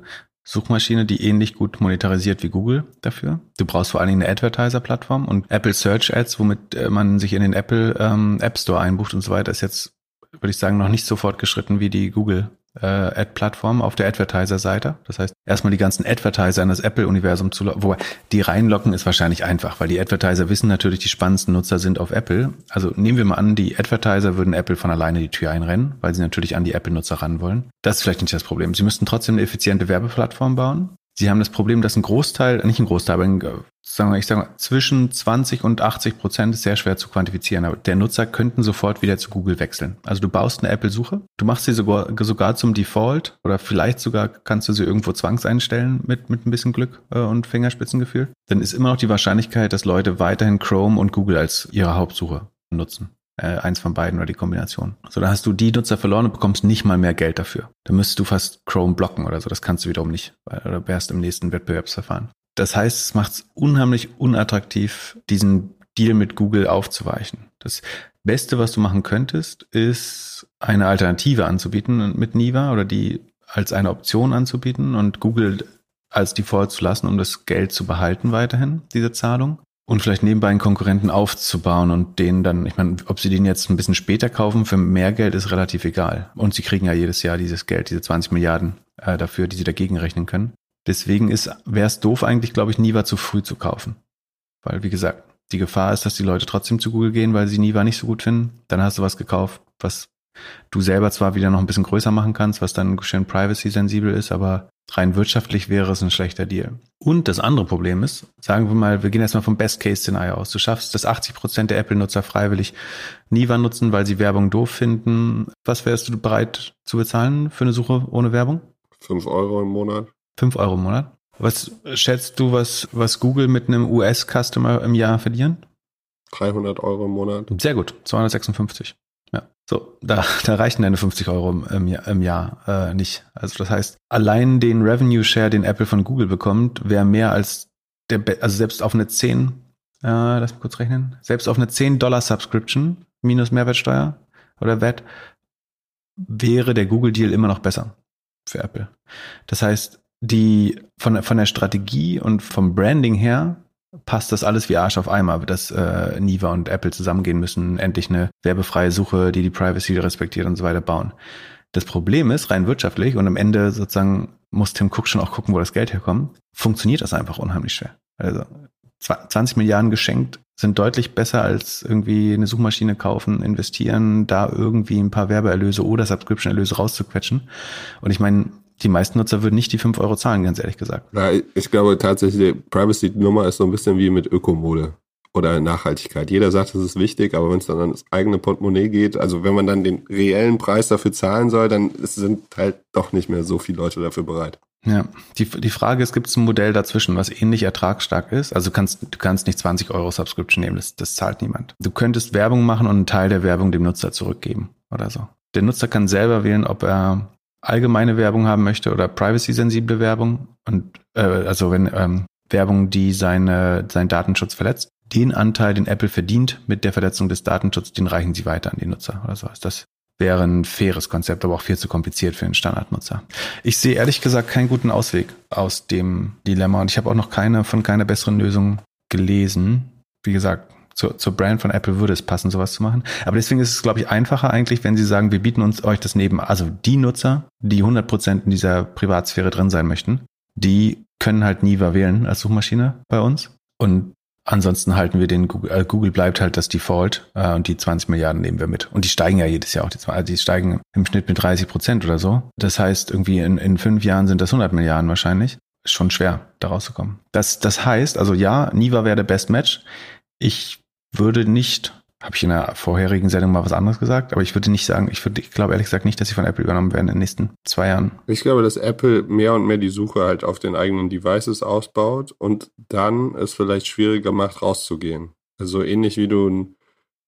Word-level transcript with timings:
Suchmaschine, 0.51 1.07
die 1.07 1.25
ähnlich 1.25 1.55
gut 1.55 1.81
monetarisiert 1.81 2.43
wie 2.43 2.49
Google 2.49 2.83
dafür. 3.03 3.39
Du 3.57 3.65
brauchst 3.65 3.93
vor 3.93 4.01
allen 4.01 4.09
Dingen 4.09 4.23
eine 4.23 4.33
Advertiser-Plattform 4.33 5.29
und 5.29 5.49
Apple 5.49 5.73
Search 5.73 6.13
Ads, 6.13 6.41
womit 6.41 6.75
äh, 6.75 6.91
man 6.91 7.21
sich 7.21 7.35
in 7.35 7.43
den 7.43 7.53
Apple 7.53 7.95
ähm, 8.01 8.39
App 8.41 8.59
Store 8.59 8.81
einbucht 8.81 9.15
und 9.15 9.21
so 9.21 9.31
weiter, 9.31 9.53
ist 9.53 9.61
jetzt, 9.61 9.93
würde 10.33 10.51
ich 10.51 10.57
sagen, 10.57 10.77
noch 10.77 10.89
nicht 10.89 11.07
so 11.07 11.15
fortgeschritten 11.15 11.79
wie 11.79 11.89
die 11.89 12.11
Google 12.11 12.51
äh, 12.81 12.87
Ad-Plattform 12.87 13.83
auf 13.83 13.97
der 13.97 14.07
Advertiser-Seite. 14.07 14.97
Das 15.05 15.19
heißt, 15.19 15.35
erstmal 15.47 15.71
die 15.71 15.77
ganzen 15.77 16.07
Advertiser 16.07 16.63
in 16.63 16.69
das 16.69 16.81
Apple-Universum 16.81 17.53
zu 17.53 17.65
locken. 17.65 17.83
Wobei, 17.83 17.97
die 18.33 18.41
reinlocken 18.41 18.93
ist 18.93 19.07
wahrscheinlich 19.07 19.45
einfach, 19.45 19.81
weil 19.81 19.89
die 19.89 20.01
Advertiser 20.01 20.49
wissen 20.49 20.69
natürlich, 20.69 21.01
die 21.01 21.09
spannendsten 21.09 21.55
Nutzer 21.55 21.79
sind 21.79 21.99
auf 21.99 22.11
Apple. 22.11 22.53
Also 22.69 22.93
nehmen 22.97 23.19
wir 23.19 23.25
mal 23.25 23.37
an, 23.37 23.55
die 23.55 23.79
Advertiser 23.79 24.37
würden 24.37 24.53
Apple 24.53 24.77
von 24.77 24.91
alleine 24.91 25.19
die 25.19 25.29
Tür 25.29 25.51
einrennen, 25.51 25.95
weil 26.01 26.15
sie 26.15 26.23
natürlich 26.23 26.57
an 26.57 26.65
die 26.65 26.75
Apple-Nutzer 26.75 27.17
ran 27.17 27.41
wollen. 27.41 27.71
Das 27.83 27.97
ist 27.97 28.03
vielleicht 28.03 28.23
nicht 28.23 28.35
das 28.35 28.45
Problem. 28.45 28.75
Sie 28.75 28.83
müssten 28.83 29.07
trotzdem 29.07 29.37
eine 29.37 29.43
effiziente 29.43 29.89
Werbeplattform 29.89 30.57
bauen. 30.57 30.91
Sie 31.15 31.29
haben 31.29 31.39
das 31.39 31.51
Problem, 31.51 31.83
dass 31.83 31.97
ein 31.97 32.03
Großteil, 32.03 32.59
nicht 32.65 32.79
ein 32.79 32.87
Großteil, 32.87 33.15
aber 33.15 33.25
ein, 33.25 33.41
sagen 33.83 34.11
wir, 34.11 34.19
ich 34.19 34.27
sage 34.27 34.43
mal, 34.43 34.49
zwischen 34.57 35.11
20 35.11 35.65
und 35.65 35.81
80 35.81 36.19
Prozent 36.19 36.55
ist 36.55 36.63
sehr 36.63 36.77
schwer 36.77 36.97
zu 36.97 37.09
quantifizieren. 37.09 37.65
Aber 37.65 37.77
der 37.77 37.97
Nutzer 37.97 38.27
könnten 38.27 38.63
sofort 38.63 39.03
wieder 39.03 39.19
zu 39.19 39.29
Google 39.31 39.61
wechseln. 39.61 39.97
Also 40.05 40.21
du 40.23 40.29
baust 40.29 40.63
eine 40.63 40.73
Apple-Suche, 40.73 41.21
du 41.37 41.45
machst 41.45 41.65
sie 41.65 41.73
sogar, 41.73 42.09
sogar 42.21 42.57
zum 42.57 42.75
Default 42.75 43.39
oder 43.45 43.59
vielleicht 43.59 44.01
sogar 44.01 44.29
kannst 44.29 44.69
du 44.69 44.73
sie 44.73 44.85
irgendwo 44.85 45.13
zwangseinstellen 45.13 46.01
mit, 46.07 46.31
mit 46.31 46.47
ein 46.47 46.51
bisschen 46.51 46.73
Glück 46.73 47.03
äh, 47.11 47.19
und 47.19 47.47
Fingerspitzengefühl. 47.47 48.29
Dann 48.49 48.63
ist 48.63 48.73
immer 48.73 48.91
noch 48.91 48.97
die 48.97 49.09
Wahrscheinlichkeit, 49.09 49.73
dass 49.73 49.85
Leute 49.85 50.19
weiterhin 50.21 50.59
Chrome 50.59 50.99
und 50.99 51.13
Google 51.13 51.37
als 51.37 51.69
ihre 51.73 51.97
Hauptsuche 51.97 52.49
nutzen 52.71 53.11
äh, 53.41 53.59
eins 53.59 53.79
von 53.79 53.95
beiden 53.95 54.19
oder 54.19 54.27
die 54.27 54.35
Kombination. 54.35 54.97
So, 55.09 55.21
dann 55.21 55.31
hast 55.31 55.47
du 55.47 55.53
die 55.53 55.73
Nutzer 55.73 55.97
verloren 55.97 56.27
und 56.27 56.33
bekommst 56.33 56.65
nicht 56.65 56.85
mal 56.85 56.99
mehr 56.99 57.15
Geld 57.15 57.39
dafür. 57.39 57.71
Dann 57.85 57.97
müsstest 57.97 58.19
du 58.19 58.25
fast 58.25 58.65
Chrome 58.67 58.95
blocken 58.95 59.27
oder 59.27 59.41
so. 59.41 59.49
Das 59.49 59.63
kannst 59.63 59.85
du 59.85 59.89
wiederum 59.89 60.11
nicht, 60.11 60.35
weil 60.45 60.61
du 60.61 60.87
wärst 60.87 61.11
im 61.11 61.21
nächsten 61.21 61.53
Wettbewerbsverfahren. 61.53 62.31
Das 62.55 62.77
heißt, 62.77 63.01
es 63.01 63.15
macht 63.15 63.33
es 63.33 63.47
unheimlich 63.55 64.19
unattraktiv, 64.19 65.19
diesen 65.31 65.75
Deal 65.97 66.15
mit 66.15 66.37
Google 66.37 66.67
aufzuweichen. 66.67 67.51
Das 67.59 67.83
Beste, 68.23 68.59
was 68.59 68.73
du 68.73 68.81
machen 68.81 69.03
könntest, 69.03 69.63
ist 69.71 70.47
eine 70.59 70.87
Alternative 70.87 71.47
anzubieten 71.47 72.19
mit 72.19 72.35
Niva 72.35 72.73
oder 72.73 72.85
die 72.85 73.21
als 73.47 73.73
eine 73.73 73.91
Option 73.91 74.33
anzubieten 74.33 74.95
und 74.95 75.21
Google 75.21 75.65
als 76.11 76.35
Default 76.35 76.73
zu 76.73 76.85
lassen, 76.85 77.07
um 77.07 77.19
das 77.19 77.47
Geld 77.47 77.73
zu 77.73 77.87
behalten 77.87 78.33
weiterhin, 78.33 78.83
diese 78.93 79.13
Zahlung 79.13 79.61
und 79.91 80.03
vielleicht 80.03 80.23
nebenbei 80.23 80.47
einen 80.47 80.61
Konkurrenten 80.61 81.11
aufzubauen 81.11 81.91
und 81.91 82.21
den 82.21 82.45
dann, 82.45 82.65
ich 82.65 82.77
meine, 82.77 82.95
ob 83.07 83.19
sie 83.19 83.29
den 83.29 83.45
jetzt 83.45 83.69
ein 83.71 83.77
bisschen 83.77 83.97
später 83.97 84.29
kaufen 84.29 84.65
für 84.65 84.77
mehr 84.77 85.11
Geld 85.11 85.35
ist 85.35 85.51
relativ 85.51 85.85
egal. 85.85 86.31
Und 86.37 86.55
sie 86.55 86.63
kriegen 86.63 86.87
ja 86.87 86.93
jedes 86.93 87.25
Jahr 87.25 87.37
dieses 87.37 87.67
Geld, 87.67 87.91
diese 87.91 88.01
20 88.01 88.31
Milliarden 88.31 88.75
äh, 88.99 89.19
dafür, 89.19 89.49
die 89.49 89.57
sie 89.57 89.65
dagegen 89.65 89.99
rechnen 89.99 90.27
können. 90.27 90.53
Deswegen 90.87 91.29
wäre 91.29 91.87
es 91.89 91.99
doof 91.99 92.23
eigentlich, 92.23 92.53
glaube 92.53 92.71
ich, 92.71 92.79
Niva 92.79 93.05
zu 93.05 93.17
früh 93.17 93.43
zu 93.43 93.57
kaufen. 93.57 93.97
Weil, 94.63 94.85
wie 94.85 94.91
gesagt, 94.91 95.25
die 95.51 95.59
Gefahr 95.59 95.93
ist, 95.93 96.07
dass 96.07 96.15
die 96.15 96.23
Leute 96.23 96.47
trotzdem 96.47 96.79
zu 96.79 96.93
Google 96.93 97.11
gehen, 97.11 97.35
weil 97.35 97.49
sie 97.49 97.59
Niva 97.59 97.83
nicht 97.83 97.99
so 97.99 98.07
gut 98.07 98.23
finden. 98.23 98.61
Dann 98.69 98.81
hast 98.81 98.99
du 98.99 99.03
was 99.03 99.17
gekauft, 99.17 99.61
was 99.81 100.09
du 100.71 100.81
selber 100.81 101.11
zwar 101.11 101.35
wieder 101.35 101.51
noch 101.51 101.59
ein 101.59 101.67
bisschen 101.67 101.83
größer 101.83 102.11
machen 102.11 102.33
kannst, 102.33 102.63
was 102.63 102.73
dann 102.73 103.01
schön 103.03 103.25
privacy-sensibel 103.25 104.13
ist, 104.13 104.33
aber 104.33 104.69
rein 104.93 105.15
wirtschaftlich 105.15 105.69
wäre 105.69 105.93
es 105.93 106.03
ein 106.03 106.11
schlechter 106.11 106.47
Deal. 106.47 106.79
Und 106.99 107.29
das 107.29 107.41
andere 107.41 107.65
Problem 107.67 108.03
ist, 108.03 108.27
sagen 108.41 108.69
wir 108.69 108.75
mal, 108.75 109.03
wir 109.03 109.11
gehen 109.11 109.21
jetzt 109.21 109.35
mal 109.35 109.41
vom 109.41 109.57
Best-Case-Szenario 109.57 110.35
aus. 110.35 110.51
Du 110.51 110.59
schaffst, 110.59 110.95
dass 110.95 111.07
80 111.07 111.35
Prozent 111.35 111.71
der 111.71 111.79
Apple-Nutzer 111.79 112.23
freiwillig 112.23 112.75
Niva 113.31 113.57
nutzen, 113.59 113.93
weil 113.93 114.07
sie 114.07 114.19
Werbung 114.19 114.51
doof 114.51 114.71
finden. 114.71 115.47
Was 115.65 115.87
wärst 115.87 116.09
du 116.09 116.19
bereit 116.19 116.75
zu 116.85 116.97
bezahlen 116.97 117.51
für 117.51 117.65
eine 117.65 117.73
Suche 117.73 118.07
ohne 118.11 118.33
Werbung? 118.33 118.61
Fünf 119.01 119.27
Euro 119.27 119.63
im 119.63 119.69
Monat. 119.69 120.09
Fünf 120.39 120.57
Euro 120.57 120.75
im 120.75 120.83
Monat? 120.83 121.17
Was 121.39 121.71
schätzt 121.95 122.39
du, 122.39 122.53
was, 122.53 122.87
was 122.93 123.19
Google 123.19 123.49
mit 123.49 123.69
einem 123.69 123.91
US-Customer 123.91 124.83
im 124.83 124.95
Jahr 124.95 125.19
verdienen? 125.19 125.65
300 126.33 126.81
Euro 126.81 127.07
im 127.07 127.13
Monat. 127.13 127.47
Sehr 127.59 127.75
gut, 127.75 127.95
256. 128.05 128.95
So, 129.71 129.97
da, 130.01 130.25
da 130.45 130.57
reichen 130.57 130.83
deine 130.83 130.97
50 130.97 131.29
Euro 131.29 131.51
im, 131.71 131.87
im 131.87 132.23
Jahr 132.23 132.59
äh, 132.67 132.93
nicht. 132.93 133.25
Also 133.35 133.57
das 133.59 133.71
heißt, 133.71 133.99
allein 134.09 134.59
den 134.59 134.83
Revenue 134.83 135.23
Share, 135.23 135.49
den 135.49 135.63
Apple 135.63 135.87
von 135.87 136.03
Google 136.03 136.27
bekommt, 136.27 136.89
wäre 136.89 137.05
mehr 137.05 137.31
als 137.31 137.69
der, 138.11 138.21
also 138.41 138.57
selbst 138.57 138.83
auf 138.83 138.95
eine 138.95 139.07
10, 139.07 139.53
äh, 140.03 140.09
lass 140.09 140.51
mich 140.51 140.61
kurz 140.61 140.81
rechnen, 140.81 141.17
selbst 141.23 141.47
auf 141.47 141.57
eine 141.57 141.69
10 141.69 142.01
Dollar 142.01 142.21
Subscription 142.21 143.07
minus 143.23 143.53
Mehrwertsteuer 143.53 144.19
oder 144.61 144.81
VAT 144.81 145.05
wäre 146.17 146.75
der 146.75 146.87
Google 146.87 147.13
Deal 147.13 147.33
immer 147.33 147.47
noch 147.47 147.61
besser 147.61 147.95
für 148.49 148.65
Apple. 148.65 148.89
Das 149.47 149.63
heißt, 149.63 150.03
die 150.21 150.81
von, 150.99 151.23
von 151.23 151.37
der 151.37 151.47
Strategie 151.47 152.19
und 152.19 152.43
vom 152.43 152.75
Branding 152.75 153.15
her 153.15 153.63
passt 154.07 154.33
das 154.33 154.45
alles 154.45 154.69
wie 154.69 154.77
Arsch 154.77 154.99
auf 154.99 155.09
einmal, 155.09 155.41
dass 155.41 155.71
äh, 155.71 156.21
Niva 156.21 156.53
und 156.53 156.69
Apple 156.69 156.91
zusammengehen 156.91 157.41
müssen, 157.41 157.79
endlich 157.79 158.09
eine 158.09 158.31
werbefreie 158.43 158.93
Suche, 158.93 159.33
die 159.33 159.43
die 159.43 159.51
Privacy 159.51 159.99
respektiert 159.99 160.47
und 160.47 160.57
so 160.57 160.65
weiter 160.65 160.81
bauen. 160.81 161.13
Das 161.73 161.85
Problem 161.85 162.31
ist, 162.31 162.51
rein 162.51 162.67
wirtschaftlich 162.67 163.17
und 163.17 163.27
am 163.27 163.37
Ende 163.37 163.71
sozusagen 163.71 164.31
muss 164.51 164.73
Tim 164.73 164.89
Cook 164.89 165.07
schon 165.07 165.21
auch 165.21 165.31
gucken, 165.31 165.55
wo 165.55 165.59
das 165.59 165.73
Geld 165.73 165.93
herkommt, 165.93 166.39
funktioniert 166.53 167.01
das 167.01 167.15
einfach 167.15 167.39
unheimlich 167.39 167.75
schwer. 167.75 167.97
Also 168.17 168.45
20 169.01 169.57
Milliarden 169.57 169.91
geschenkt 169.91 170.41
sind 170.57 170.79
deutlich 170.79 171.15
besser 171.15 171.43
als 171.43 171.83
irgendwie 171.83 172.35
eine 172.35 172.47
Suchmaschine 172.47 172.95
kaufen, 172.95 173.43
investieren, 173.43 174.27
da 174.27 174.49
irgendwie 174.49 175.01
ein 175.01 175.11
paar 175.11 175.31
Werbeerlöse 175.31 175.87
oder 175.87 176.05
Subscription-Erlöse 176.05 176.77
rauszuquetschen. 176.77 177.49
Und 178.03 178.11
ich 178.11 178.21
meine, 178.21 178.47
die 178.83 178.89
meisten 178.89 179.19
Nutzer 179.19 179.43
würden 179.43 179.55
nicht 179.55 179.73
die 179.73 179.79
5 179.79 179.99
Euro 179.99 180.17
zahlen, 180.17 180.43
ganz 180.43 180.59
ehrlich 180.59 180.77
gesagt. 180.77 181.15
Ja, 181.15 181.31
ich 181.33 181.71
glaube 181.71 181.99
tatsächlich, 181.99 182.55
die 182.55 182.61
Privacy-Nummer 182.71 183.47
ist 183.47 183.59
so 183.59 183.65
ein 183.65 183.71
bisschen 183.71 183.99
wie 183.99 184.11
mit 184.11 184.27
Ökomode 184.27 184.95
oder 185.33 185.61
Nachhaltigkeit. 185.61 186.31
Jeder 186.31 186.51
sagt, 186.51 186.75
es 186.75 186.83
ist 186.83 186.99
wichtig, 186.99 187.35
aber 187.35 187.51
wenn 187.51 187.59
es 187.59 187.67
dann 187.67 187.79
an 187.79 187.91
das 187.93 188.05
eigene 188.11 188.39
Portemonnaie 188.39 188.89
geht, 188.89 189.17
also 189.17 189.45
wenn 189.45 189.55
man 189.55 189.67
dann 189.67 189.85
den 189.85 190.03
reellen 190.09 190.59
Preis 190.59 190.89
dafür 190.89 191.13
zahlen 191.13 191.51
soll, 191.51 191.69
dann 191.69 191.91
sind 192.03 192.43
halt 192.57 192.77
doch 192.93 193.13
nicht 193.13 193.29
mehr 193.29 193.45
so 193.45 193.59
viele 193.59 193.79
Leute 193.79 194.01
dafür 194.01 194.25
bereit. 194.25 194.59
Ja, 194.85 195.05
die, 195.37 195.45
die 195.45 195.71
Frage 195.71 196.03
ist, 196.03 196.15
gibt 196.15 196.27
es 196.29 196.37
ein 196.37 196.45
Modell 196.45 196.73
dazwischen, 196.73 197.15
was 197.15 197.29
ähnlich 197.29 197.65
ertragsstark 197.65 198.33
ist? 198.33 198.55
Also 198.55 198.71
du 198.71 198.75
kannst, 198.75 199.03
du 199.03 199.19
kannst 199.19 199.47
nicht 199.47 199.59
20 199.59 199.91
Euro 199.91 200.11
Subscription 200.11 200.65
nehmen, 200.65 200.77
das, 200.77 200.97
das 200.97 201.15
zahlt 201.15 201.43
niemand. 201.43 201.75
Du 201.79 201.91
könntest 201.91 202.33
Werbung 202.33 202.65
machen 202.65 202.87
und 202.87 202.97
einen 202.97 203.07
Teil 203.07 203.29
der 203.29 203.43
Werbung 203.43 203.73
dem 203.73 203.83
Nutzer 203.83 204.11
zurückgeben 204.11 204.71
oder 204.91 205.11
so. 205.11 205.29
Der 205.55 205.63
Nutzer 205.63 205.87
kann 205.87 206.09
selber 206.09 206.45
wählen, 206.45 206.65
ob 206.65 206.83
er 206.83 207.29
allgemeine 207.61 208.17
Werbung 208.17 208.47
haben 208.47 208.63
möchte 208.63 208.93
oder 208.93 209.09
privacy-sensible 209.09 210.01
Werbung 210.01 210.49
und 210.67 210.99
äh, 211.15 211.21
also 211.21 211.71
wenn 211.71 211.91
ähm, 211.95 212.27
Werbung, 212.53 212.91
die 212.91 213.13
seine, 213.13 213.87
seinen 213.91 214.09
Datenschutz 214.09 214.55
verletzt, 214.55 214.91
den 215.05 215.35
Anteil, 215.35 215.75
den 215.75 215.87
Apple 215.87 216.09
verdient 216.09 216.61
mit 216.67 216.85
der 216.85 216.93
Verletzung 216.93 217.29
des 217.29 217.43
Datenschutzes, 217.43 217.93
den 217.93 218.07
reichen 218.07 218.35
sie 218.35 218.47
weiter 218.47 218.73
an 218.73 218.79
die 218.81 218.87
Nutzer 218.87 219.23
oder 219.25 219.37
so. 219.37 219.49
Das 219.61 219.85
wäre 220.19 220.45
ein 220.45 220.65
faires 220.65 221.09
Konzept, 221.09 221.45
aber 221.45 221.55
auch 221.55 221.63
viel 221.63 221.79
zu 221.79 221.89
kompliziert 221.89 222.37
für 222.37 222.45
den 222.45 222.55
Standardnutzer. 222.55 223.23
Ich 223.63 223.79
sehe 223.79 223.95
ehrlich 223.95 224.21
gesagt 224.21 224.49
keinen 224.49 224.69
guten 224.69 224.91
Ausweg 224.91 225.35
aus 225.49 225.87
dem 225.87 226.33
Dilemma 226.47 226.81
und 226.81 226.91
ich 226.91 226.99
habe 226.99 227.11
auch 227.11 227.15
noch 227.15 227.31
keine 227.31 227.65
von 227.65 227.83
keiner 227.83 228.05
besseren 228.05 228.39
Lösung 228.39 228.79
gelesen. 229.09 229.91
Wie 230.23 230.33
gesagt, 230.33 230.71
zur, 231.01 231.17
zur 231.17 231.35
Brand 231.35 231.63
von 231.63 231.71
Apple 231.71 231.99
würde 231.99 232.13
es 232.13 232.21
passen, 232.21 232.51
sowas 232.51 232.75
zu 232.75 232.83
machen. 232.83 233.05
Aber 233.25 233.37
deswegen 233.37 233.61
ist 233.61 233.73
es, 233.73 233.83
glaube 233.83 234.01
ich, 234.01 234.09
einfacher 234.09 234.51
eigentlich, 234.51 234.85
wenn 234.85 234.99
sie 234.99 235.05
sagen, 235.05 235.33
wir 235.33 235.41
bieten 235.41 235.63
uns 235.63 235.83
euch 235.83 235.99
das 235.99 236.15
neben, 236.15 236.41
also 236.41 236.69
die 236.69 236.99
Nutzer, 236.99 237.45
die 237.59 237.83
100% 237.83 238.45
in 238.45 238.51
dieser 238.51 238.85
Privatsphäre 238.85 239.49
drin 239.49 239.71
sein 239.71 239.87
möchten, 239.87 240.21
die 240.55 241.05
können 241.19 241.43
halt 241.43 241.63
Niva 241.63 241.95
wählen 241.95 242.27
als 242.27 242.41
Suchmaschine 242.41 243.03
bei 243.09 243.21
uns. 243.21 243.51
Und 243.79 244.13
Ansonsten 244.47 244.97
halten 244.97 245.21
wir 245.21 245.27
den 245.27 245.49
Google, 245.49 245.71
äh, 245.71 245.85
Google 245.85 246.11
bleibt 246.11 246.41
halt 246.41 246.57
das 246.57 246.69
Default 246.69 247.31
äh, 247.35 247.53
und 247.55 247.69
die 247.69 247.77
20 247.77 248.09
Milliarden 248.09 248.41
nehmen 248.41 248.59
wir 248.59 248.67
mit. 248.67 248.91
Und 248.91 249.05
die 249.05 249.09
steigen 249.09 249.39
ja 249.39 249.45
jedes 249.45 249.75
Jahr 249.75 249.85
auch. 249.85 249.91
Die, 249.91 249.99
also 250.07 250.25
die 250.25 250.39
steigen 250.39 250.81
im 250.97 251.07
Schnitt 251.07 251.29
mit 251.29 251.41
30 251.41 251.69
Prozent 251.69 252.05
oder 252.05 252.19
so. 252.19 252.43
Das 252.57 252.79
heißt, 252.79 253.11
irgendwie 253.11 253.39
in, 253.41 253.59
in 253.59 253.77
fünf 253.77 254.03
Jahren 254.03 254.27
sind 254.27 254.41
das 254.41 254.53
100 254.53 254.73
Milliarden 254.73 255.09
wahrscheinlich. 255.09 255.59
Ist 255.85 255.93
schon 255.93 256.11
schwer, 256.11 256.49
da 256.59 256.69
rauszukommen. 256.69 257.21
Das, 257.33 257.61
das 257.61 257.85
heißt, 257.85 258.19
also 258.19 258.33
ja, 258.33 258.71
Niva 258.73 259.05
wäre 259.05 259.17
der 259.17 259.25
Best 259.25 259.51
Match. 259.51 259.85
Ich 260.41 260.80
würde 261.13 261.49
nicht 261.49 261.95
habe 262.23 262.37
ich 262.37 262.43
in 262.43 262.51
der 262.51 262.75
vorherigen 262.75 263.31
Sendung 263.31 263.53
mal 263.53 263.65
was 263.65 263.73
anderes 263.73 263.99
gesagt, 263.99 264.33
aber 264.33 264.43
ich 264.43 264.55
würde 264.55 264.71
nicht 264.71 264.85
sagen, 264.85 265.09
ich 265.11 265.25
ich 265.25 265.51
glaube 265.51 265.73
ehrlich 265.73 265.87
gesagt 265.87 266.05
nicht, 266.05 266.21
dass 266.21 266.29
sie 266.29 266.35
von 266.35 266.45
Apple 266.45 266.63
übernommen 266.63 266.93
werden 266.93 267.09
in 267.09 267.15
den 267.15 267.19
nächsten 267.19 267.51
zwei 267.65 267.89
Jahren. 267.89 268.13
Ich 268.27 268.43
glaube, 268.43 268.63
dass 268.63 268.77
Apple 268.77 269.23
mehr 269.23 269.55
und 269.55 269.67
mehr 269.67 269.79
die 269.79 269.89
Suche 269.89 270.21
halt 270.21 270.45
auf 270.45 270.59
den 270.59 270.77
eigenen 270.77 271.09
Devices 271.09 271.63
ausbaut 271.63 272.35
und 272.37 272.71
dann 272.77 273.35
es 273.37 273.55
vielleicht 273.55 273.87
schwieriger 273.87 274.33
macht, 274.33 274.61
rauszugehen. 274.61 275.31
Also 275.59 275.83
ähnlich 275.83 276.19
wie 276.19 276.29
du 276.29 276.49
ein 276.49 276.77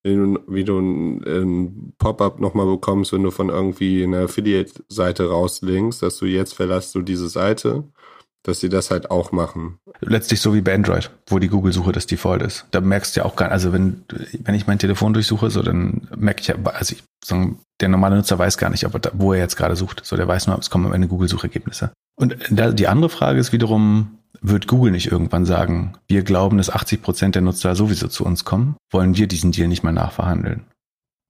wie 0.04 0.64
du, 0.64 0.80
ein 0.80 1.92
Pop-up 1.98 2.40
nochmal 2.40 2.66
bekommst, 2.66 3.12
wenn 3.12 3.22
du 3.22 3.30
von 3.30 3.50
irgendwie 3.50 4.02
einer 4.02 4.22
Affiliate-Seite 4.22 5.30
rauslinkst, 5.30 6.02
dass 6.02 6.16
du 6.16 6.26
jetzt 6.26 6.54
verlässt 6.54 6.96
du 6.96 7.02
diese 7.02 7.28
Seite 7.28 7.84
dass 8.43 8.61
sie 8.61 8.68
das 8.68 8.90
halt 8.90 9.11
auch 9.11 9.32
machen. 9.32 9.78
Letztlich 10.01 10.40
so 10.40 10.55
wie 10.55 10.61
bei 10.61 10.74
Android, 10.74 11.11
wo 11.28 11.38
die 11.38 11.49
Google-Suche 11.49 11.93
das 11.93 12.07
Default 12.07 12.43
ist. 12.43 12.66
Da 12.72 12.80
merkst 12.80 13.14
du 13.14 13.20
ja 13.20 13.26
auch 13.26 13.36
gar 13.36 13.47
nicht, 13.47 13.53
also 13.53 13.72
wenn, 13.72 14.05
wenn 14.43 14.55
ich 14.55 14.66
mein 14.66 14.78
Telefon 14.78 15.14
durchsuche, 15.14 15.51
so 15.51 15.62
dann 15.62 16.09
merke 16.16 16.40
ich 16.40 16.49
ja, 16.49 16.57
also 16.64 16.95
ich, 16.95 17.05
so, 17.24 17.57
der 17.80 17.88
normale 17.88 18.16
Nutzer 18.16 18.38
weiß 18.38 18.59
gar 18.59 18.70
nicht, 18.70 18.84
ob 18.84 18.95
er 18.95 19.12
wo 19.14 19.32
er 19.32 19.38
jetzt 19.38 19.57
gerade 19.57 19.76
sucht. 19.76 20.03
So, 20.05 20.16
der 20.16 20.26
weiß 20.26 20.49
nur, 20.49 20.59
es 20.59 20.70
kommen 20.70 20.86
am 20.86 20.93
Ende 20.93 21.09
Google-Suchergebnisse. 21.09 21.93
Und 22.16 22.36
da, 22.51 22.72
die 22.72 22.88
andere 22.88 23.11
Frage 23.11 23.38
ist 23.38 23.53
wiederum, 23.53 24.18
wird 24.40 24.66
Google 24.66 24.90
nicht 24.90 25.11
irgendwann 25.11 25.45
sagen, 25.45 25.95
wir 26.09 26.22
glauben, 26.22 26.59
dass 26.59 26.70
80 26.70 27.01
Prozent 27.03 27.34
der 27.36 27.43
Nutzer 27.43 27.76
sowieso 27.76 28.09
zu 28.09 28.24
uns 28.24 28.45
kommen, 28.45 28.76
wollen 28.90 29.16
wir 29.16 29.28
diesen 29.28 29.53
Deal 29.53 29.68
nicht 29.68 29.84
mehr 29.84 29.93
nachverhandeln? 29.93 30.64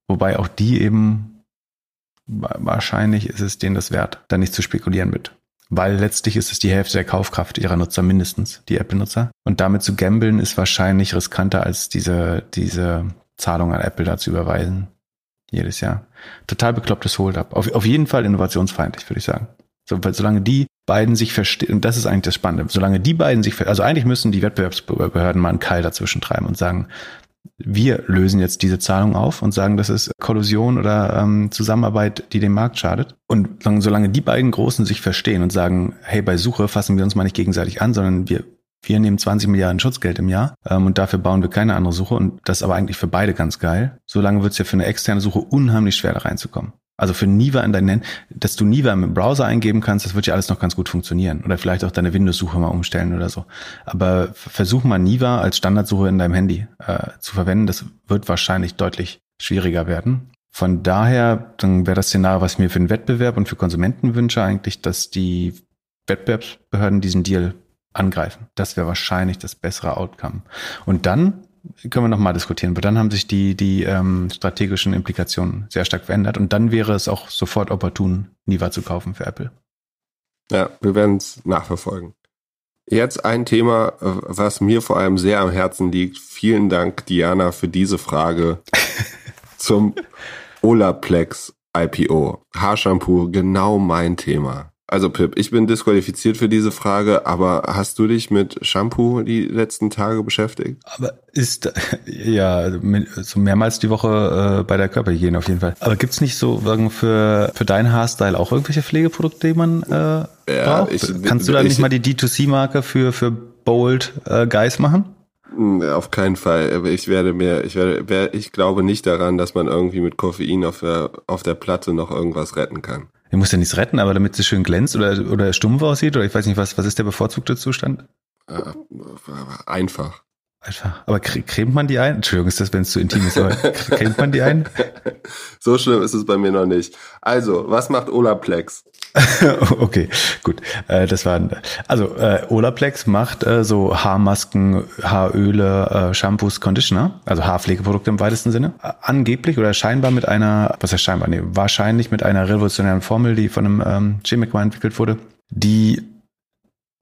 Wobei 0.08 0.38
auch 0.38 0.48
die 0.48 0.80
eben, 0.80 1.42
wahrscheinlich 2.26 3.28
ist 3.28 3.40
es 3.40 3.58
denen 3.58 3.74
das 3.74 3.90
wert, 3.90 4.24
da 4.28 4.38
nicht 4.38 4.54
zu 4.54 4.62
spekulieren 4.62 5.10
mit 5.10 5.32
weil 5.74 5.96
letztlich 5.96 6.36
ist 6.36 6.52
es 6.52 6.58
die 6.58 6.70
Hälfte 6.70 6.98
der 6.98 7.04
Kaufkraft 7.04 7.56
ihrer 7.56 7.76
Nutzer 7.76 8.02
mindestens, 8.02 8.62
die 8.68 8.76
Apple-Nutzer. 8.76 9.30
Und 9.44 9.60
damit 9.60 9.82
zu 9.82 9.96
gambeln 9.96 10.38
ist 10.38 10.58
wahrscheinlich 10.58 11.14
riskanter 11.14 11.64
als 11.64 11.88
diese, 11.88 12.42
diese 12.52 13.06
Zahlung 13.38 13.72
an 13.72 13.80
Apple 13.80 14.04
da 14.04 14.18
zu 14.18 14.28
überweisen. 14.28 14.88
Jedes 15.50 15.80
Jahr. 15.80 16.06
Total 16.46 16.74
beklopptes 16.74 17.18
Hold-up. 17.18 17.54
Auf, 17.54 17.72
auf 17.72 17.86
jeden 17.86 18.06
Fall 18.06 18.26
innovationsfeindlich, 18.26 19.08
würde 19.08 19.20
ich 19.20 19.24
sagen. 19.24 19.48
So, 19.88 19.98
weil 20.04 20.12
solange 20.12 20.42
die 20.42 20.66
beiden 20.84 21.16
sich 21.16 21.32
verstehen, 21.32 21.72
und 21.72 21.86
das 21.86 21.96
ist 21.96 22.04
eigentlich 22.04 22.22
das 22.22 22.34
Spannende, 22.34 22.70
solange 22.70 23.00
die 23.00 23.14
beiden 23.14 23.42
sich, 23.42 23.66
also 23.66 23.82
eigentlich 23.82 24.04
müssen 24.04 24.30
die 24.30 24.42
Wettbewerbsbehörden 24.42 25.40
mal 25.40 25.48
einen 25.48 25.58
Keil 25.58 25.82
dazwischen 25.82 26.20
treiben 26.20 26.46
und 26.46 26.58
sagen, 26.58 26.88
wir 27.58 28.04
lösen 28.06 28.40
jetzt 28.40 28.62
diese 28.62 28.78
Zahlung 28.78 29.14
auf 29.14 29.42
und 29.42 29.52
sagen, 29.52 29.76
das 29.76 29.88
ist 29.88 30.12
Kollusion 30.20 30.78
oder 30.78 31.16
ähm, 31.16 31.50
Zusammenarbeit, 31.50 32.32
die 32.32 32.40
dem 32.40 32.52
Markt 32.52 32.78
schadet. 32.78 33.16
Und 33.26 33.62
solange 33.62 34.08
die 34.08 34.20
beiden 34.20 34.50
Großen 34.50 34.84
sich 34.84 35.00
verstehen 35.00 35.42
und 35.42 35.52
sagen, 35.52 35.94
hey, 36.02 36.22
bei 36.22 36.36
Suche 36.36 36.68
fassen 36.68 36.96
wir 36.96 37.04
uns 37.04 37.14
mal 37.14 37.24
nicht 37.24 37.36
gegenseitig 37.36 37.82
an, 37.82 37.94
sondern 37.94 38.28
wir, 38.28 38.44
wir 38.82 39.00
nehmen 39.00 39.18
20 39.18 39.48
Milliarden 39.48 39.80
Schutzgeld 39.80 40.18
im 40.18 40.28
Jahr 40.28 40.54
ähm, 40.68 40.86
und 40.86 40.98
dafür 40.98 41.18
bauen 41.18 41.42
wir 41.42 41.50
keine 41.50 41.74
andere 41.74 41.92
Suche 41.92 42.14
und 42.14 42.40
das 42.44 42.58
ist 42.58 42.62
aber 42.62 42.74
eigentlich 42.74 42.96
für 42.96 43.06
beide 43.06 43.34
ganz 43.34 43.58
geil. 43.58 43.98
Solange 44.06 44.42
wird 44.42 44.52
es 44.52 44.58
ja 44.58 44.64
für 44.64 44.74
eine 44.74 44.86
externe 44.86 45.20
Suche 45.20 45.40
unheimlich 45.40 45.96
schwer 45.96 46.14
da 46.14 46.20
reinzukommen. 46.20 46.72
Also 47.02 47.14
für 47.14 47.26
Niva 47.26 47.62
in 47.62 47.72
deinen, 47.72 48.04
dass 48.30 48.54
du 48.54 48.64
Niva 48.64 48.92
im 48.92 49.12
Browser 49.12 49.44
eingeben 49.44 49.80
kannst, 49.80 50.06
das 50.06 50.14
wird 50.14 50.26
ja 50.26 50.34
alles 50.34 50.48
noch 50.48 50.60
ganz 50.60 50.76
gut 50.76 50.88
funktionieren. 50.88 51.42
Oder 51.44 51.58
vielleicht 51.58 51.84
auch 51.84 51.90
deine 51.90 52.12
Windows-Suche 52.12 52.56
mal 52.60 52.68
umstellen 52.68 53.12
oder 53.12 53.28
so. 53.28 53.44
Aber 53.84 54.28
versuch 54.34 54.84
mal 54.84 55.00
Niva 55.00 55.40
als 55.40 55.56
Standardsuche 55.56 56.06
in 56.06 56.18
deinem 56.18 56.32
Handy 56.32 56.68
äh, 56.78 57.08
zu 57.18 57.34
verwenden. 57.34 57.66
Das 57.66 57.84
wird 58.06 58.28
wahrscheinlich 58.28 58.76
deutlich 58.76 59.20
schwieriger 59.40 59.88
werden. 59.88 60.30
Von 60.52 60.84
daher, 60.84 61.54
dann 61.56 61.88
wäre 61.88 61.96
das 61.96 62.06
Szenario, 62.06 62.40
was 62.40 62.52
ich 62.52 62.58
mir 62.60 62.70
für 62.70 62.78
den 62.78 62.88
Wettbewerb 62.88 63.36
und 63.36 63.48
für 63.48 63.56
Konsumenten 63.56 64.14
wünsche, 64.14 64.40
eigentlich, 64.40 64.80
dass 64.80 65.10
die 65.10 65.54
Wettbewerbsbehörden 66.06 67.00
diesen 67.00 67.24
Deal 67.24 67.56
angreifen. 67.94 68.46
Das 68.54 68.76
wäre 68.76 68.86
wahrscheinlich 68.86 69.38
das 69.38 69.56
bessere 69.56 69.96
Outcome. 69.96 70.42
Und 70.86 71.06
dann 71.06 71.48
können 71.90 72.04
wir 72.04 72.08
nochmal 72.08 72.32
diskutieren. 72.32 72.72
Aber 72.72 72.80
dann 72.80 72.98
haben 72.98 73.10
sich 73.10 73.26
die, 73.26 73.54
die 73.54 73.84
ähm, 73.84 74.28
strategischen 74.30 74.92
Implikationen 74.92 75.66
sehr 75.68 75.84
stark 75.84 76.04
verändert 76.04 76.38
und 76.38 76.52
dann 76.52 76.72
wäre 76.72 76.92
es 76.94 77.08
auch 77.08 77.28
sofort 77.28 77.70
opportun, 77.70 78.28
Niva 78.46 78.70
zu 78.70 78.82
kaufen 78.82 79.14
für 79.14 79.26
Apple. 79.26 79.50
Ja, 80.50 80.70
wir 80.80 80.94
werden 80.94 81.16
es 81.16 81.44
nachverfolgen. 81.44 82.14
Jetzt 82.88 83.24
ein 83.24 83.46
Thema, 83.46 83.94
was 84.00 84.60
mir 84.60 84.82
vor 84.82 84.98
allem 84.98 85.16
sehr 85.16 85.40
am 85.40 85.50
Herzen 85.50 85.92
liegt. 85.92 86.18
Vielen 86.18 86.68
Dank, 86.68 87.06
Diana, 87.06 87.52
für 87.52 87.68
diese 87.68 87.96
Frage 87.96 88.58
zum 89.56 89.94
Olaplex 90.62 91.54
IPO. 91.76 92.44
Haarshampoo, 92.54 93.30
genau 93.30 93.78
mein 93.78 94.16
Thema. 94.16 94.71
Also 94.92 95.08
Pip, 95.08 95.38
ich 95.38 95.50
bin 95.50 95.66
disqualifiziert 95.66 96.36
für 96.36 96.50
diese 96.50 96.70
Frage, 96.70 97.26
aber 97.26 97.62
hast 97.66 97.98
du 97.98 98.06
dich 98.06 98.30
mit 98.30 98.58
Shampoo 98.60 99.22
die 99.22 99.46
letzten 99.46 99.88
Tage 99.88 100.22
beschäftigt? 100.22 100.82
Aber 100.84 101.14
ist 101.32 101.72
ja 102.04 102.70
so 103.22 103.40
mehrmals 103.40 103.78
die 103.78 103.88
Woche 103.88 104.58
äh, 104.60 104.64
bei 104.64 104.76
der 104.76 104.90
Körperhygiene 104.90 105.38
auf 105.38 105.48
jeden 105.48 105.60
Fall. 105.60 105.76
Aber 105.80 105.96
gibt's 105.96 106.20
nicht 106.20 106.36
so 106.36 106.58
für 106.90 107.52
für 107.54 107.64
deinen 107.64 107.90
Haarstyle 107.90 108.38
auch 108.38 108.52
irgendwelche 108.52 108.82
Pflegeprodukte, 108.82 109.48
die 109.48 109.54
man 109.54 109.82
äh, 109.84 109.94
ja, 109.94 110.26
braucht? 110.46 110.92
Ich, 110.92 111.22
Kannst 111.22 111.48
du 111.48 111.52
da 111.52 111.62
nicht 111.62 111.78
mal 111.78 111.88
die 111.88 112.00
D2C-Marke 112.00 112.82
für 112.82 113.14
für 113.14 113.30
Bold 113.30 114.12
äh, 114.26 114.46
Guys 114.46 114.78
machen? 114.78 115.06
Hm, 115.56 115.80
auf 115.88 116.10
keinen 116.10 116.36
Fall. 116.36 116.86
Ich 116.86 117.08
werde 117.08 117.32
mir, 117.32 117.64
ich 117.64 117.76
werde, 117.76 118.28
ich 118.34 118.52
glaube 118.52 118.82
nicht 118.82 119.06
daran, 119.06 119.38
dass 119.38 119.54
man 119.54 119.68
irgendwie 119.68 120.00
mit 120.00 120.18
Koffein 120.18 120.66
auf 120.66 120.80
der, 120.80 121.12
auf 121.26 121.42
der 121.42 121.54
Platte 121.54 121.94
noch 121.94 122.10
irgendwas 122.10 122.56
retten 122.56 122.82
kann. 122.82 123.08
Er 123.32 123.38
muss 123.38 123.50
ja 123.50 123.56
nichts 123.56 123.78
retten, 123.78 123.98
aber 123.98 124.12
damit 124.12 124.36
sie 124.36 124.44
schön 124.44 124.62
glänzt 124.62 124.94
oder, 124.94 125.18
oder 125.30 125.54
stumpf 125.54 125.82
aussieht 125.82 126.14
oder 126.14 126.24
ich 126.26 126.34
weiß 126.34 126.44
nicht, 126.44 126.58
was, 126.58 126.76
was 126.76 126.84
ist 126.84 126.98
der 126.98 127.04
bevorzugte 127.04 127.56
Zustand? 127.56 128.04
Äh, 128.46 128.60
einfach. 129.64 130.22
Einfach. 130.60 131.02
Aber 131.06 131.18
cremt 131.18 131.74
man 131.74 131.88
die 131.88 131.98
ein? 131.98 132.16
Entschuldigung, 132.16 132.48
ist 132.48 132.60
das, 132.60 132.72
wenn 132.74 132.82
es 132.82 132.92
zu 132.92 133.00
intim 133.00 133.26
ist, 133.26 133.38
aber 133.38 133.50
cremt 133.50 134.18
man 134.18 134.30
die 134.32 134.42
ein? 134.42 134.68
So 135.60 135.78
schlimm 135.78 136.02
ist 136.02 136.12
es 136.12 136.26
bei 136.26 136.36
mir 136.36 136.50
noch 136.50 136.66
nicht. 136.66 136.96
Also, 137.20 137.70
was 137.70 137.88
macht 137.88 138.08
Olaplex? 138.08 138.84
okay, 139.78 140.08
gut. 140.42 140.62
Äh, 140.88 141.06
das 141.06 141.26
war 141.26 141.40
also 141.86 142.16
äh, 142.16 142.46
Olaplex 142.48 143.06
macht 143.06 143.44
äh, 143.44 143.62
so 143.64 143.96
Haarmasken, 143.96 144.84
Haaröle, 145.02 146.10
äh, 146.10 146.14
Shampoos, 146.14 146.60
Conditioner, 146.60 147.20
also 147.26 147.44
Haarpflegeprodukte 147.44 148.10
im 148.10 148.20
weitesten 148.20 148.52
Sinne. 148.52 148.72
Äh, 148.82 148.92
angeblich 149.02 149.58
oder 149.58 149.74
scheinbar 149.74 150.10
mit 150.10 150.26
einer, 150.26 150.76
was 150.80 150.92
heißt 150.92 151.02
scheinbar, 151.02 151.28
nee, 151.28 151.40
wahrscheinlich 151.42 152.10
mit 152.10 152.22
einer 152.22 152.48
revolutionären 152.48 153.02
Formel, 153.02 153.34
die 153.34 153.48
von 153.48 153.66
einem 153.66 153.82
ähm, 153.84 154.20
Chemiker 154.24 154.60
entwickelt 154.60 154.98
wurde, 154.98 155.18
die 155.50 156.02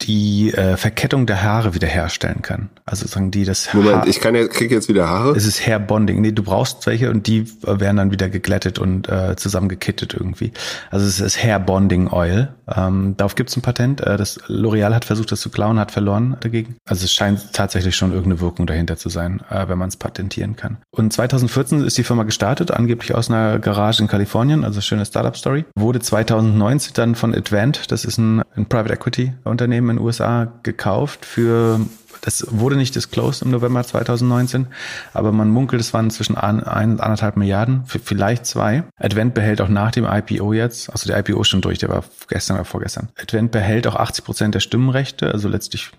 die 0.02 0.52
äh, 0.52 0.76
Verkettung 0.76 1.26
der 1.26 1.42
Haare 1.42 1.74
wiederherstellen 1.74 2.42
kann. 2.42 2.70
Also 2.86 3.06
sagen 3.06 3.30
die 3.30 3.44
das 3.44 3.72
Moment, 3.74 3.96
Haar 3.96 4.06
ich 4.06 4.20
kann 4.20 4.34
jetzt, 4.34 4.54
krieg 4.54 4.70
jetzt 4.70 4.88
wieder 4.88 5.08
Haare? 5.08 5.36
Es 5.36 5.46
ist 5.46 5.66
Hair 5.66 5.80
Bonding. 5.80 6.20
Nee, 6.20 6.32
du 6.32 6.42
brauchst 6.42 6.86
welche 6.86 7.10
und 7.10 7.26
die 7.26 7.46
werden 7.62 7.96
dann 7.96 8.10
wieder 8.10 8.28
geglättet 8.28 8.78
und 8.78 9.08
äh, 9.08 9.36
zusammengekittet 9.36 10.14
irgendwie. 10.14 10.52
Also 10.90 11.06
es 11.06 11.20
ist 11.20 11.42
Hair 11.42 11.60
Bonding 11.60 12.08
Oil. 12.08 12.48
Ähm, 12.74 13.14
darauf 13.16 13.34
gibt 13.34 13.50
es 13.50 13.56
ein 13.56 13.62
Patent. 13.62 14.00
Äh, 14.00 14.16
das 14.16 14.40
L'Oreal 14.44 14.94
hat 14.94 15.04
versucht, 15.04 15.32
das 15.32 15.40
zu 15.40 15.50
klauen, 15.50 15.78
hat 15.78 15.92
verloren 15.92 16.36
dagegen. 16.40 16.76
Also 16.86 17.04
es 17.04 17.12
scheint 17.12 17.52
tatsächlich 17.52 17.96
schon 17.96 18.12
irgendeine 18.12 18.40
Wirkung 18.40 18.66
dahinter 18.66 18.96
zu 18.96 19.08
sein, 19.08 19.42
äh, 19.50 19.68
wenn 19.68 19.78
man 19.78 19.88
es 19.88 19.96
patentieren 19.96 20.56
kann. 20.56 20.78
Und 20.90 21.12
2014 21.12 21.84
ist 21.84 21.98
die 21.98 22.04
Firma 22.04 22.22
gestartet, 22.22 22.70
angeblich 22.70 23.14
aus 23.14 23.30
einer 23.30 23.58
Garage 23.58 24.02
in 24.02 24.08
Kalifornien, 24.08 24.64
also 24.64 24.80
schöne 24.80 25.04
Startup-Story. 25.04 25.66
Wurde 25.74 26.00
2019 26.00 26.92
dann 26.94 27.14
von 27.14 27.34
Advent, 27.34 27.90
das 27.92 28.04
ist 28.04 28.18
ein, 28.18 28.42
ein 28.56 28.66
Private 28.66 28.94
Equity 28.94 29.32
Unternehmen 29.44 29.89
in 29.90 29.96
den 29.96 30.04
USA, 30.04 30.52
gekauft 30.62 31.24
für 31.24 31.80
das 32.22 32.46
wurde 32.50 32.76
nicht 32.76 32.94
disclosed 32.94 33.42
im 33.42 33.50
November 33.50 33.82
2019, 33.82 34.66
aber 35.12 35.32
man 35.32 35.48
munkelt, 35.48 35.80
es 35.80 35.94
waren 35.94 36.10
zwischen 36.10 36.36
ein, 36.36 36.62
ein, 36.62 37.00
anderthalb 37.00 37.36
Milliarden, 37.36 37.84
vielleicht 37.86 38.46
zwei. 38.46 38.84
Advent 38.98 39.34
behält 39.34 39.60
auch 39.60 39.68
nach 39.68 39.90
dem 39.90 40.04
IPO 40.04 40.52
jetzt, 40.52 40.90
also 40.90 41.08
der 41.08 41.18
IPO 41.18 41.40
ist 41.40 41.48
schon 41.48 41.62
durch, 41.62 41.78
der 41.78 41.88
war 41.88 42.04
gestern 42.28 42.56
oder 42.56 42.64
vorgestern. 42.64 43.08
Advent 43.20 43.52
behält 43.52 43.86
auch 43.86 43.96
80 43.96 44.24
Prozent 44.24 44.54
der 44.54 44.60
Stimmenrechte, 44.60 45.32
also 45.32 45.48
letztlich 45.48 45.90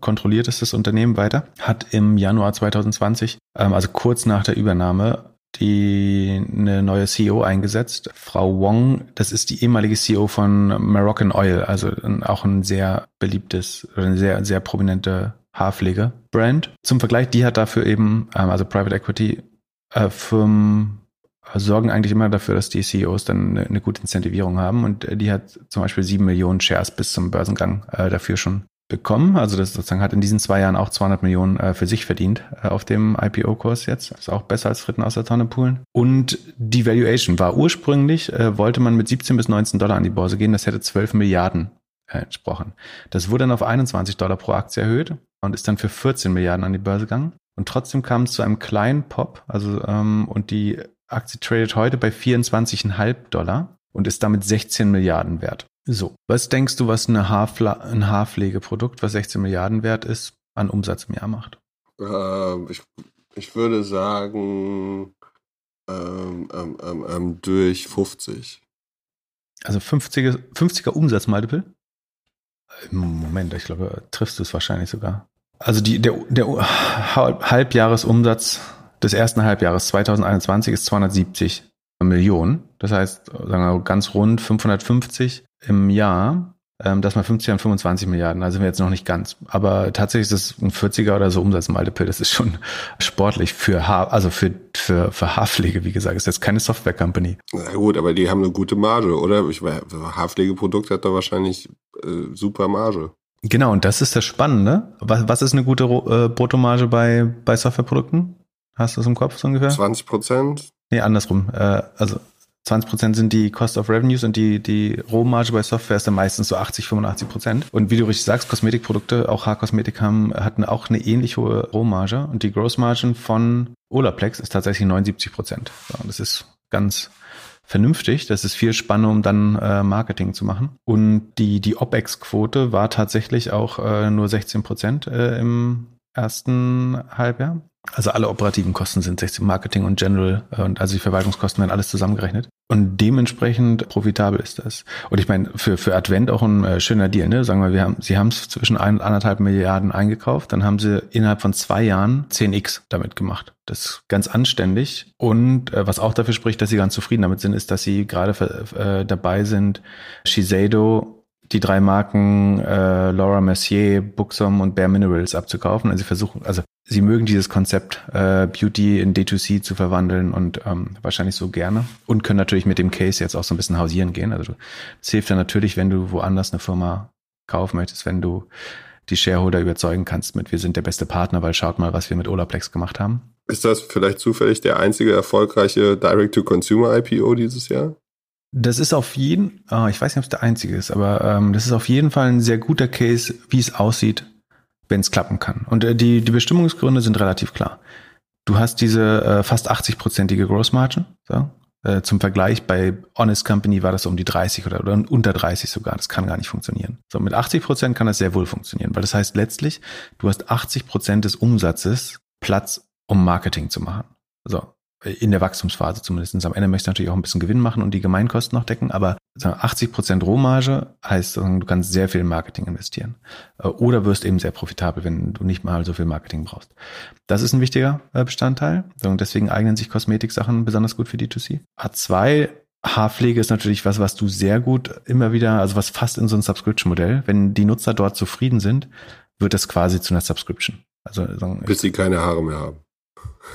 kontrolliert 0.00 0.48
es 0.48 0.58
das 0.58 0.74
Unternehmen 0.74 1.16
weiter, 1.16 1.44
hat 1.58 1.86
im 1.92 2.18
Januar 2.18 2.52
2020, 2.52 3.38
ähm, 3.58 3.72
also 3.72 3.88
kurz 3.88 4.26
nach 4.26 4.42
der 4.44 4.56
Übernahme, 4.56 5.31
die 5.56 6.44
eine 6.56 6.82
neue 6.82 7.06
CEO 7.06 7.42
eingesetzt. 7.42 8.10
Frau 8.14 8.58
Wong, 8.58 9.02
das 9.14 9.32
ist 9.32 9.50
die 9.50 9.62
ehemalige 9.62 9.94
CEO 9.94 10.26
von 10.26 10.68
Moroccan 10.82 11.32
Oil, 11.32 11.62
also 11.62 11.90
auch 12.22 12.44
ein 12.44 12.62
sehr 12.62 13.08
beliebtes, 13.18 13.88
eine 13.96 14.16
sehr, 14.16 14.44
sehr 14.44 14.60
prominente 14.60 15.34
Haarpflege-Brand. 15.52 16.74
Zum 16.82 17.00
Vergleich, 17.00 17.28
die 17.28 17.44
hat 17.44 17.56
dafür 17.56 17.86
eben, 17.86 18.28
ähm, 18.34 18.50
also 18.50 18.64
Private 18.64 18.96
Equity 18.96 19.42
äh, 19.94 20.08
Firmen 20.08 20.98
sorgen 21.54 21.90
eigentlich 21.90 22.12
immer 22.12 22.28
dafür, 22.28 22.54
dass 22.54 22.68
die 22.68 22.82
CEOs 22.82 23.24
dann 23.24 23.58
eine, 23.58 23.80
gute 23.80 24.00
Incentivierung 24.00 24.58
haben 24.58 24.84
und 24.84 25.06
die 25.20 25.30
hat 25.30 25.60
zum 25.68 25.82
Beispiel 25.82 26.04
sieben 26.04 26.24
Millionen 26.24 26.60
Shares 26.60 26.90
bis 26.90 27.12
zum 27.12 27.30
Börsengang 27.30 27.84
äh, 27.92 28.08
dafür 28.08 28.36
schon 28.36 28.64
bekommen. 28.92 29.36
Also 29.36 29.56
das 29.56 29.72
sozusagen 29.72 30.02
hat 30.02 30.12
in 30.12 30.20
diesen 30.20 30.38
zwei 30.38 30.60
Jahren 30.60 30.76
auch 30.76 30.90
200 30.90 31.22
Millionen 31.22 31.56
äh, 31.56 31.74
für 31.74 31.86
sich 31.86 32.04
verdient 32.06 32.44
äh, 32.62 32.68
auf 32.68 32.84
dem 32.84 33.16
IPO-Kurs 33.20 33.86
jetzt. 33.86 34.12
Ist 34.12 34.28
auch 34.28 34.42
besser 34.42 34.68
als 34.68 34.82
Fritten 34.82 35.02
aus 35.02 35.14
der 35.14 35.24
Tonne 35.24 35.46
poolen. 35.46 35.80
Und 35.92 36.38
die 36.58 36.86
Valuation 36.86 37.38
war 37.38 37.56
ursprünglich, 37.56 38.32
äh, 38.32 38.56
wollte 38.58 38.80
man 38.80 38.94
mit 38.94 39.08
17 39.08 39.36
bis 39.36 39.48
19 39.48 39.80
Dollar 39.80 39.96
an 39.96 40.04
die 40.04 40.10
Börse 40.10 40.36
gehen. 40.36 40.52
Das 40.52 40.66
hätte 40.66 40.80
12 40.80 41.14
Milliarden 41.14 41.70
äh, 42.06 42.18
entsprochen. 42.18 42.74
Das 43.10 43.30
wurde 43.30 43.44
dann 43.44 43.52
auf 43.52 43.62
21 43.62 44.16
Dollar 44.18 44.36
pro 44.36 44.52
Aktie 44.52 44.82
erhöht 44.82 45.16
und 45.40 45.54
ist 45.54 45.66
dann 45.66 45.78
für 45.78 45.88
14 45.88 46.32
Milliarden 46.32 46.64
an 46.64 46.72
die 46.72 46.78
Börse 46.78 47.06
gegangen. 47.06 47.32
Und 47.56 47.66
trotzdem 47.66 48.02
kam 48.02 48.24
es 48.24 48.32
zu 48.32 48.42
einem 48.42 48.58
kleinen 48.58 49.04
Pop, 49.04 49.42
also 49.46 49.84
ähm, 49.86 50.26
und 50.28 50.50
die 50.50 50.78
Aktie 51.08 51.38
tradet 51.40 51.76
heute 51.76 51.98
bei 51.98 52.08
24,5 52.08 53.14
Dollar 53.30 53.76
und 53.92 54.06
ist 54.06 54.22
damit 54.22 54.44
16 54.44 54.90
Milliarden 54.90 55.42
wert. 55.42 55.66
So, 55.84 56.14
was 56.28 56.48
denkst 56.48 56.76
du, 56.76 56.86
was 56.86 57.08
eine 57.08 57.28
Haarfla 57.28 57.72
ein 57.72 58.06
Haarpflegeprodukt, 58.06 59.02
was 59.02 59.12
16 59.12 59.42
Milliarden 59.42 59.82
wert 59.82 60.04
ist, 60.04 60.34
an 60.54 60.70
Umsatz 60.70 61.04
im 61.04 61.14
Jahr 61.14 61.28
macht? 61.28 61.58
Ähm, 61.98 62.68
ich, 62.70 62.82
ich 63.34 63.56
würde 63.56 63.82
sagen 63.82 65.14
ähm, 65.88 66.48
ähm, 66.52 66.76
ähm, 66.82 67.06
ähm 67.08 67.42
durch 67.42 67.88
50. 67.88 68.62
Also 69.64 69.78
50er, 69.78 70.38
50er 70.54 70.90
Umsatzmultiple? 70.90 71.64
Moment, 72.90 73.52
ich 73.54 73.64
glaube, 73.64 74.02
triffst 74.10 74.38
du 74.38 74.42
es 74.42 74.54
wahrscheinlich 74.54 74.90
sogar. 74.90 75.28
Also 75.58 75.80
die, 75.80 76.00
der, 76.00 76.14
der 76.28 76.46
Halbjahresumsatz 77.14 78.60
des 79.02 79.12
ersten 79.12 79.42
Halbjahres 79.42 79.88
2021 79.88 80.74
ist 80.74 80.84
270 80.86 81.71
Millionen. 82.04 82.62
Das 82.78 82.92
heißt, 82.92 83.26
sagen 83.26 83.64
wir 83.64 83.80
ganz 83.84 84.14
rund 84.14 84.40
550 84.40 85.44
im 85.66 85.90
Jahr. 85.90 86.54
Ähm, 86.84 87.00
das 87.00 87.14
mal 87.14 87.22
50 87.22 87.52
an 87.52 87.58
25 87.58 88.08
Milliarden. 88.08 88.40
Da 88.40 88.50
sind 88.50 88.60
wir 88.60 88.66
jetzt 88.66 88.80
noch 88.80 88.90
nicht 88.90 89.06
ganz. 89.06 89.36
Aber 89.46 89.92
tatsächlich 89.92 90.32
ist 90.32 90.32
es 90.32 90.62
ein 90.62 90.70
40er 90.70 91.16
oder 91.16 91.30
so 91.30 91.40
Umsatzmultiple. 91.40 92.06
Das 92.06 92.20
ist 92.20 92.30
schon 92.30 92.58
sportlich 92.98 93.52
für 93.52 93.86
Haar, 93.86 94.12
also 94.12 94.30
für, 94.30 94.52
für, 94.76 95.12
für 95.12 95.36
Haarpflege, 95.36 95.84
wie 95.84 95.92
gesagt. 95.92 96.16
Das 96.16 96.22
ist 96.22 96.26
jetzt 96.26 96.40
keine 96.40 96.60
Software-Company. 96.60 97.38
Na 97.52 97.72
gut, 97.74 97.96
aber 97.96 98.14
die 98.14 98.28
haben 98.28 98.42
eine 98.42 98.52
gute 98.52 98.76
Marge, 98.76 99.18
oder? 99.18 99.48
Ich, 99.48 99.62
Haarpflegeprodukt 99.62 100.90
hat 100.90 101.04
da 101.04 101.12
wahrscheinlich 101.12 101.68
äh, 102.02 102.34
super 102.34 102.68
Marge. 102.68 103.12
Genau, 103.42 103.72
und 103.72 103.84
das 103.84 104.02
ist 104.02 104.14
das 104.14 104.24
Spannende. 104.24 104.94
Was, 105.00 105.28
was 105.28 105.42
ist 105.42 105.52
eine 105.52 105.64
gute 105.64 105.84
äh, 105.84 106.28
Bruttomarge 106.28 106.86
bei, 106.86 107.28
bei 107.44 107.56
Softwareprodukten? 107.56 108.36
Hast 108.74 108.96
du 108.96 109.00
es 109.00 109.06
im 109.06 109.14
Kopf 109.14 109.36
so 109.36 109.48
ungefähr? 109.48 109.70
20 109.70 110.06
Prozent? 110.06 110.68
Nee, 110.90 111.00
andersrum. 111.00 111.48
Äh, 111.52 111.82
also 111.96 112.20
20 112.64 112.88
Prozent 112.88 113.16
sind 113.16 113.32
die 113.32 113.50
Cost 113.50 113.76
of 113.76 113.88
Revenues 113.88 114.22
und 114.22 114.36
die, 114.36 114.62
die 114.62 115.00
Rohmarge 115.10 115.52
bei 115.52 115.62
Software 115.62 115.96
ist 115.96 116.06
dann 116.06 116.14
meistens 116.14 116.48
so 116.48 116.56
80, 116.56 116.86
85 116.86 117.28
Prozent. 117.28 117.66
Und 117.72 117.90
wie 117.90 117.96
du 117.96 118.04
richtig 118.04 118.24
sagst, 118.24 118.48
Kosmetikprodukte, 118.48 119.28
auch 119.28 119.46
Haarkosmetik 119.46 120.00
haben, 120.00 120.32
hatten 120.32 120.64
auch 120.64 120.88
eine 120.88 120.98
ähnlich 121.00 121.36
hohe 121.36 121.68
Rohmarge. 121.70 122.26
Und 122.30 122.44
die 122.44 122.52
Grossmargin 122.52 123.14
von 123.14 123.70
Olaplex 123.90 124.38
ist 124.38 124.52
tatsächlich 124.52 124.86
79 124.86 125.32
Prozent. 125.32 125.72
So, 125.88 125.98
das 126.06 126.20
ist 126.20 126.46
ganz 126.70 127.10
vernünftig. 127.64 128.26
Das 128.26 128.44
ist 128.44 128.54
viel 128.54 128.72
Spanne, 128.72 129.08
um 129.08 129.22
dann 129.22 129.56
äh, 129.56 129.82
Marketing 129.82 130.32
zu 130.32 130.44
machen. 130.44 130.76
Und 130.84 131.32
die, 131.38 131.60
die 131.60 131.76
OPEX-Quote 131.76 132.70
war 132.70 132.90
tatsächlich 132.90 133.50
auch 133.50 133.80
äh, 133.80 134.10
nur 134.10 134.28
16 134.28 134.62
Prozent 134.62 135.06
äh, 135.08 135.38
im 135.38 135.88
ersten 136.14 137.02
Halbjahr. 137.10 137.60
Also 137.90 138.12
alle 138.12 138.28
operativen 138.28 138.72
Kosten 138.72 139.02
sind 139.02 139.18
16 139.18 139.44
Marketing 139.44 139.84
und 139.84 139.98
General 139.98 140.44
äh, 140.52 140.62
und 140.62 140.80
also 140.80 140.94
die 140.94 141.00
Verwaltungskosten 141.00 141.62
werden 141.62 141.72
alles 141.72 141.88
zusammengerechnet. 141.88 142.48
Und 142.68 142.96
dementsprechend 142.98 143.88
profitabel 143.88 144.40
ist 144.40 144.60
das. 144.60 144.84
Und 145.10 145.18
ich 145.18 145.28
meine, 145.28 145.50
für, 145.56 145.76
für 145.76 145.94
Advent 145.94 146.30
auch 146.30 146.42
ein 146.42 146.64
äh, 146.64 146.80
schöner 146.80 147.08
Deal, 147.08 147.28
ne? 147.28 147.44
Sagen 147.44 147.60
wir, 147.60 147.72
wir 147.72 147.82
haben, 147.82 147.96
sie 148.00 148.16
haben 148.16 148.28
es 148.28 148.48
zwischen 148.48 148.76
ein 148.76 148.94
und 148.94 149.02
anderthalb 149.02 149.40
Milliarden 149.40 149.90
eingekauft, 149.92 150.52
dann 150.52 150.64
haben 150.64 150.78
sie 150.78 151.02
innerhalb 151.10 151.42
von 151.42 151.52
zwei 151.52 151.82
Jahren 151.82 152.26
10x 152.30 152.82
damit 152.88 153.16
gemacht. 153.16 153.52
Das 153.66 153.84
ist 153.84 154.02
ganz 154.08 154.26
anständig. 154.28 155.12
Und 155.18 155.74
äh, 155.74 155.86
was 155.86 155.98
auch 155.98 156.14
dafür 156.14 156.34
spricht, 156.34 156.62
dass 156.62 156.70
sie 156.70 156.76
ganz 156.76 156.94
zufrieden 156.94 157.22
damit 157.22 157.40
sind, 157.40 157.52
ist, 157.52 157.70
dass 157.70 157.82
sie 157.82 158.06
gerade 158.06 158.32
äh, 158.78 159.04
dabei 159.04 159.44
sind, 159.44 159.82
Shiseido 160.24 161.11
die 161.52 161.60
drei 161.60 161.80
Marken 161.80 162.60
äh, 162.60 163.10
Laura 163.10 163.40
Mercier, 163.40 164.00
Buxom 164.00 164.60
und 164.60 164.74
Bare 164.74 164.88
Minerals 164.88 165.34
abzukaufen. 165.34 165.90
Also 165.90 166.02
sie 166.02 166.06
versuchen, 166.06 166.42
also 166.44 166.62
sie 166.84 167.02
mögen 167.02 167.26
dieses 167.26 167.48
Konzept 167.48 168.02
äh, 168.12 168.46
Beauty 168.46 169.00
in 169.00 169.14
D2C 169.14 169.62
zu 169.62 169.74
verwandeln 169.74 170.32
und 170.32 170.60
ähm, 170.66 170.96
wahrscheinlich 171.02 171.34
so 171.34 171.48
gerne 171.48 171.84
und 172.06 172.22
können 172.22 172.38
natürlich 172.38 172.66
mit 172.66 172.78
dem 172.78 172.90
Case 172.90 173.22
jetzt 173.22 173.34
auch 173.34 173.44
so 173.44 173.54
ein 173.54 173.56
bisschen 173.56 173.78
hausieren 173.78 174.12
gehen. 174.12 174.32
Also 174.32 174.54
es 175.00 175.10
hilft 175.10 175.30
dann 175.30 175.38
natürlich, 175.38 175.76
wenn 175.76 175.90
du 175.90 176.10
woanders 176.10 176.52
eine 176.52 176.60
Firma 176.60 177.10
kaufen 177.46 177.76
möchtest, 177.76 178.06
wenn 178.06 178.22
du 178.22 178.44
die 179.08 179.16
Shareholder 179.16 179.60
überzeugen 179.60 180.04
kannst 180.04 180.36
mit, 180.36 180.52
wir 180.52 180.58
sind 180.58 180.76
der 180.76 180.82
beste 180.82 181.06
Partner, 181.06 181.42
weil 181.42 181.54
schaut 181.54 181.78
mal, 181.78 181.92
was 181.92 182.08
wir 182.08 182.16
mit 182.16 182.28
Olaplex 182.28 182.70
gemacht 182.70 183.00
haben. 183.00 183.22
Ist 183.48 183.64
das 183.64 183.82
vielleicht 183.82 184.20
zufällig 184.20 184.60
der 184.60 184.78
einzige 184.78 185.12
erfolgreiche 185.12 185.96
Direct-to-Consumer-IPO 185.96 187.34
dieses 187.34 187.68
Jahr? 187.68 187.96
Das 188.54 188.78
ist 188.78 188.92
auf 188.92 189.16
jeden, 189.16 189.64
oh, 189.70 189.86
ich 189.86 190.00
weiß 190.00 190.14
nicht, 190.14 190.18
ob 190.18 190.24
es 190.24 190.28
der 190.28 190.42
einzige 190.42 190.76
ist, 190.76 190.90
aber 190.90 191.22
ähm, 191.24 191.54
das 191.54 191.66
ist 191.66 191.72
auf 191.72 191.88
jeden 191.88 192.10
Fall 192.10 192.28
ein 192.28 192.40
sehr 192.42 192.58
guter 192.58 192.86
Case, 192.86 193.34
wie 193.48 193.58
es 193.58 193.74
aussieht, 193.74 194.26
wenn 194.88 195.00
es 195.00 195.10
klappen 195.10 195.38
kann. 195.38 195.66
Und 195.68 195.84
äh, 195.84 195.94
die, 195.94 196.20
die 196.20 196.32
Bestimmungsgründe 196.32 197.00
sind 197.00 197.18
relativ 197.18 197.54
klar. 197.54 197.80
Du 198.44 198.58
hast 198.58 198.80
diese 198.80 199.24
äh, 199.24 199.42
fast 199.42 199.70
80-prozentige 199.70 200.46
Gross 200.46 200.72
Margin. 200.72 201.06
So. 201.26 201.48
Äh, 201.84 202.02
zum 202.02 202.20
Vergleich, 202.20 202.64
bei 202.64 202.96
Honest 203.16 203.44
Company 203.44 203.82
war 203.82 203.90
das 203.90 204.04
um 204.04 204.16
die 204.16 204.24
30 204.24 204.66
oder, 204.66 204.80
oder 204.80 204.92
unter 205.08 205.32
30 205.32 205.70
sogar. 205.70 205.96
Das 205.96 206.08
kann 206.08 206.26
gar 206.26 206.36
nicht 206.36 206.48
funktionieren. 206.48 206.98
So, 207.10 207.20
mit 207.20 207.34
80 207.34 207.62
Prozent 207.62 207.96
kann 207.96 208.06
das 208.06 208.18
sehr 208.18 208.34
wohl 208.34 208.46
funktionieren, 208.46 208.94
weil 208.94 209.00
das 209.00 209.14
heißt 209.14 209.34
letztlich, 209.34 209.80
du 210.18 210.28
hast 210.28 210.50
80 210.50 210.86
Prozent 210.86 211.24
des 211.24 211.36
Umsatzes 211.36 212.20
Platz, 212.40 212.86
um 213.06 213.24
Marketing 213.24 213.70
zu 213.70 213.80
machen. 213.80 214.04
So. 214.44 214.74
In 215.04 215.30
der 215.30 215.40
Wachstumsphase 215.40 216.02
zumindest. 216.02 216.44
Am 216.46 216.54
Ende 216.54 216.68
möchtest 216.68 216.86
du 216.86 216.90
natürlich 216.90 217.10
auch 217.10 217.16
ein 217.16 217.22
bisschen 217.22 217.40
Gewinn 217.40 217.60
machen 217.60 217.82
und 217.82 217.92
die 217.92 218.00
Gemeinkosten 218.00 218.56
noch 218.56 218.64
decken, 218.64 218.90
aber 218.90 219.16
80 219.42 219.92
Prozent 219.92 220.24
Rohmarge 220.24 220.94
heißt, 221.04 221.36
du 221.36 221.60
kannst 221.60 221.92
sehr 221.92 222.08
viel 222.08 222.20
in 222.20 222.26
Marketing 222.26 222.66
investieren. 222.66 223.16
Äh, 223.58 223.68
oder 223.68 224.04
wirst 224.04 224.24
eben 224.24 224.38
sehr 224.38 224.50
profitabel, 224.50 225.04
wenn 225.04 225.32
du 225.32 225.44
nicht 225.44 225.64
mal 225.64 225.84
so 225.84 225.92
viel 225.92 226.04
Marketing 226.04 226.44
brauchst. 226.44 226.74
Das 227.26 227.42
ist 227.42 227.52
ein 227.52 227.60
wichtiger 227.60 228.00
äh, 228.12 228.24
Bestandteil. 228.24 228.84
Deswegen 229.02 229.50
eignen 229.50 229.76
sich 229.76 229.88
Kosmetiksachen 229.88 230.64
besonders 230.64 230.96
gut 230.96 231.08
für 231.08 231.16
D2C. 231.16 231.60
A2 231.80 232.50
Haarpflege 232.84 233.40
ist 233.40 233.50
natürlich 233.50 233.84
was, 233.84 234.00
was 234.00 234.16
du 234.16 234.26
sehr 234.26 234.60
gut 234.60 234.90
immer 235.04 235.32
wieder, 235.32 235.60
also 235.60 235.76
was 235.76 235.88
fast 235.88 236.18
in 236.18 236.26
so 236.26 236.36
ein 236.36 236.42
Subscription-Modell, 236.42 237.22
wenn 237.26 237.54
die 237.54 237.64
Nutzer 237.64 237.94
dort 237.94 238.16
zufrieden 238.16 238.58
sind, 238.58 238.88
wird 239.38 239.54
das 239.54 239.68
quasi 239.68 240.00
zu 240.00 240.14
einer 240.14 240.20
Subscription. 240.20 240.82
Also 241.04 241.26
bis 241.64 241.80
sie 241.80 241.92
keine 241.92 242.20
Haare 242.20 242.42
mehr 242.42 242.58
haben. 242.58 242.76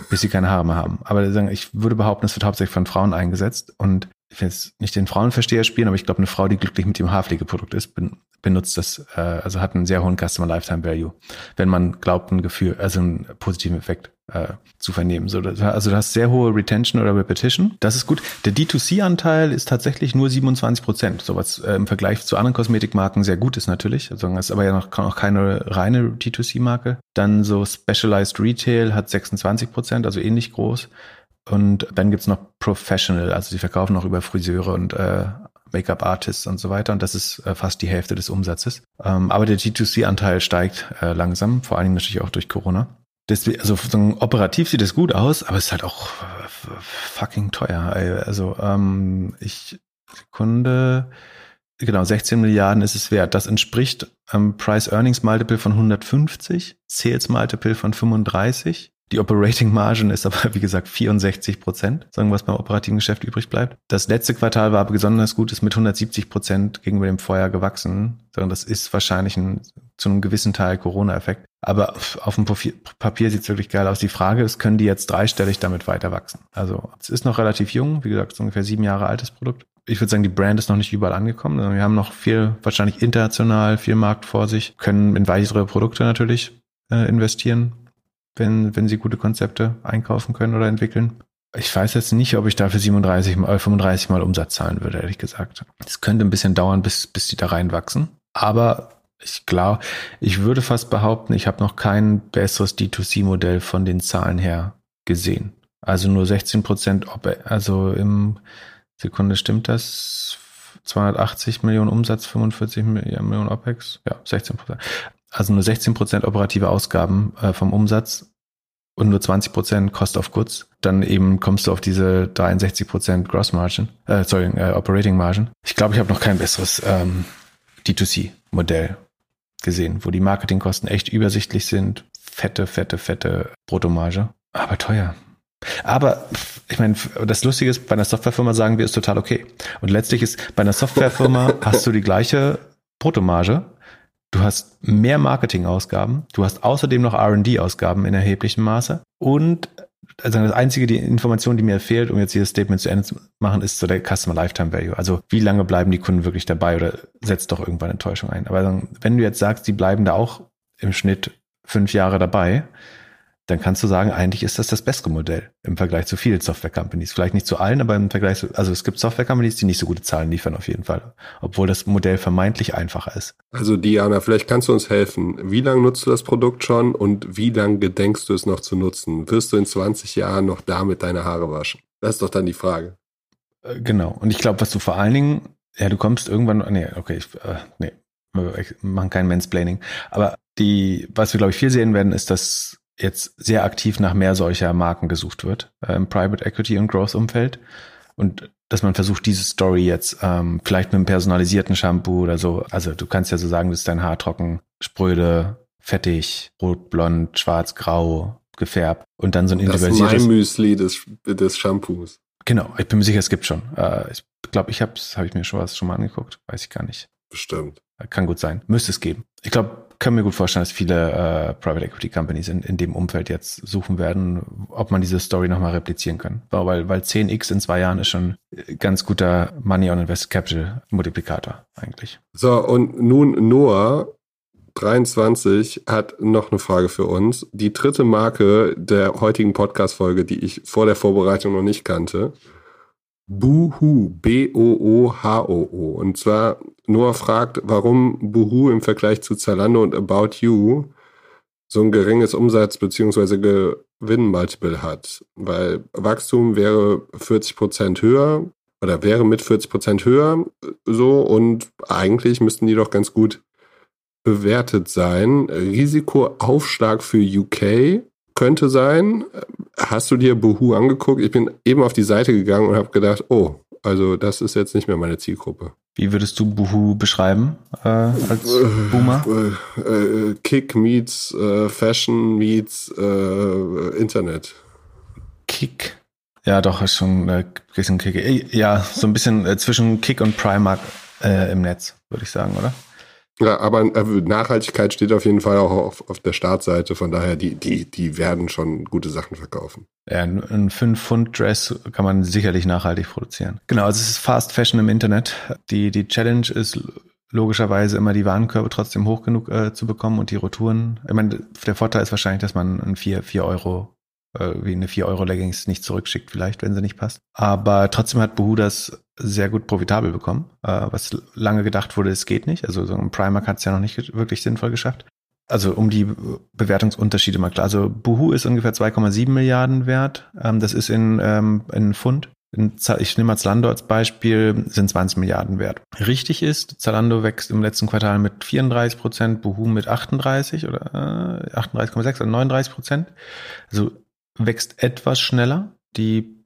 Bis 0.09 0.21
sie 0.21 0.29
keine 0.29 0.49
Haare 0.49 0.65
mehr 0.65 0.75
haben. 0.75 0.99
Aber 1.03 1.23
ich 1.49 1.69
würde 1.73 1.95
behaupten, 1.95 2.25
es 2.25 2.35
wird 2.35 2.43
hauptsächlich 2.43 2.73
von 2.73 2.85
Frauen 2.85 3.13
eingesetzt 3.13 3.73
und 3.77 4.07
ich 4.29 4.41
will 4.41 4.47
jetzt 4.47 4.79
nicht 4.81 4.95
den 4.95 5.07
Frauenversteher 5.07 5.63
spielen, 5.63 5.87
aber 5.87 5.95
ich 5.95 6.05
glaube, 6.05 6.19
eine 6.19 6.27
Frau, 6.27 6.47
die 6.47 6.57
glücklich 6.57 6.85
mit 6.85 6.99
dem 6.99 7.11
Haarpflegeprodukt 7.11 7.73
ist, 7.73 7.93
benutzt 8.41 8.77
das, 8.77 9.05
äh, 9.15 9.21
also 9.21 9.61
hat 9.61 9.75
einen 9.75 9.85
sehr 9.85 10.03
hohen 10.03 10.17
Customer 10.17 10.47
Lifetime 10.47 10.83
Value, 10.83 11.13
wenn 11.55 11.69
man 11.69 11.99
glaubt, 12.01 12.31
ein 12.31 12.41
Gefühl, 12.41 12.75
also 12.77 12.99
einen 12.99 13.25
positiven 13.39 13.77
Effekt 13.77 14.11
äh, 14.31 14.47
zu 14.77 14.91
vernehmen. 14.91 15.29
So, 15.29 15.39
also 15.39 15.89
du 15.89 15.95
hast 15.95 16.13
sehr 16.13 16.29
hohe 16.29 16.53
Retention 16.53 17.01
oder 17.01 17.15
Repetition. 17.15 17.75
Das 17.79 17.95
ist 17.95 18.05
gut. 18.05 18.21
Der 18.45 18.53
D2C-Anteil 18.53 19.51
ist 19.51 19.67
tatsächlich 19.67 20.15
nur 20.15 20.29
27 20.29 20.83
Prozent, 20.83 21.21
so 21.21 21.35
was 21.35 21.59
äh, 21.59 21.73
im 21.73 21.87
Vergleich 21.87 22.25
zu 22.25 22.37
anderen 22.37 22.53
Kosmetikmarken 22.53 23.23
sehr 23.23 23.37
gut 23.37 23.57
ist 23.57 23.67
natürlich. 23.67 24.11
Also 24.11 24.27
das 24.33 24.47
ist 24.47 24.51
aber 24.51 24.65
ja 24.65 24.73
noch, 24.73 24.95
noch 24.97 25.15
keine 25.15 25.63
reine 25.67 26.09
D2C-Marke. 26.09 26.97
Dann 27.13 27.43
so 27.43 27.65
Specialized 27.65 28.39
Retail 28.39 28.93
hat 28.93 29.09
26 29.09 29.71
Prozent, 29.71 30.05
also 30.05 30.19
ähnlich 30.19 30.51
groß. 30.51 30.89
Und 31.49 31.87
dann 31.93 32.11
gibt's 32.11 32.27
noch 32.27 32.39
Professional, 32.59 33.31
also 33.31 33.51
sie 33.51 33.59
verkaufen 33.59 33.93
noch 33.93 34.03
über 34.03 34.21
Friseure 34.21 34.73
und 34.73 34.93
äh, 34.93 35.25
Make-up-Artists 35.71 36.47
und 36.47 36.59
so 36.59 36.69
weiter. 36.69 36.93
Und 36.93 37.01
das 37.01 37.15
ist 37.15 37.39
äh, 37.45 37.55
fast 37.55 37.81
die 37.81 37.87
Hälfte 37.87 38.15
des 38.15 38.29
Umsatzes. 38.29 38.83
Ähm, 39.03 39.31
aber 39.31 39.45
der 39.45 39.57
G2C-Anteil 39.57 40.41
steigt 40.41 40.87
äh, 41.01 41.13
langsam, 41.13 41.63
vor 41.63 41.77
allen 41.77 41.85
Dingen 41.85 41.95
natürlich 41.95 42.21
auch 42.21 42.29
durch 42.29 42.49
Corona. 42.49 42.87
Deswegen, 43.29 43.59
also 43.59 43.75
so 43.75 44.17
operativ 44.19 44.69
sieht 44.69 44.81
es 44.81 44.95
gut 44.95 45.13
aus, 45.13 45.43
aber 45.43 45.57
es 45.57 45.65
ist 45.65 45.71
halt 45.71 45.83
auch 45.83 46.09
fucking 46.79 47.51
teuer. 47.51 47.93
Also 48.25 48.55
ähm, 48.59 49.35
ich 49.39 49.79
Sekunde, 50.15 51.09
genau 51.77 52.03
16 52.03 52.39
Milliarden 52.39 52.81
ist 52.81 52.95
es 52.95 53.11
wert. 53.11 53.33
Das 53.33 53.47
entspricht 53.47 54.07
ähm, 54.31 54.55
Price 54.55 54.87
Earnings 54.87 55.23
Multiple 55.23 55.57
von 55.57 55.73
150, 55.73 56.77
Sales 56.87 57.27
Multiple 57.27 57.75
von 57.75 57.93
35 57.93 58.93
die 59.11 59.19
Operating 59.19 59.71
Margin 59.71 60.09
ist 60.09 60.25
aber, 60.25 60.35
wie 60.53 60.59
gesagt, 60.59 60.87
64 60.87 61.59
Prozent, 61.59 62.07
sagen 62.11 62.29
wir, 62.29 62.33
was 62.33 62.43
beim 62.43 62.55
operativen 62.55 62.97
Geschäft 62.97 63.23
übrig 63.23 63.49
bleibt. 63.49 63.77
Das 63.87 64.07
letzte 64.07 64.33
Quartal 64.33 64.71
war 64.71 64.81
aber 64.81 64.91
besonders 64.91 65.35
gut, 65.35 65.51
ist 65.51 65.61
mit 65.61 65.73
170 65.73 66.29
Prozent 66.29 66.83
gegenüber 66.83 67.07
dem 67.07 67.19
Vorjahr 67.19 67.49
gewachsen. 67.49 68.19
Das 68.33 68.63
ist 68.63 68.91
wahrscheinlich 68.91 69.37
ein, 69.37 69.61
zu 69.97 70.09
einem 70.09 70.21
gewissen 70.21 70.53
Teil 70.53 70.77
Corona-Effekt. 70.77 71.45
Aber 71.61 71.95
auf 72.21 72.35
dem 72.35 72.45
Papier 72.45 73.31
sieht 73.31 73.41
es 73.41 73.49
wirklich 73.49 73.69
geil 73.69 73.87
aus. 73.87 73.99
Die 73.99 74.07
Frage 74.07 74.43
ist, 74.43 74.59
können 74.59 74.77
die 74.77 74.85
jetzt 74.85 75.07
dreistellig 75.07 75.59
damit 75.59 75.87
weiter 75.87 76.11
wachsen? 76.11 76.39
Also 76.53 76.89
es 76.99 77.09
ist 77.09 77.25
noch 77.25 77.39
relativ 77.39 77.71
jung, 77.71 78.03
wie 78.03 78.09
gesagt, 78.09 78.39
ungefähr 78.39 78.63
sieben 78.63 78.83
Jahre 78.83 79.07
altes 79.07 79.31
Produkt. 79.31 79.65
Ich 79.85 79.99
würde 79.99 80.11
sagen, 80.11 80.23
die 80.23 80.29
Brand 80.29 80.59
ist 80.59 80.69
noch 80.69 80.75
nicht 80.75 80.93
überall 80.93 81.13
angekommen. 81.13 81.59
Also 81.59 81.73
wir 81.73 81.81
haben 81.81 81.95
noch 81.95 82.13
viel, 82.13 82.55
wahrscheinlich 82.61 83.01
international, 83.01 83.77
viel 83.77 83.95
Markt 83.95 84.25
vor 84.25 84.47
sich, 84.47 84.77
können 84.77 85.15
in 85.15 85.27
weitere 85.27 85.65
Produkte 85.65 86.03
natürlich 86.03 86.61
äh, 86.91 87.07
investieren 87.07 87.73
wenn, 88.39 88.75
wenn 88.75 88.87
sie 88.87 88.97
gute 88.97 89.17
Konzepte 89.17 89.75
einkaufen 89.83 90.33
können 90.33 90.55
oder 90.55 90.67
entwickeln. 90.67 91.21
Ich 91.55 91.73
weiß 91.73 91.93
jetzt 91.93 92.11
nicht, 92.11 92.35
ob 92.35 92.45
ich 92.45 92.55
dafür 92.55 92.79
37 92.79 93.37
mal, 93.37 93.57
35 93.57 94.09
mal 94.09 94.21
Umsatz 94.21 94.55
zahlen 94.55 94.81
würde, 94.81 94.99
ehrlich 94.99 95.17
gesagt. 95.17 95.65
Es 95.85 96.01
könnte 96.01 96.25
ein 96.25 96.29
bisschen 96.29 96.53
dauern, 96.53 96.81
bis, 96.81 97.07
bis 97.07 97.27
die 97.27 97.35
da 97.35 97.47
reinwachsen. 97.47 98.09
Aber 98.33 98.96
ich 99.21 99.45
glaube, 99.45 99.79
ich 100.19 100.41
würde 100.41 100.61
fast 100.61 100.89
behaupten, 100.89 101.33
ich 101.33 101.47
habe 101.47 101.63
noch 101.63 101.75
kein 101.75 102.19
besseres 102.29 102.77
D2C-Modell 102.77 103.59
von 103.59 103.85
den 103.85 103.99
Zahlen 103.99 104.37
her 104.37 104.73
gesehen. 105.05 105.53
Also 105.81 106.09
nur 106.09 106.25
16 106.25 106.63
Prozent, 106.63 107.05
also 107.45 107.91
im 107.93 108.39
Sekunde 108.97 109.35
stimmt 109.35 109.67
das? 109.67 110.37
280 110.83 111.63
Millionen 111.63 111.89
Umsatz, 111.89 112.25
45 112.25 112.85
Millionen 112.85 113.49
OPEX, 113.49 113.99
ja, 114.07 114.15
16 114.23 114.55
Prozent 114.57 114.81
also 115.31 115.53
nur 115.53 115.63
16 115.63 115.93
Prozent 115.93 116.25
operative 116.25 116.69
Ausgaben 116.69 117.33
äh, 117.41 117.53
vom 117.53 117.73
Umsatz 117.73 118.27
und 118.95 119.09
nur 119.09 119.21
20 119.21 119.53
Prozent 119.53 119.93
Cost 119.93 120.17
of 120.17 120.31
Goods, 120.31 120.67
dann 120.81 121.03
eben 121.03 121.39
kommst 121.39 121.67
du 121.67 121.71
auf 121.71 121.81
diese 121.81 122.27
63 122.27 122.87
Prozent 122.87 123.29
Gross 123.29 123.53
Margin, 123.53 123.89
äh, 124.07 124.23
sorry, 124.23 124.45
äh, 124.55 124.73
Operating 124.73 125.15
Margin. 125.15 125.49
Ich 125.63 125.75
glaube, 125.75 125.93
ich 125.93 125.99
habe 125.99 126.11
noch 126.11 126.19
kein 126.19 126.37
besseres 126.37 126.81
ähm, 126.85 127.25
D2C-Modell 127.85 128.97
gesehen, 129.67 130.05
wo 130.05 130.11
die 130.11 130.21
Marketingkosten 130.21 130.87
echt 130.87 131.09
übersichtlich 131.09 131.65
sind, 131.65 132.05
fette, 132.17 132.67
fette, 132.67 132.97
fette 132.97 133.51
Bruttomarge, 133.67 134.29
aber 134.53 134.77
teuer. 134.77 135.13
Aber 135.83 136.25
ich 136.69 136.79
meine, 136.79 136.95
das 137.25 137.43
Lustige 137.43 137.69
ist, 137.69 137.87
bei 137.87 137.93
einer 137.93 138.05
Softwarefirma 138.05 138.53
sagen 138.53 138.77
wir, 138.77 138.85
ist 138.85 138.93
total 138.93 139.17
okay. 139.17 139.45
Und 139.81 139.89
letztlich 139.89 140.21
ist 140.21 140.55
bei 140.55 140.61
einer 140.61 140.71
Softwarefirma 140.71 141.55
hast 141.65 141.85
du 141.85 141.91
die 141.91 142.01
gleiche 142.01 142.59
Bruttomarge, 142.99 143.65
Du 144.31 144.41
hast 144.41 144.85
mehr 144.85 145.17
Marketingausgaben, 145.17 146.25
du 146.33 146.43
hast 146.43 146.63
außerdem 146.63 147.01
noch 147.01 147.13
R&D-Ausgaben 147.13 148.05
in 148.05 148.13
erheblichem 148.13 148.63
Maße. 148.63 149.01
Und 149.19 149.69
also 150.23 150.39
das 150.39 150.51
einzige 150.51 150.87
die 150.87 150.97
Information, 150.97 151.57
die 151.57 151.63
mir 151.63 151.79
fehlt, 151.79 152.09
um 152.11 152.19
jetzt 152.19 152.33
dieses 152.33 152.49
Statement 152.49 152.81
zu 152.81 152.89
Ende 152.89 153.03
zu 153.03 153.15
machen, 153.39 153.61
ist 153.61 153.79
so 153.79 153.87
der 153.87 154.01
Customer 154.01 154.35
Lifetime 154.35 154.73
Value. 154.73 154.97
Also 154.97 155.21
wie 155.29 155.39
lange 155.39 155.63
bleiben 155.63 155.91
die 155.91 155.99
Kunden 155.99 156.25
wirklich 156.25 156.45
dabei 156.45 156.75
oder 156.75 156.93
setzt 157.23 157.51
doch 157.51 157.59
irgendwann 157.59 157.91
Enttäuschung 157.91 158.29
ein. 158.29 158.47
Aber 158.47 158.81
wenn 159.01 159.17
du 159.17 159.23
jetzt 159.23 159.39
sagst, 159.39 159.67
die 159.67 159.73
bleiben 159.73 160.05
da 160.05 160.13
auch 160.13 160.41
im 160.79 160.93
Schnitt 160.93 161.31
fünf 161.65 161.93
Jahre 161.93 162.19
dabei, 162.19 162.63
dann 163.47 163.61
kannst 163.61 163.81
du 163.81 163.87
sagen, 163.87 164.11
eigentlich 164.11 164.43
ist 164.43 164.59
das 164.59 164.67
das 164.67 164.81
bessere 164.81 165.09
Modell 165.09 165.51
im 165.63 165.77
Vergleich 165.77 166.05
zu 166.05 166.17
vielen 166.17 166.41
Software-Companies. 166.41 167.13
Vielleicht 167.13 167.33
nicht 167.33 167.47
zu 167.47 167.57
allen, 167.57 167.79
aber 167.79 167.95
im 167.95 168.11
Vergleich 168.11 168.39
zu, 168.39 168.53
also 168.53 168.73
es 168.73 168.83
gibt 168.83 168.99
Software-Companies, 168.99 169.55
die 169.55 169.65
nicht 169.65 169.77
so 169.77 169.85
gute 169.85 170.01
Zahlen 170.01 170.29
liefern 170.29 170.53
auf 170.53 170.67
jeden 170.67 170.83
Fall, 170.83 171.13
obwohl 171.41 171.65
das 171.65 171.85
Modell 171.85 172.17
vermeintlich 172.17 172.75
einfacher 172.75 173.15
ist. 173.15 173.35
Also 173.51 173.77
Diana, 173.77 174.19
vielleicht 174.19 174.49
kannst 174.49 174.67
du 174.67 174.73
uns 174.73 174.89
helfen. 174.89 175.49
Wie 175.49 175.61
lange 175.61 175.81
nutzt 175.81 176.05
du 176.05 176.09
das 176.09 176.23
Produkt 176.23 176.65
schon 176.65 176.93
und 176.93 177.37
wie 177.37 177.49
lange 177.49 177.79
gedenkst 177.79 178.27
du 178.27 178.33
es 178.33 178.45
noch 178.45 178.59
zu 178.59 178.75
nutzen? 178.75 179.31
Wirst 179.31 179.53
du 179.53 179.57
in 179.57 179.65
20 179.65 180.17
Jahren 180.17 180.45
noch 180.45 180.59
damit 180.59 181.01
deine 181.01 181.23
Haare 181.23 181.49
waschen? 181.49 181.79
Das 182.01 182.15
ist 182.15 182.21
doch 182.21 182.29
dann 182.29 182.45
die 182.45 182.53
Frage. 182.53 182.97
Äh, 183.63 183.79
genau. 183.79 184.11
Und 184.19 184.29
ich 184.31 184.39
glaube, 184.39 184.59
was 184.59 184.71
du 184.71 184.79
vor 184.79 184.97
allen 184.97 185.13
Dingen, 185.13 185.41
ja, 185.77 185.87
du 185.87 185.95
kommst 185.95 186.27
irgendwann, 186.27 186.65
nee, 186.69 186.87
okay, 186.95 187.15
ich, 187.15 187.33
äh, 187.35 187.55
nee, 187.79 187.93
wir 188.33 188.65
machen 188.81 189.09
kein 189.09 189.27
Mansplaining. 189.27 189.79
Aber 190.11 190.35
die, 190.57 191.07
was 191.15 191.33
wir, 191.33 191.37
glaube 191.37 191.51
ich, 191.51 191.57
viel 191.57 191.69
sehen 191.69 191.93
werden, 191.93 192.11
ist, 192.11 192.29
dass 192.29 192.77
jetzt 192.97 193.33
sehr 193.37 193.63
aktiv 193.63 193.99
nach 193.99 194.13
mehr 194.13 194.35
solcher 194.35 194.73
Marken 194.73 195.07
gesucht 195.07 195.43
wird 195.43 195.71
äh, 195.85 195.93
im 195.93 196.07
Private 196.07 196.45
Equity 196.45 196.77
und 196.77 196.87
Growth 196.87 197.15
Umfeld 197.15 197.59
und 198.15 198.49
dass 198.69 198.83
man 198.83 198.95
versucht, 198.95 199.25
diese 199.25 199.43
Story 199.43 199.85
jetzt 199.85 200.17
ähm, 200.21 200.59
vielleicht 200.63 200.89
mit 200.89 200.95
einem 200.95 201.05
personalisierten 201.05 201.75
Shampoo 201.75 202.23
oder 202.23 202.37
so, 202.37 202.65
also 202.69 202.93
du 202.93 203.05
kannst 203.05 203.31
ja 203.31 203.37
so 203.37 203.47
sagen, 203.47 203.69
dass 203.69 203.83
dein 203.83 204.03
Haar 204.03 204.17
trocken, 204.17 204.59
spröde, 204.81 205.67
fettig, 205.79 206.51
rot, 206.61 206.89
blond, 206.89 207.39
schwarz, 207.39 207.75
grau 207.75 208.41
gefärbt 208.57 209.05
und 209.17 209.35
dann 209.35 209.47
so 209.47 209.55
ein 209.55 209.59
individuelles. 209.59 209.99
Das 209.99 210.13
ist 210.13 210.19
mein 210.19 210.27
Müsli 210.27 210.75
des, 210.75 211.05
des 211.25 211.57
Shampoos. 211.57 212.19
Genau, 212.43 212.73
ich 212.77 212.87
bin 212.87 212.97
mir 212.99 213.05
sicher, 213.05 213.19
es 213.19 213.29
gibt 213.29 213.45
schon. 213.45 213.61
Äh, 213.75 214.11
ich 214.11 214.23
glaube, 214.51 214.71
ich 214.71 214.81
habe 214.81 214.93
habe 215.15 215.27
ich 215.27 215.33
mir 215.33 215.43
schon 215.43 215.59
was 215.59 215.77
schon 215.77 215.87
mal 215.87 215.95
angeguckt, 215.95 216.39
weiß 216.47 216.63
ich 216.63 216.69
gar 216.69 216.83
nicht. 216.83 217.07
Bestimmt. 217.29 217.81
Kann 218.09 218.25
gut 218.25 218.39
sein, 218.39 218.61
müsste 218.67 218.91
es 218.91 218.99
geben. 218.99 219.25
Ich 219.43 219.51
glaube, 219.51 219.86
kann 219.99 220.15
mir 220.15 220.23
gut 220.23 220.35
vorstellen, 220.35 220.61
dass 220.61 220.71
viele 220.71 221.11
äh, 221.11 221.53
Private 221.53 221.85
Equity 221.85 222.09
Companies 222.09 222.49
in, 222.49 222.61
in 222.61 222.77
dem 222.77 222.95
Umfeld 222.95 223.29
jetzt 223.29 223.67
suchen 223.67 223.97
werden, 223.97 224.67
ob 224.69 224.91
man 224.91 225.01
diese 225.01 225.19
Story 225.19 225.47
nochmal 225.47 225.73
replizieren 225.73 226.17
kann. 226.17 226.41
Weil, 226.49 226.87
weil 226.89 227.01
10x 227.01 227.51
in 227.51 227.61
zwei 227.61 227.79
Jahren 227.79 227.99
ist 227.99 228.09
schon 228.09 228.35
ganz 228.79 229.05
guter 229.05 229.53
Money 229.61 229.89
on 229.89 229.99
Invested 229.99 230.29
Capital 230.29 230.81
Multiplikator 230.89 231.65
eigentlich. 231.75 232.19
So, 232.33 232.63
und 232.65 233.01
nun 233.01 233.47
Noah, 233.47 234.07
23 234.75 235.85
hat 235.87 236.21
noch 236.21 236.51
eine 236.51 236.59
Frage 236.59 236.89
für 236.89 237.05
uns. 237.05 237.47
Die 237.51 237.73
dritte 237.73 238.03
Marke 238.03 238.75
der 238.77 239.13
heutigen 239.21 239.53
Podcast-Folge, 239.53 240.23
die 240.23 240.39
ich 240.45 240.61
vor 240.65 240.85
der 240.85 240.95
Vorbereitung 240.95 241.53
noch 241.53 241.63
nicht 241.63 241.83
kannte. 241.83 242.33
Boohoo, 243.25 244.09
B-O-O-H-O-O. 244.09 245.91
Und 245.93 246.17
zwar 246.17 246.59
Noah 246.87 247.13
fragt, 247.13 247.61
warum 247.63 248.31
Boohoo 248.31 248.69
im 248.69 248.81
Vergleich 248.81 249.21
zu 249.21 249.35
Zalando 249.35 249.83
und 249.83 249.95
About 249.95 250.37
You 250.39 250.85
so 251.67 251.81
ein 251.81 251.91
geringes 251.91 252.33
Umsatz- 252.33 252.77
bzw. 252.77 253.75
Gewinnmultiple 253.99 254.81
hat. 254.81 255.23
Weil 255.35 255.83
Wachstum 255.93 256.55
wäre 256.55 257.01
40 257.15 257.55
Prozent 257.55 258.01
höher 258.01 258.45
oder 258.81 259.03
wäre 259.03 259.25
mit 259.25 259.41
40 259.41 259.69
Prozent 259.69 260.05
höher 260.05 260.45
so 260.85 261.21
und 261.21 261.69
eigentlich 261.87 262.39
müssten 262.39 262.67
die 262.67 262.75
doch 262.75 262.89
ganz 262.89 263.13
gut 263.13 263.41
bewertet 264.23 264.87
sein. 264.87 265.49
Risikoaufschlag 265.49 267.03
für 267.03 267.19
UK 267.19 268.03
könnte 268.33 268.69
sein, 268.69 269.25
Hast 269.79 270.09
du 270.09 270.17
dir 270.17 270.33
Boohoo 270.33 270.73
angeguckt? 270.73 271.21
Ich 271.21 271.29
bin 271.29 271.51
eben 271.63 271.83
auf 271.83 271.93
die 271.93 272.03
Seite 272.03 272.33
gegangen 272.33 272.67
und 272.67 272.75
habe 272.75 272.89
gedacht, 272.89 273.25
oh, 273.29 273.59
also 273.83 274.17
das 274.17 274.41
ist 274.41 274.55
jetzt 274.55 274.75
nicht 274.75 274.87
mehr 274.87 274.97
meine 274.97 275.17
Zielgruppe. 275.17 275.73
Wie 275.95 276.11
würdest 276.11 276.39
du 276.39 276.45
Boohoo 276.45 276.95
beschreiben 276.95 277.55
äh, 277.83 277.89
als 277.89 278.43
Boomer? 278.91 279.25
Äh, 279.77 279.81
äh, 279.81 280.35
Kick 280.43 280.75
meets 280.75 281.33
äh, 281.33 281.69
Fashion 281.69 282.37
meets 282.37 282.93
äh, 282.97 283.97
Internet. 283.97 284.53
Kick. 285.47 285.97
Ja, 286.45 286.61
doch, 286.61 286.81
ist 286.81 286.95
schon 286.95 287.29
ein 287.29 287.45
bisschen 287.75 287.97
Kick. 287.97 288.53
Ja, 288.53 288.81
so 288.81 289.07
ein 289.07 289.13
bisschen 289.13 289.57
zwischen 289.57 290.01
Kick 290.01 290.21
und 290.21 290.37
Primark 290.37 290.79
im 291.21 291.61
Netz, 291.61 291.95
würde 292.09 292.23
ich 292.23 292.29
sagen, 292.29 292.55
oder? 292.55 292.73
Ja, 293.39 293.59
aber 293.59 293.83
Nachhaltigkeit 293.83 294.93
steht 294.93 295.13
auf 295.13 295.25
jeden 295.25 295.41
Fall 295.41 295.57
auch 295.57 295.71
auf, 295.71 296.09
auf 296.09 296.19
der 296.19 296.33
Startseite. 296.33 296.95
Von 296.95 297.11
daher, 297.11 297.35
die, 297.35 297.55
die, 297.55 297.89
die 297.89 298.17
werden 298.17 298.49
schon 298.49 298.85
gute 298.85 299.09
Sachen 299.09 299.37
verkaufen. 299.37 299.85
Ja, 300.09 300.23
ein 300.23 300.69
5-Pfund-Dress 300.71 301.81
kann 301.91 302.05
man 302.05 302.23
sicherlich 302.23 302.65
nachhaltig 302.65 303.09
produzieren. 303.09 303.59
Genau, 303.67 303.85
also 303.85 303.99
es 303.99 304.09
ist 304.09 304.17
Fast 304.17 304.53
Fashion 304.53 304.79
im 304.79 304.89
Internet. 304.89 305.35
Die, 305.69 305.91
die 305.91 306.07
Challenge 306.07 306.47
ist 306.49 306.81
logischerweise 307.31 307.97
immer 307.97 308.13
die 308.13 308.25
Warenkörbe 308.25 308.69
trotzdem 308.69 309.07
hoch 309.07 309.21
genug 309.21 309.49
äh, 309.49 309.73
zu 309.73 309.85
bekommen 309.85 310.17
und 310.17 310.31
die 310.31 310.37
Retouren. 310.37 310.99
Ich 311.07 311.13
meine, 311.13 311.41
der 311.65 311.75
Vorteil 311.75 312.01
ist 312.01 312.11
wahrscheinlich, 312.11 312.41
dass 312.41 312.55
man 312.55 312.79
ein 312.79 312.95
4, 312.95 313.21
4 313.21 313.45
Euro 313.45 313.93
äh, 314.39 314.53
wie 314.61 314.73
eine 314.73 314.87
4 314.87 315.07
Euro 315.07 315.25
Leggings 315.25 315.67
nicht 315.67 315.83
zurückschickt, 315.83 316.31
vielleicht, 316.31 316.61
wenn 316.61 316.73
sie 316.73 316.81
nicht 316.81 316.97
passt. 316.97 317.19
Aber 317.33 317.91
trotzdem 317.91 318.21
hat 318.21 318.35
Boohoo 318.35 318.55
das 318.55 319.03
sehr 319.17 319.49
gut 319.49 319.67
profitabel 319.67 320.11
bekommen, 320.11 320.45
äh, 320.63 320.87
was 320.91 321.17
lange 321.33 321.63
gedacht 321.63 321.97
wurde, 321.97 322.11
es 322.11 322.25
geht 322.25 322.47
nicht. 322.47 322.65
Also 322.65 322.85
so 322.85 322.95
ein 322.95 323.11
Primark 323.11 323.47
hat 323.47 323.57
es 323.57 323.65
ja 323.65 323.71
noch 323.71 323.79
nicht 323.79 324.15
wirklich 324.15 324.41
sinnvoll 324.41 324.71
geschafft. 324.71 325.05
Also 325.49 325.73
um 325.73 325.89
die 325.89 326.05
Bewertungsunterschiede 326.53 327.39
mal 327.39 327.49
klar. 327.49 327.63
Also 327.63 327.89
Boohoo 327.89 328.33
ist 328.33 328.45
ungefähr 328.45 328.73
2,7 328.73 329.29
Milliarden 329.29 329.85
wert. 329.85 330.29
Ähm, 330.39 330.59
das 330.59 330.73
ist 330.73 330.89
in, 330.89 331.19
ähm, 331.21 331.63
in 331.71 331.93
Pfund. 331.93 332.29
Ich 332.97 333.17
nehme 333.17 333.27
mal 333.27 333.37
Zalando 333.37 333.67
als 333.67 333.83
Beispiel, 333.83 334.63
sind 334.67 334.89
20 334.89 335.17
Milliarden 335.17 335.59
wert. 335.59 335.81
Richtig 335.99 336.41
ist, 336.41 336.79
Zalando 336.79 337.21
wächst 337.21 337.51
im 337.51 337.61
letzten 337.61 337.87
Quartal 337.87 338.19
mit 338.19 338.45
34 338.45 338.97
Prozent, 338.97 339.41
Boohoo 339.41 339.67
mit 339.67 339.87
38 339.87 340.65
oder 340.65 341.43
äh, 341.45 341.57
38,6 341.57 342.15
oder 342.15 342.25
39 342.25 342.73
Prozent. 342.73 343.07
Also 343.69 343.91
wächst 344.37 344.81
etwas 344.81 345.19
schneller. 345.19 345.73
Die 345.97 346.36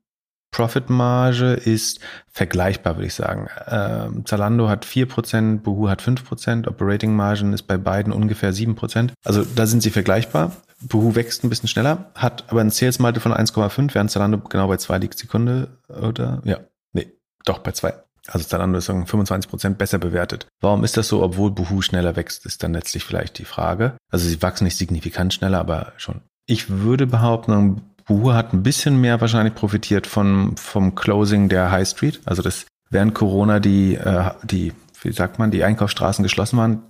Profitmarge 0.51 1.53
ist 1.53 1.99
vergleichbar, 2.29 2.97
würde 2.97 3.07
ich 3.07 3.13
sagen. 3.13 3.47
Ähm, 3.67 4.25
Zalando 4.25 4.69
hat 4.69 4.85
4%, 4.85 5.59
Boohoo 5.59 5.89
hat 5.89 6.01
5%, 6.01 6.67
Operating 6.67 7.15
Margin 7.15 7.53
ist 7.53 7.63
bei 7.63 7.77
beiden 7.77 8.11
ungefähr 8.11 8.53
7%. 8.53 9.11
Also 9.23 9.43
da 9.55 9.65
sind 9.65 9.81
sie 9.81 9.91
vergleichbar. 9.91 10.51
Boohoo 10.81 11.15
wächst 11.15 11.43
ein 11.43 11.49
bisschen 11.49 11.69
schneller, 11.69 12.11
hat 12.15 12.45
aber 12.49 12.61
ein 12.61 12.69
Sales 12.69 12.99
Multiple 12.99 13.33
von 13.33 13.45
1,5, 13.45 13.93
während 13.93 14.11
Zalando 14.11 14.39
genau 14.39 14.67
bei 14.67 14.77
2 14.77 14.97
liegt 14.97 15.17
Sekunde, 15.17 15.69
oder? 15.87 16.41
Ja, 16.43 16.59
nee, 16.91 17.11
doch 17.45 17.59
bei 17.59 17.71
2. 17.71 17.93
Also 18.27 18.47
Zalando 18.47 18.77
ist 18.77 18.89
25% 18.89 19.75
besser 19.75 19.97
bewertet. 19.97 20.47
Warum 20.59 20.83
ist 20.83 20.97
das 20.97 21.07
so, 21.07 21.23
obwohl 21.23 21.51
Boohoo 21.51 21.81
schneller 21.81 22.15
wächst, 22.15 22.45
ist 22.45 22.63
dann 22.63 22.73
letztlich 22.73 23.03
vielleicht 23.03 23.39
die 23.39 23.45
Frage. 23.45 23.95
Also 24.09 24.27
sie 24.27 24.41
wachsen 24.41 24.65
nicht 24.65 24.77
signifikant 24.77 25.33
schneller, 25.33 25.59
aber 25.59 25.93
schon. 25.97 26.21
Ich 26.45 26.69
würde 26.69 27.07
behaupten, 27.07 27.81
Buhu 28.05 28.33
hat 28.33 28.53
ein 28.53 28.63
bisschen 28.63 28.99
mehr 28.99 29.21
wahrscheinlich 29.21 29.55
profitiert 29.55 30.07
von, 30.07 30.55
vom 30.57 30.95
Closing 30.95 31.49
der 31.49 31.71
High 31.71 31.87
Street. 31.87 32.21
Also 32.25 32.41
das 32.41 32.65
während 32.89 33.15
Corona 33.15 33.59
die, 33.59 33.95
äh, 33.95 34.31
die, 34.43 34.73
wie 35.01 35.11
sagt 35.11 35.39
man, 35.39 35.51
die 35.51 35.63
Einkaufsstraßen 35.63 36.23
geschlossen 36.23 36.57
waren. 36.57 36.83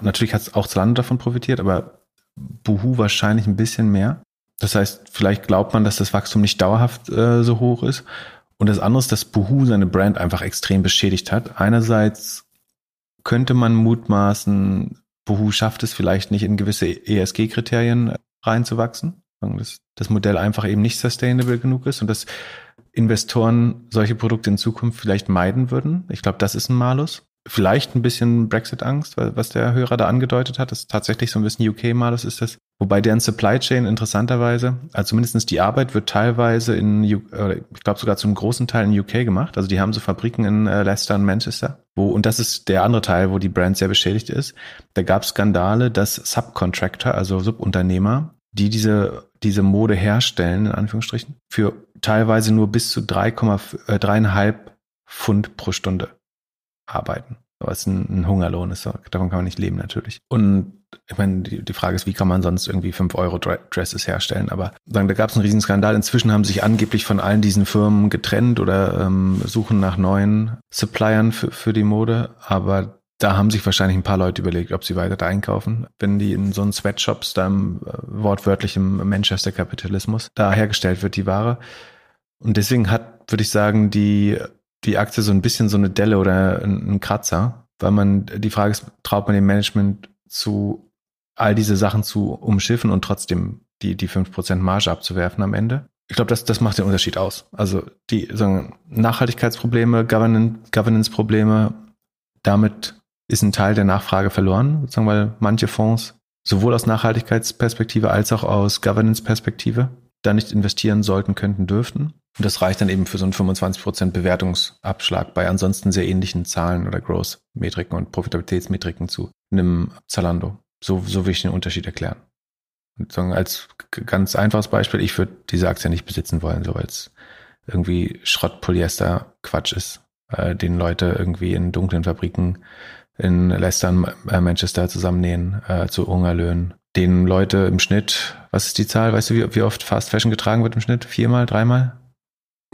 Natürlich 0.00 0.34
hat 0.34 0.54
auch 0.54 0.66
Zalando 0.66 0.94
davon 0.94 1.18
profitiert, 1.18 1.58
aber 1.58 2.02
Buhu 2.36 2.98
wahrscheinlich 2.98 3.46
ein 3.46 3.56
bisschen 3.56 3.90
mehr. 3.90 4.22
Das 4.60 4.74
heißt, 4.74 5.08
vielleicht 5.10 5.48
glaubt 5.48 5.74
man, 5.74 5.82
dass 5.82 5.96
das 5.96 6.12
Wachstum 6.12 6.42
nicht 6.42 6.62
dauerhaft 6.62 7.08
äh, 7.08 7.42
so 7.42 7.58
hoch 7.58 7.82
ist. 7.82 8.04
Und 8.58 8.68
das 8.68 8.78
andere 8.78 9.00
ist, 9.00 9.10
dass 9.10 9.24
Buhu 9.24 9.66
seine 9.66 9.86
Brand 9.86 10.18
einfach 10.18 10.42
extrem 10.42 10.82
beschädigt 10.82 11.32
hat. 11.32 11.60
Einerseits 11.60 12.44
könnte 13.24 13.54
man 13.54 13.74
mutmaßen, 13.74 15.02
Buhu 15.24 15.50
schafft 15.50 15.82
es 15.82 15.92
vielleicht 15.92 16.30
nicht 16.30 16.44
in 16.44 16.56
gewisse 16.56 16.86
ESG-Kriterien 16.86 18.14
reinzuwachsen 18.44 19.21
dass 19.58 19.78
das 19.96 20.10
Modell 20.10 20.36
einfach 20.36 20.66
eben 20.68 20.82
nicht 20.82 20.98
sustainable 20.98 21.58
genug 21.58 21.86
ist 21.86 22.00
und 22.00 22.08
dass 22.08 22.26
Investoren 22.92 23.86
solche 23.90 24.14
Produkte 24.14 24.50
in 24.50 24.58
Zukunft 24.58 25.00
vielleicht 25.00 25.28
meiden 25.28 25.70
würden. 25.70 26.04
Ich 26.10 26.22
glaube, 26.22 26.38
das 26.38 26.54
ist 26.54 26.68
ein 26.68 26.74
Malus. 26.74 27.22
Vielleicht 27.48 27.96
ein 27.96 28.02
bisschen 28.02 28.48
Brexit-Angst, 28.48 29.16
was 29.16 29.48
der 29.48 29.72
Hörer 29.72 29.96
da 29.96 30.06
angedeutet 30.06 30.60
hat. 30.60 30.70
Das 30.70 30.80
ist 30.80 30.90
tatsächlich 30.90 31.32
so 31.32 31.40
ein 31.40 31.42
bisschen 31.42 31.68
UK-Malus 31.68 32.24
ist 32.24 32.40
das. 32.40 32.58
Wobei 32.78 33.00
deren 33.00 33.18
Supply 33.18 33.58
Chain 33.58 33.86
interessanterweise, 33.86 34.76
also 34.92 35.10
zumindest 35.10 35.50
die 35.50 35.60
Arbeit 35.60 35.94
wird 35.94 36.08
teilweise 36.08 36.76
in, 36.76 37.02
ich 37.02 37.16
glaube 37.82 37.98
sogar 37.98 38.16
zu 38.16 38.28
einem 38.28 38.34
großen 38.34 38.66
Teil 38.68 38.84
in 38.86 38.98
UK 38.98 39.24
gemacht. 39.24 39.56
Also 39.56 39.68
die 39.68 39.80
haben 39.80 39.92
so 39.92 40.00
Fabriken 40.00 40.44
in 40.44 40.66
äh, 40.66 40.82
Leicester 40.82 41.14
und 41.14 41.24
Manchester. 41.24 41.78
Wo, 41.96 42.10
und 42.10 42.26
das 42.26 42.38
ist 42.38 42.68
der 42.68 42.84
andere 42.84 43.02
Teil, 43.02 43.30
wo 43.30 43.38
die 43.38 43.48
Brand 43.48 43.76
sehr 43.76 43.88
beschädigt 43.88 44.30
ist. 44.30 44.54
Da 44.94 45.02
gab 45.02 45.22
es 45.22 45.30
Skandale, 45.30 45.90
dass 45.90 46.14
Subcontractor, 46.14 47.14
also 47.14 47.40
Subunternehmer, 47.40 48.34
die 48.52 48.68
diese, 48.68 49.24
diese 49.42 49.62
Mode 49.62 49.94
herstellen, 49.94 50.66
in 50.66 50.72
Anführungsstrichen, 50.72 51.36
für 51.50 51.74
teilweise 52.00 52.52
nur 52.52 52.68
bis 52.68 52.90
zu 52.90 53.00
3,5 53.00 54.48
äh, 54.48 54.54
Pfund 55.06 55.56
pro 55.56 55.72
Stunde 55.72 56.08
arbeiten. 56.86 57.36
Was 57.58 57.86
ein, 57.86 58.06
ein 58.10 58.26
Hungerlohn 58.26 58.70
ist. 58.70 58.86
Davon 58.86 59.30
kann 59.30 59.38
man 59.38 59.44
nicht 59.44 59.58
leben 59.58 59.76
natürlich. 59.76 60.18
Und 60.28 60.82
ich 61.08 61.16
meine, 61.16 61.42
die, 61.42 61.64
die 61.64 61.72
Frage 61.72 61.94
ist, 61.94 62.06
wie 62.06 62.12
kann 62.12 62.28
man 62.28 62.42
sonst 62.42 62.66
irgendwie 62.66 62.92
5 62.92 63.14
Euro 63.14 63.38
Dresses 63.38 64.06
herstellen? 64.06 64.48
Aber 64.48 64.72
sagen, 64.86 65.08
da 65.08 65.14
gab 65.14 65.30
es 65.30 65.36
einen 65.36 65.44
riesen 65.44 65.60
Skandal. 65.60 65.94
Inzwischen 65.94 66.32
haben 66.32 66.44
sich 66.44 66.64
angeblich 66.64 67.04
von 67.04 67.20
allen 67.20 67.40
diesen 67.40 67.66
Firmen 67.66 68.10
getrennt 68.10 68.58
oder 68.58 69.06
ähm, 69.06 69.40
suchen 69.44 69.80
nach 69.80 69.96
neuen 69.96 70.58
Suppliern 70.72 71.32
für, 71.32 71.50
für 71.50 71.72
die 71.72 71.84
Mode. 71.84 72.34
Aber 72.44 73.01
da 73.22 73.36
haben 73.36 73.50
sich 73.50 73.64
wahrscheinlich 73.64 73.96
ein 73.96 74.02
paar 74.02 74.16
Leute 74.16 74.42
überlegt, 74.42 74.72
ob 74.72 74.84
sie 74.84 74.96
weiter 74.96 75.16
da 75.16 75.26
einkaufen, 75.26 75.86
wenn 75.98 76.18
die 76.18 76.32
in 76.32 76.52
so 76.52 76.62
einen 76.62 76.72
Sweatshops, 76.72 77.34
da 77.34 77.46
im 77.46 77.80
äh, 77.86 77.92
wortwörtlichen 78.02 79.08
Manchester-Kapitalismus, 79.08 80.30
da 80.34 80.52
hergestellt 80.52 81.02
wird, 81.02 81.16
die 81.16 81.26
Ware. 81.26 81.58
Und 82.38 82.56
deswegen 82.56 82.90
hat, 82.90 83.30
würde 83.30 83.42
ich 83.42 83.50
sagen, 83.50 83.90
die, 83.90 84.38
die 84.84 84.98
Aktie 84.98 85.22
so 85.22 85.30
ein 85.30 85.42
bisschen 85.42 85.68
so 85.68 85.76
eine 85.76 85.90
Delle 85.90 86.18
oder 86.18 86.62
ein, 86.62 86.98
Kratzer, 86.98 87.68
weil 87.78 87.92
man, 87.92 88.26
die 88.26 88.50
Frage 88.50 88.72
ist, 88.72 88.86
traut 89.04 89.28
man 89.28 89.36
dem 89.36 89.46
Management 89.46 90.08
zu, 90.28 90.90
all 91.36 91.54
diese 91.54 91.76
Sachen 91.76 92.02
zu 92.02 92.32
umschiffen 92.32 92.90
und 92.90 93.04
trotzdem 93.04 93.60
die, 93.82 93.96
die 93.96 94.08
5% 94.08 94.56
Marge 94.56 94.90
abzuwerfen 94.90 95.44
am 95.44 95.54
Ende? 95.54 95.88
Ich 96.08 96.16
glaube, 96.16 96.28
das, 96.28 96.44
das 96.44 96.60
macht 96.60 96.78
den 96.78 96.84
Unterschied 96.84 97.16
aus. 97.16 97.46
Also 97.52 97.84
die 98.10 98.28
sagen, 98.32 98.74
Nachhaltigkeitsprobleme, 98.88 100.04
Governance-Probleme, 100.04 101.74
damit 102.42 103.01
ist 103.32 103.42
ein 103.42 103.52
Teil 103.52 103.74
der 103.74 103.84
Nachfrage 103.84 104.30
verloren, 104.30 104.82
sozusagen, 104.82 105.06
weil 105.06 105.32
manche 105.40 105.68
Fonds 105.68 106.14
sowohl 106.44 106.74
aus 106.74 106.86
Nachhaltigkeitsperspektive 106.86 108.10
als 108.10 108.32
auch 108.32 108.44
aus 108.44 108.80
Governance-Perspektive 108.80 109.88
da 110.22 110.32
nicht 110.34 110.52
investieren 110.52 111.02
sollten, 111.02 111.34
könnten, 111.34 111.66
dürften. 111.66 112.14
Und 112.38 112.44
das 112.44 112.62
reicht 112.62 112.80
dann 112.80 112.88
eben 112.88 113.06
für 113.06 113.18
so 113.18 113.24
einen 113.24 113.32
25% 113.32 114.12
Bewertungsabschlag 114.12 115.34
bei 115.34 115.48
ansonsten 115.48 115.92
sehr 115.92 116.06
ähnlichen 116.06 116.44
Zahlen 116.44 116.86
oder 116.86 117.00
Growth-Metriken 117.00 117.96
und 117.96 118.12
Profitabilitätsmetriken 118.12 119.08
zu 119.08 119.30
einem 119.50 119.92
Zalando. 120.06 120.58
So, 120.82 121.02
so 121.06 121.26
will 121.26 121.32
ich 121.32 121.42
den 121.42 121.50
Unterschied 121.50 121.86
erklären. 121.86 122.16
Und 122.98 123.16
als 123.18 123.68
ganz 124.06 124.36
einfaches 124.36 124.68
Beispiel, 124.68 125.00
ich 125.00 125.16
würde 125.18 125.32
diese 125.50 125.68
Aktie 125.68 125.90
nicht 125.90 126.06
besitzen 126.06 126.42
wollen, 126.42 126.64
so 126.64 126.74
weil 126.74 126.84
es 126.84 127.10
irgendwie 127.66 128.20
Schrott-Polyester 128.22 129.34
Quatsch 129.42 129.72
ist, 129.72 130.00
äh, 130.28 130.54
den 130.54 130.78
Leute 130.78 131.14
irgendwie 131.18 131.54
in 131.54 131.72
dunklen 131.72 132.04
Fabriken 132.04 132.58
in 133.18 133.50
Leicester 133.50 133.90
und 133.90 134.06
äh, 134.28 134.40
Manchester 134.40 134.88
zusammennähen 134.88 135.62
äh, 135.68 135.86
zu 135.88 136.06
Hungerlöhnen. 136.06 136.74
Den 136.96 137.26
Leute 137.26 137.58
im 137.58 137.78
Schnitt, 137.78 138.36
was 138.50 138.66
ist 138.66 138.78
die 138.78 138.86
Zahl? 138.86 139.12
Weißt 139.12 139.30
du, 139.30 139.34
wie, 139.34 139.54
wie 139.54 139.62
oft 139.62 139.82
Fast 139.82 140.10
Fashion 140.10 140.30
getragen 140.30 140.62
wird 140.62 140.74
im 140.74 140.80
Schnitt? 140.80 141.04
Viermal, 141.04 141.46
dreimal? 141.46 141.98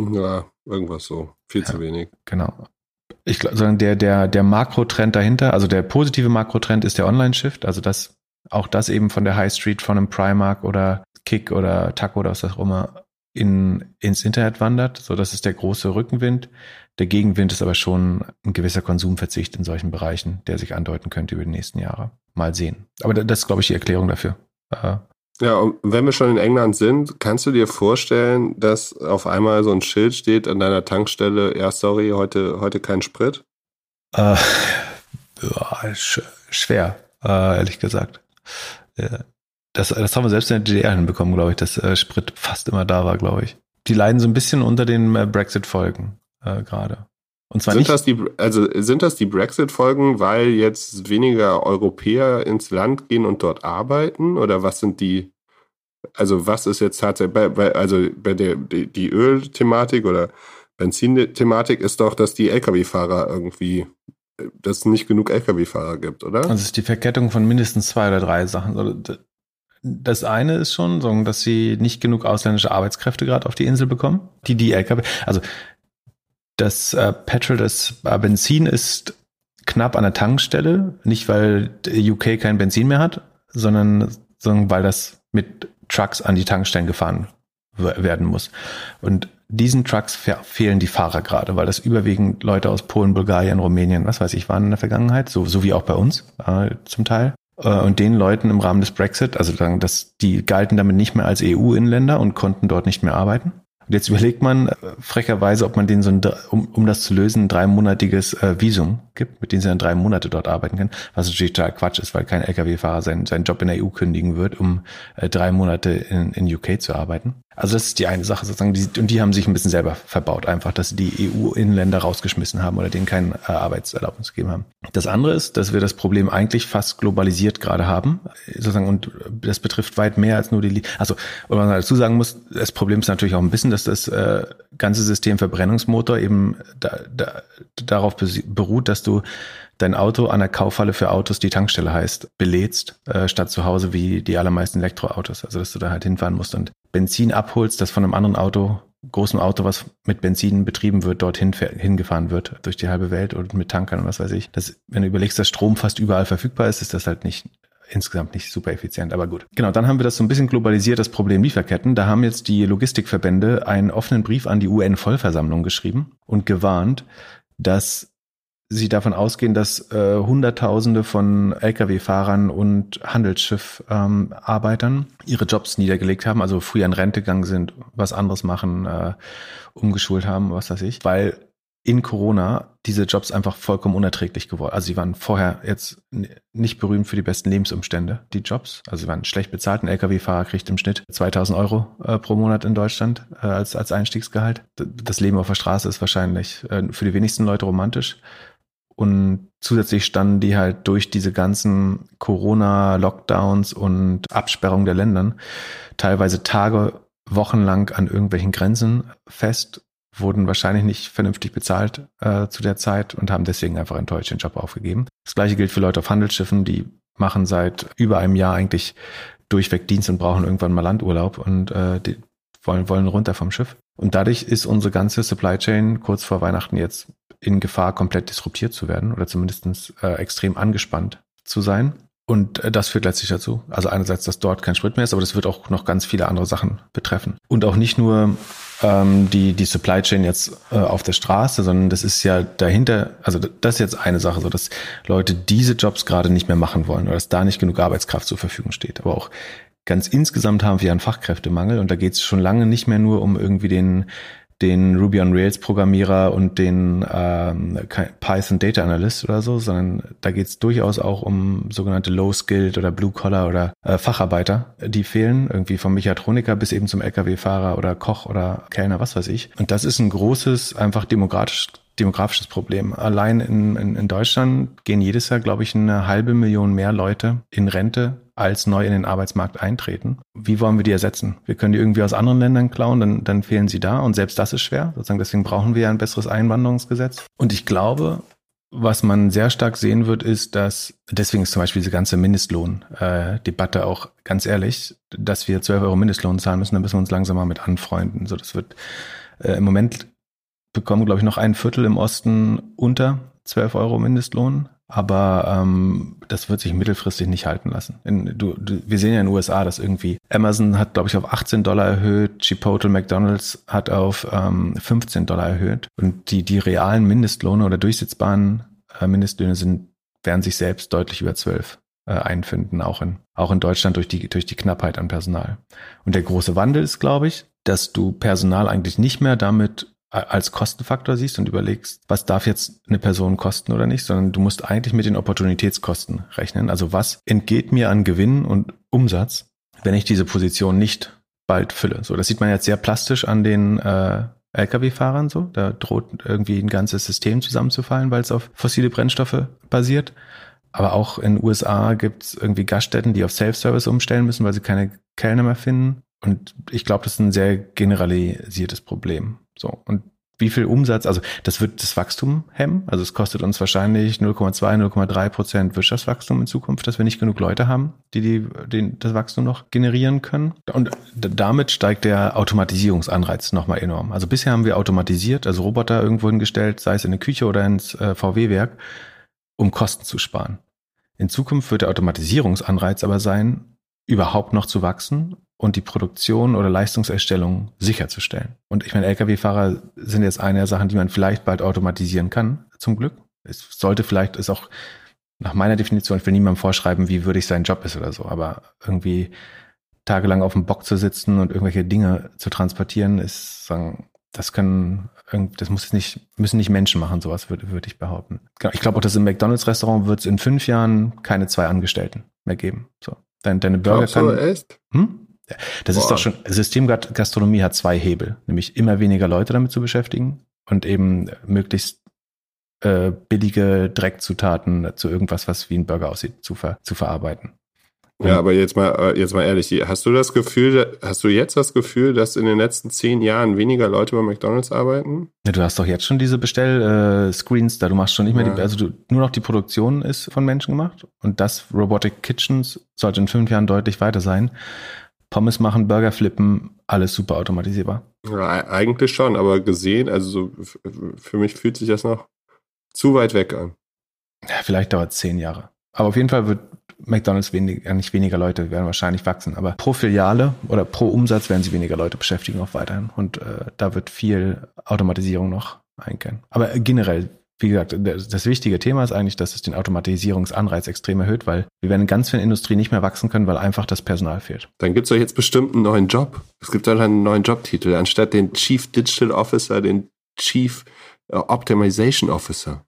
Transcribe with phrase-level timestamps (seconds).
[0.01, 1.34] Ja, irgendwas so.
[1.49, 2.09] Viel ja, zu wenig.
[2.24, 2.53] Genau.
[3.24, 7.80] Ich glaube, der, der, der Makrotrend dahinter, also der positive Makrotrend ist der Online-Shift, also
[7.80, 8.16] das,
[8.51, 12.30] auch das eben von der High Street, von einem Primark oder Kick oder Taco oder
[12.30, 14.97] was auch immer in, ins Internet wandert.
[14.99, 16.49] So, das ist der große Rückenwind.
[16.99, 21.36] Der Gegenwind ist aber schon ein gewisser Konsumverzicht in solchen Bereichen, der sich andeuten könnte
[21.36, 22.11] über die nächsten Jahre.
[22.34, 22.86] Mal sehen.
[23.03, 24.36] Aber das ist, glaube ich, die Erklärung dafür.
[24.70, 24.96] Äh,
[25.40, 29.62] ja, und wenn wir schon in England sind, kannst du dir vorstellen, dass auf einmal
[29.62, 33.44] so ein Schild steht an deiner Tankstelle, ja, sorry, heute, heute kein Sprit?
[34.16, 34.34] Äh,
[35.42, 38.20] ja, sch schwer, äh, ehrlich gesagt.
[38.96, 39.18] Äh,
[39.74, 42.68] Das, das haben wir selbst in der DDR hinbekommen, glaube ich, dass äh, Sprit fast
[42.68, 43.57] immer da war, glaube ich.
[43.86, 47.07] Die leiden so ein bisschen unter den Brexit-Folgen äh, gerade.
[47.51, 52.47] Und zwar sind nicht, das die, also sind das die Brexit-Folgen, weil jetzt weniger Europäer
[52.47, 54.36] ins Land gehen und dort arbeiten?
[54.36, 55.32] Oder was sind die,
[56.14, 60.28] also was ist jetzt tatsächlich, bei, bei, also bei der die, die Öl-Thematik oder
[60.76, 63.86] Benzin-Thematik ist doch, dass die Lkw-Fahrer irgendwie,
[64.61, 66.41] dass es nicht genug Lkw-Fahrer gibt, oder?
[66.41, 69.03] Also es ist die Verkettung von mindestens zwei oder drei Sachen.
[69.82, 74.28] Das eine ist schon, dass sie nicht genug ausländische Arbeitskräfte gerade auf die Insel bekommen,
[74.47, 75.41] die die Lkw, also
[76.59, 79.14] das äh, Petrol, das äh, Benzin ist
[79.66, 85.20] knapp an der Tankstelle, nicht weil UK kein Benzin mehr hat, sondern, sondern weil das
[85.32, 87.28] mit Trucks an die Tankstellen gefahren
[87.76, 88.50] werden muss.
[89.00, 94.04] Und diesen Trucks fehlen die Fahrer gerade, weil das überwiegend Leute aus Polen, Bulgarien, Rumänien,
[94.04, 97.04] was weiß ich, waren in der Vergangenheit, so, so wie auch bei uns äh, zum
[97.04, 97.34] Teil.
[97.56, 101.14] Äh, und den Leuten im Rahmen des Brexit, also sagen, dass die galten damit nicht
[101.14, 103.52] mehr als EU-Inländer und konnten dort nicht mehr arbeiten.
[103.89, 106.20] Und jetzt überlegt man äh, frecherweise, ob man denen so ein,
[106.51, 109.95] um, um das zu lösen, ein dreimonatiges äh, Visum gibt, mit dem sie dann drei
[109.95, 113.62] Monate dort arbeiten können, was natürlich total Quatsch ist, weil kein Lkw-Fahrer seinen, seinen Job
[113.62, 114.82] in der EU kündigen wird, um
[115.16, 117.34] äh, drei Monate in, in UK zu arbeiten.
[117.59, 118.72] Also das ist die eine Sache sozusagen.
[118.72, 122.62] Die, und die haben sich ein bisschen selber verbaut, einfach, dass sie die EU-Inländer rausgeschmissen
[122.62, 124.64] haben oder denen keine äh, Arbeitserlaubnis gegeben haben.
[124.92, 129.59] Das andere ist, dass wir das Problem eigentlich fast globalisiert gerade haben, sozusagen, und das
[129.59, 131.16] betrifft weit mehr als nur die, also,
[131.48, 134.46] was man dazu sagen muss, das Problem ist natürlich auch ein bisschen, dass das äh,
[134.76, 137.42] ganze System Verbrennungsmotor eben da, da,
[137.74, 138.14] darauf
[138.46, 139.22] beruht, dass du
[139.79, 143.93] dein Auto an der Kaufhalle für Autos, die Tankstelle heißt, belädst, äh, statt zu Hause
[143.93, 145.45] wie die allermeisten Elektroautos.
[145.45, 148.81] Also dass du da halt hinfahren musst und Benzin abholst, das von einem anderen Auto,
[149.12, 153.55] großem Auto, was mit Benzin betrieben wird, dorthin hingefahren wird, durch die halbe Welt und
[153.55, 154.51] mit Tankern und was weiß ich.
[154.51, 157.47] Das, wenn du überlegst, dass Strom fast überall verfügbar ist, ist das halt nicht
[157.91, 159.47] insgesamt nicht super effizient, aber gut.
[159.55, 161.95] Genau, dann haben wir das so ein bisschen globalisiert, das Problem Lieferketten.
[161.95, 167.05] Da haben jetzt die Logistikverbände einen offenen Brief an die UN-Vollversammlung geschrieben und gewarnt,
[167.57, 168.12] dass
[168.71, 176.43] Sie davon ausgehen, dass äh, Hunderttausende von Lkw-Fahrern und Handelsschiff-Arbeitern ähm, ihre Jobs niedergelegt haben,
[176.43, 179.14] also früher in Rente gegangen sind, was anderes machen, äh,
[179.73, 181.39] umgeschult haben, was weiß ich, weil
[181.83, 184.75] in Corona diese Jobs einfach vollkommen unerträglich geworden.
[184.75, 186.03] Also sie waren vorher jetzt
[186.53, 188.83] nicht berühmt für die besten Lebensumstände, die Jobs.
[188.87, 189.83] Also sie waren schlecht bezahlt.
[189.83, 193.93] Ein Lkw-Fahrer kriegt im Schnitt 2000 Euro äh, pro Monat in Deutschland äh, als, als
[193.93, 194.64] Einstiegsgehalt.
[194.77, 198.19] Das Leben auf der Straße ist wahrscheinlich äh, für die wenigsten Leute romantisch.
[198.99, 205.36] Und zusätzlich standen die halt durch diese ganzen Corona-Lockdowns und Absperrungen der Ländern
[205.96, 206.94] teilweise Tage,
[207.30, 209.82] Wochenlang an irgendwelchen Grenzen fest,
[210.16, 214.38] wurden wahrscheinlich nicht vernünftig bezahlt äh, zu der Zeit und haben deswegen einfach enttäuscht den
[214.38, 215.07] Job aufgegeben.
[215.24, 218.96] Das gleiche gilt für Leute auf Handelsschiffen, die machen seit über einem Jahr eigentlich
[219.49, 222.16] durchweg Dienst und brauchen irgendwann mal Landurlaub und äh, die
[222.69, 223.77] wollen, wollen runter vom Schiff.
[223.97, 227.09] Und dadurch ist unsere ganze Supply Chain kurz vor Weihnachten jetzt
[227.41, 231.95] in Gefahr, komplett disruptiert zu werden oder zumindest äh, extrem angespannt zu sein.
[232.27, 233.62] Und äh, das führt letztlich dazu.
[233.71, 236.29] Also einerseits, dass dort kein Sprit mehr ist, aber das wird auch noch ganz viele
[236.29, 237.39] andere Sachen betreffen.
[237.49, 238.37] Und auch nicht nur
[238.83, 243.12] ähm, die, die Supply Chain jetzt äh, auf der Straße, sondern das ist ja dahinter,
[243.23, 244.69] also das ist jetzt eine Sache, so dass
[245.07, 248.39] Leute diese Jobs gerade nicht mehr machen wollen oder dass da nicht genug Arbeitskraft zur
[248.39, 249.01] Verfügung steht.
[249.01, 249.31] Aber auch
[249.89, 253.22] ganz insgesamt haben wir einen Fachkräftemangel und da geht es schon lange nicht mehr nur
[253.22, 254.05] um irgendwie den
[254.61, 257.78] den Ruby on Rails Programmierer und den ähm,
[258.20, 262.76] Python Data Analyst oder so, sondern da geht es durchaus auch um sogenannte Low Skilled
[262.76, 267.78] oder Blue Collar oder äh, Facharbeiter, die fehlen, irgendwie vom Mechatroniker bis eben zum LKW-Fahrer
[267.78, 269.51] oder Koch oder Kellner, was weiß ich.
[269.59, 271.68] Und das ist ein großes, einfach demokratisch
[271.99, 272.93] demografisches Problem.
[272.93, 277.39] Allein in, in, in Deutschland gehen jedes Jahr, glaube ich, eine halbe Million mehr Leute
[277.51, 280.18] in Rente als neu in den Arbeitsmarkt eintreten.
[280.34, 281.39] Wie wollen wir die ersetzen?
[281.45, 284.39] Wir können die irgendwie aus anderen Ländern klauen, dann, dann fehlen sie da und selbst
[284.39, 284.93] das ist schwer.
[284.95, 287.26] Sozusagen deswegen brauchen wir ein besseres Einwanderungsgesetz.
[287.36, 288.22] Und ich glaube,
[288.70, 293.86] was man sehr stark sehen wird, ist, dass deswegen ist zum Beispiel diese ganze Mindestlohn-Debatte
[293.86, 297.36] auch ganz ehrlich, dass wir 12 Euro Mindestlohn zahlen müssen, dann müssen wir uns langsam
[297.36, 298.26] mal mit anfreunden.
[298.26, 298.76] So, das wird
[299.39, 300.07] äh, im Moment
[300.72, 304.68] bekommen, glaube ich, noch ein Viertel im Osten unter 12 Euro Mindestlohn.
[304.91, 307.99] Aber ähm, das wird sich mittelfristig nicht halten lassen.
[308.05, 311.16] In, du, du, wir sehen ja in den USA, dass irgendwie Amazon hat, glaube ich,
[311.16, 315.89] auf 18 Dollar erhöht, Chipotle McDonalds hat auf ähm, 15 Dollar erhöht.
[316.01, 318.64] Und die, die realen Mindestlohne oder durchsetzbaren
[318.99, 319.89] äh, Mindestlöhne sind,
[320.24, 324.28] werden sich selbst deutlich über 12 äh, einfinden, auch in, auch in Deutschland durch die,
[324.28, 325.59] durch die Knappheit an Personal.
[326.07, 330.52] Und der große Wandel ist, glaube ich, dass du Personal eigentlich nicht mehr damit als
[330.52, 334.64] Kostenfaktor siehst und überlegst, was darf jetzt eine Person kosten oder nicht, sondern du musst
[334.64, 336.70] eigentlich mit den Opportunitätskosten rechnen.
[336.70, 339.50] Also was entgeht mir an Gewinn und Umsatz,
[339.84, 342.04] wenn ich diese Position nicht bald fülle.
[342.04, 345.42] So, das sieht man jetzt sehr plastisch an den äh, Lkw-Fahrern so.
[345.52, 350.12] Da droht irgendwie ein ganzes System zusammenzufallen, weil es auf fossile Brennstoffe basiert.
[350.72, 354.52] Aber auch in den USA gibt es irgendwie Gaststätten, die auf Self-Service umstellen müssen, weil
[354.52, 356.02] sie keine Kellner mehr finden.
[356.24, 359.38] Und ich glaube, das ist ein sehr generalisiertes Problem.
[359.59, 359.82] So.
[359.84, 360.02] Und
[360.38, 362.84] wie viel Umsatz, also das wird das Wachstum hemmen.
[362.86, 367.40] Also es kostet uns wahrscheinlich 0,2, 0,3 Prozent Wirtschaftswachstum in Zukunft, dass wir nicht genug
[367.40, 370.54] Leute haben, die, die den, das Wachstum noch generieren können.
[370.72, 374.12] Und damit steigt der Automatisierungsanreiz nochmal enorm.
[374.12, 377.66] Also bisher haben wir automatisiert, also Roboter irgendwo hingestellt, sei es in eine Küche oder
[377.66, 378.78] ins äh, VW-Werk,
[379.56, 380.59] um Kosten zu sparen.
[381.16, 386.70] In Zukunft wird der Automatisierungsanreiz aber sein, überhaupt noch zu wachsen und die Produktion oder
[386.70, 388.54] Leistungserstellung sicherzustellen.
[388.68, 392.64] Und ich meine, Lkw-Fahrer sind jetzt eine der Sachen, die man vielleicht bald automatisieren kann,
[392.78, 393.12] zum Glück.
[393.42, 394.70] Es sollte vielleicht, ist auch
[395.40, 398.62] nach meiner Definition, ich will niemandem vorschreiben, wie würdig sein Job ist oder so, aber
[398.84, 399.30] irgendwie
[400.04, 405.11] tagelang auf dem Bock zu sitzen und irgendwelche Dinge zu transportieren, ist sagen, das können,
[405.56, 408.40] das muss nicht, müssen nicht Menschen machen, sowas würde, würde ich behaupten.
[408.59, 412.24] Genau, ich glaube auch, dass im McDonalds-Restaurant wird es in fünf Jahren keine zwei Angestellten
[412.44, 412.88] mehr geben.
[413.02, 413.16] So.
[413.42, 414.38] Deine, deine Burger so, kann.
[414.38, 414.80] echt?
[414.92, 415.28] Hm?
[415.84, 416.03] Das Boah.
[416.03, 420.84] ist doch schon, Systemgastronomie hat zwei Hebel, nämlich immer weniger Leute damit zu beschäftigen und
[420.84, 422.03] eben möglichst
[422.80, 427.53] äh, billige Dreckzutaten zu irgendwas, was wie ein Burger aussieht, zu, ver, zu verarbeiten.
[428.20, 431.57] Ja, aber jetzt mal, äh, jetzt mal ehrlich, hast du das Gefühl, hast du jetzt
[431.57, 435.30] das Gefühl, dass in den letzten zehn Jahren weniger Leute bei McDonalds arbeiten?
[435.46, 438.55] Ja, du hast doch jetzt schon diese Bestell-Screens da, du machst schon nicht mehr, Ja.
[438.57, 442.80] die, also du, nur noch die Produktion ist von Menschen gemacht und das Robotic Kitchens
[442.96, 444.51] sollte in fünf Jahren deutlich weiter sein.
[445.31, 448.03] Pommes machen, Burger flippen, alles super automatisierbar.
[448.26, 450.53] Ja, e- eigentlich schon, aber gesehen, also so,
[451.16, 452.26] für mich fühlt sich das noch
[452.93, 453.74] zu weit weg an.
[454.49, 455.70] Ja, vielleicht dauert es zehn Jahre.
[455.93, 456.61] Aber auf jeden Fall wird
[456.99, 461.62] McDonalds weniger, nicht weniger Leute werden wahrscheinlich wachsen, aber pro Filiale oder pro Umsatz werden
[461.62, 463.11] sie weniger Leute beschäftigen auch weiterhin.
[463.14, 466.41] Und äh, da wird viel Automatisierung noch eingehen.
[466.51, 471.46] Aber generell, wie gesagt, das, wichtige Thema ist eigentlich, dass es den Automatisierungsanreiz extrem erhöht,
[471.46, 474.40] weil wir werden in ganz vielen Industrien nicht mehr wachsen können, weil einfach das Personal
[474.40, 474.68] fehlt.
[474.78, 476.40] Dann gibt's doch jetzt bestimmt einen neuen Job.
[476.61, 480.84] Es gibt doch einen neuen Jobtitel, anstatt den Chief Digital Officer, den Chief
[481.32, 482.84] äh, Optimization Officer.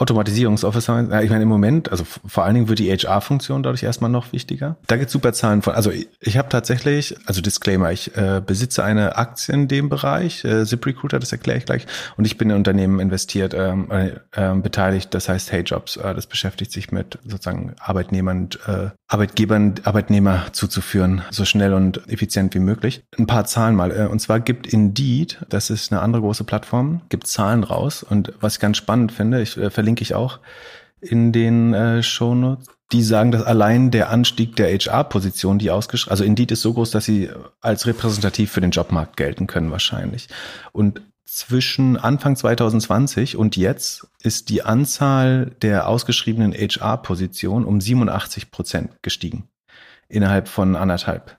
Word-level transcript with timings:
Automatisierungsofficer, 0.00 1.08
ja, 1.10 1.20
ich 1.20 1.28
meine 1.28 1.42
im 1.42 1.48
Moment, 1.48 1.90
also 1.90 2.04
vor 2.04 2.44
allen 2.44 2.54
Dingen 2.54 2.68
wird 2.68 2.78
die 2.78 2.90
HR-Funktion 2.90 3.62
dadurch 3.62 3.82
erstmal 3.82 4.10
noch 4.10 4.32
wichtiger. 4.32 4.76
Da 4.86 4.96
gibt 4.96 5.10
super 5.10 5.34
Zahlen 5.34 5.60
von, 5.60 5.74
also 5.74 5.90
ich, 5.90 6.08
ich 6.20 6.38
habe 6.38 6.48
tatsächlich, 6.48 7.16
also 7.26 7.42
Disclaimer, 7.42 7.92
ich 7.92 8.16
äh, 8.16 8.40
besitze 8.44 8.82
eine 8.82 9.16
Aktie 9.16 9.54
in 9.54 9.68
dem 9.68 9.90
Bereich, 9.90 10.42
äh, 10.44 10.64
ZipRecruiter, 10.64 11.18
das 11.18 11.32
erkläre 11.32 11.58
ich 11.58 11.66
gleich, 11.66 11.86
und 12.16 12.24
ich 12.24 12.38
bin 12.38 12.48
in 12.48 12.56
Unternehmen 12.56 12.98
investiert, 12.98 13.52
ähm, 13.52 13.90
äh, 13.90 14.12
ähm, 14.34 14.62
beteiligt, 14.62 15.12
das 15.12 15.28
heißt 15.28 15.52
Hey 15.52 15.64
Jobs, 15.64 15.98
äh, 15.98 16.14
das 16.14 16.26
beschäftigt 16.26 16.72
sich 16.72 16.92
mit 16.92 17.18
sozusagen 17.24 17.74
Arbeitnehmern, 17.78 18.48
äh, 18.66 18.88
Arbeitgebern, 19.06 19.74
Arbeitnehmer 19.84 20.46
zuzuführen, 20.52 21.22
so 21.30 21.44
schnell 21.44 21.74
und 21.74 22.08
effizient 22.08 22.54
wie 22.54 22.60
möglich. 22.60 23.02
Ein 23.18 23.26
paar 23.26 23.44
Zahlen 23.44 23.74
mal, 23.74 23.90
äh, 23.90 24.06
und 24.06 24.20
zwar 24.20 24.40
gibt 24.40 24.66
Indeed, 24.66 25.44
das 25.50 25.68
ist 25.68 25.92
eine 25.92 26.00
andere 26.00 26.22
große 26.22 26.44
Plattform, 26.44 27.02
gibt 27.10 27.26
Zahlen 27.26 27.64
raus 27.64 28.02
und 28.02 28.32
was 28.40 28.54
ich 28.54 28.60
ganz 28.60 28.78
spannend 28.78 29.12
finde, 29.12 29.42
ich 29.42 29.58
äh, 29.58 29.68
verlinke 29.68 29.89
ich 29.98 30.14
auch 30.14 30.38
in 31.00 31.32
den 31.32 31.74
äh, 31.74 32.02
Shownotes, 32.02 32.66
die 32.92 33.02
sagen, 33.02 33.30
dass 33.30 33.42
allein 33.42 33.90
der 33.90 34.10
Anstieg 34.10 34.56
der 34.56 34.68
HR-Position, 34.68 35.58
die 35.58 35.70
ausgeschrieben, 35.70 36.10
also 36.10 36.24
Indeed 36.24 36.50
ist 36.50 36.62
so 36.62 36.74
groß, 36.74 36.90
dass 36.90 37.04
sie 37.04 37.30
als 37.60 37.86
repräsentativ 37.86 38.50
für 38.50 38.60
den 38.60 38.72
Jobmarkt 38.72 39.16
gelten 39.16 39.46
können 39.46 39.70
wahrscheinlich. 39.70 40.28
Und 40.72 41.00
zwischen 41.24 41.96
Anfang 41.96 42.34
2020 42.34 43.36
und 43.36 43.56
jetzt 43.56 44.08
ist 44.20 44.48
die 44.48 44.62
Anzahl 44.62 45.52
der 45.62 45.86
ausgeschriebenen 45.86 46.52
HR-Positionen 46.52 47.64
um 47.64 47.80
87 47.80 48.50
Prozent 48.50 48.90
gestiegen. 49.02 49.48
Innerhalb 50.08 50.48
von 50.48 50.74
anderthalb 50.74 51.38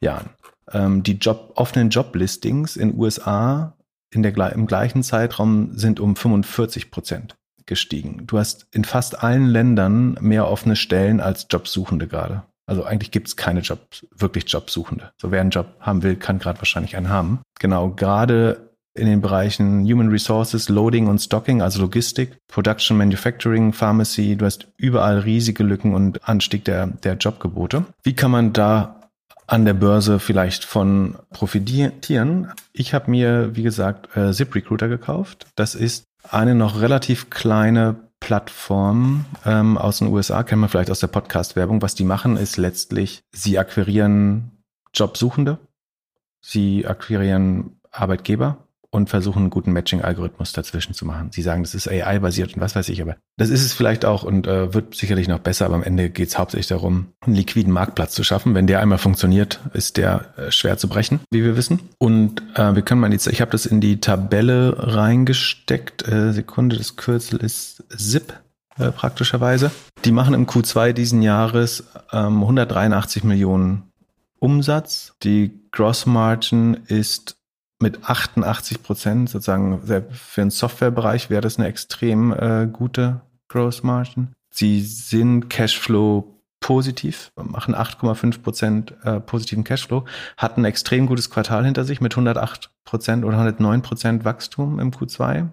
Jahren. 0.00 0.30
Ähm, 0.72 1.02
die 1.02 1.18
Job, 1.18 1.52
offenen 1.56 1.90
Joblistings 1.90 2.76
in 2.76 2.98
USA 2.98 3.74
in 4.10 4.22
der, 4.22 4.34
im 4.54 4.66
gleichen 4.66 5.02
Zeitraum 5.02 5.76
sind 5.76 6.00
um 6.00 6.16
45 6.16 6.90
Prozent 6.90 7.37
gestiegen. 7.68 8.24
Du 8.26 8.38
hast 8.38 8.66
in 8.72 8.84
fast 8.84 9.22
allen 9.22 9.46
Ländern 9.46 10.18
mehr 10.20 10.48
offene 10.48 10.74
Stellen 10.74 11.20
als 11.20 11.46
Jobsuchende 11.48 12.08
gerade. 12.08 12.42
Also 12.66 12.84
eigentlich 12.84 13.12
gibt 13.12 13.28
es 13.28 13.36
keine 13.36 13.60
Jobs, 13.60 14.06
wirklich 14.14 14.44
Jobsuchende. 14.50 15.12
So 15.20 15.30
wer 15.30 15.40
einen 15.40 15.50
Job 15.50 15.76
haben 15.80 16.02
will, 16.02 16.16
kann 16.16 16.38
gerade 16.38 16.58
wahrscheinlich 16.58 16.96
einen 16.96 17.08
haben. 17.08 17.40
Genau, 17.58 17.90
gerade 17.90 18.68
in 18.94 19.06
den 19.06 19.20
Bereichen 19.20 19.84
Human 19.84 20.08
Resources, 20.08 20.68
Loading 20.68 21.06
und 21.06 21.18
Stocking, 21.20 21.62
also 21.62 21.80
Logistik, 21.80 22.36
Production, 22.48 22.98
Manufacturing, 22.98 23.72
Pharmacy, 23.72 24.36
du 24.36 24.44
hast 24.44 24.68
überall 24.76 25.20
riesige 25.20 25.62
Lücken 25.62 25.94
und 25.94 26.28
Anstieg 26.28 26.64
der, 26.64 26.88
der 26.88 27.14
Jobgebote. 27.14 27.86
Wie 28.02 28.14
kann 28.14 28.30
man 28.30 28.52
da 28.52 29.10
an 29.46 29.64
der 29.64 29.74
Börse 29.74 30.18
vielleicht 30.18 30.64
von 30.64 31.16
profitieren? 31.30 32.52
Ich 32.72 32.92
habe 32.92 33.10
mir, 33.10 33.56
wie 33.56 33.62
gesagt, 33.62 34.14
äh, 34.16 34.32
ZipRecruiter 34.32 34.88
gekauft. 34.88 35.46
Das 35.54 35.74
ist 35.74 36.04
eine 36.30 36.54
noch 36.54 36.80
relativ 36.80 37.30
kleine 37.30 37.96
Plattform 38.20 39.26
ähm, 39.44 39.78
aus 39.78 39.98
den 39.98 40.08
USA, 40.08 40.42
kennt 40.42 40.60
man 40.60 40.70
vielleicht 40.70 40.90
aus 40.90 41.00
der 41.00 41.06
Podcast-Werbung. 41.06 41.82
Was 41.82 41.94
die 41.94 42.04
machen, 42.04 42.36
ist 42.36 42.56
letztlich, 42.56 43.22
sie 43.32 43.58
akquirieren 43.58 44.62
Jobsuchende, 44.92 45.58
sie 46.40 46.86
akquirieren 46.86 47.80
Arbeitgeber 47.90 48.67
und 48.90 49.10
versuchen 49.10 49.40
einen 49.40 49.50
guten 49.50 49.72
Matching-Algorithmus 49.72 50.52
dazwischen 50.52 50.94
zu 50.94 51.04
machen. 51.04 51.30
Sie 51.30 51.42
sagen, 51.42 51.62
das 51.62 51.74
ist 51.74 51.88
AI-basiert 51.88 52.54
und 52.54 52.60
was 52.60 52.74
weiß 52.74 52.88
ich, 52.88 53.02
aber 53.02 53.16
das 53.36 53.50
ist 53.50 53.64
es 53.64 53.72
vielleicht 53.74 54.04
auch 54.04 54.22
und 54.22 54.46
äh, 54.46 54.72
wird 54.72 54.94
sicherlich 54.94 55.28
noch 55.28 55.40
besser, 55.40 55.66
aber 55.66 55.74
am 55.74 55.82
Ende 55.82 56.08
geht 56.10 56.28
es 56.28 56.38
hauptsächlich 56.38 56.68
darum, 56.68 57.08
einen 57.20 57.34
liquiden 57.34 57.72
Marktplatz 57.72 58.14
zu 58.14 58.24
schaffen. 58.24 58.54
Wenn 58.54 58.66
der 58.66 58.80
einmal 58.80 58.98
funktioniert, 58.98 59.60
ist 59.74 59.96
der 59.98 60.26
äh, 60.36 60.50
schwer 60.50 60.78
zu 60.78 60.88
brechen, 60.88 61.20
wie 61.30 61.44
wir 61.44 61.56
wissen. 61.56 61.80
Und 61.98 62.42
äh, 62.54 62.74
wir 62.74 62.82
können 62.82 63.00
mal 63.00 63.12
jetzt, 63.12 63.26
ich 63.26 63.40
habe 63.40 63.50
das 63.50 63.66
in 63.66 63.80
die 63.80 64.00
Tabelle 64.00 64.74
reingesteckt. 64.78 66.08
Äh, 66.08 66.32
Sekunde, 66.32 66.76
das 66.76 66.96
Kürzel 66.96 67.40
ist 67.40 67.84
ZIP 67.94 68.32
äh, 68.78 68.90
praktischerweise. 68.90 69.70
Die 70.04 70.12
machen 70.12 70.34
im 70.34 70.46
Q2 70.46 70.92
diesen 70.92 71.22
Jahres 71.22 71.84
ähm, 72.12 72.42
183 72.42 73.24
Millionen 73.24 73.92
Umsatz. 74.38 75.14
Die 75.22 75.60
Gross 75.72 76.06
Margin 76.06 76.74
ist 76.86 77.37
mit 77.80 78.08
88 78.08 78.82
Prozent 78.82 79.30
sozusagen 79.30 79.80
für 79.82 80.40
den 80.40 80.50
Softwarebereich 80.50 81.30
wäre 81.30 81.42
das 81.42 81.58
eine 81.58 81.68
extrem 81.68 82.32
äh, 82.32 82.68
gute 82.72 83.20
Gross 83.48 83.82
Margin. 83.82 84.32
Sie 84.50 84.80
sind 84.80 85.48
Cashflow 85.48 86.34
positiv, 86.60 87.30
machen 87.36 87.74
8,5 87.74 88.42
Prozent 88.42 88.94
äh, 89.04 89.20
positiven 89.20 89.64
Cashflow, 89.64 90.04
hatten 90.36 90.62
ein 90.62 90.64
extrem 90.64 91.06
gutes 91.06 91.30
Quartal 91.30 91.64
hinter 91.64 91.84
sich 91.84 92.00
mit 92.00 92.12
108 92.12 92.70
Prozent 92.84 93.24
oder 93.24 93.38
109 93.38 93.82
Prozent 93.82 94.24
Wachstum 94.24 94.80
im 94.80 94.90
Q2. 94.90 95.48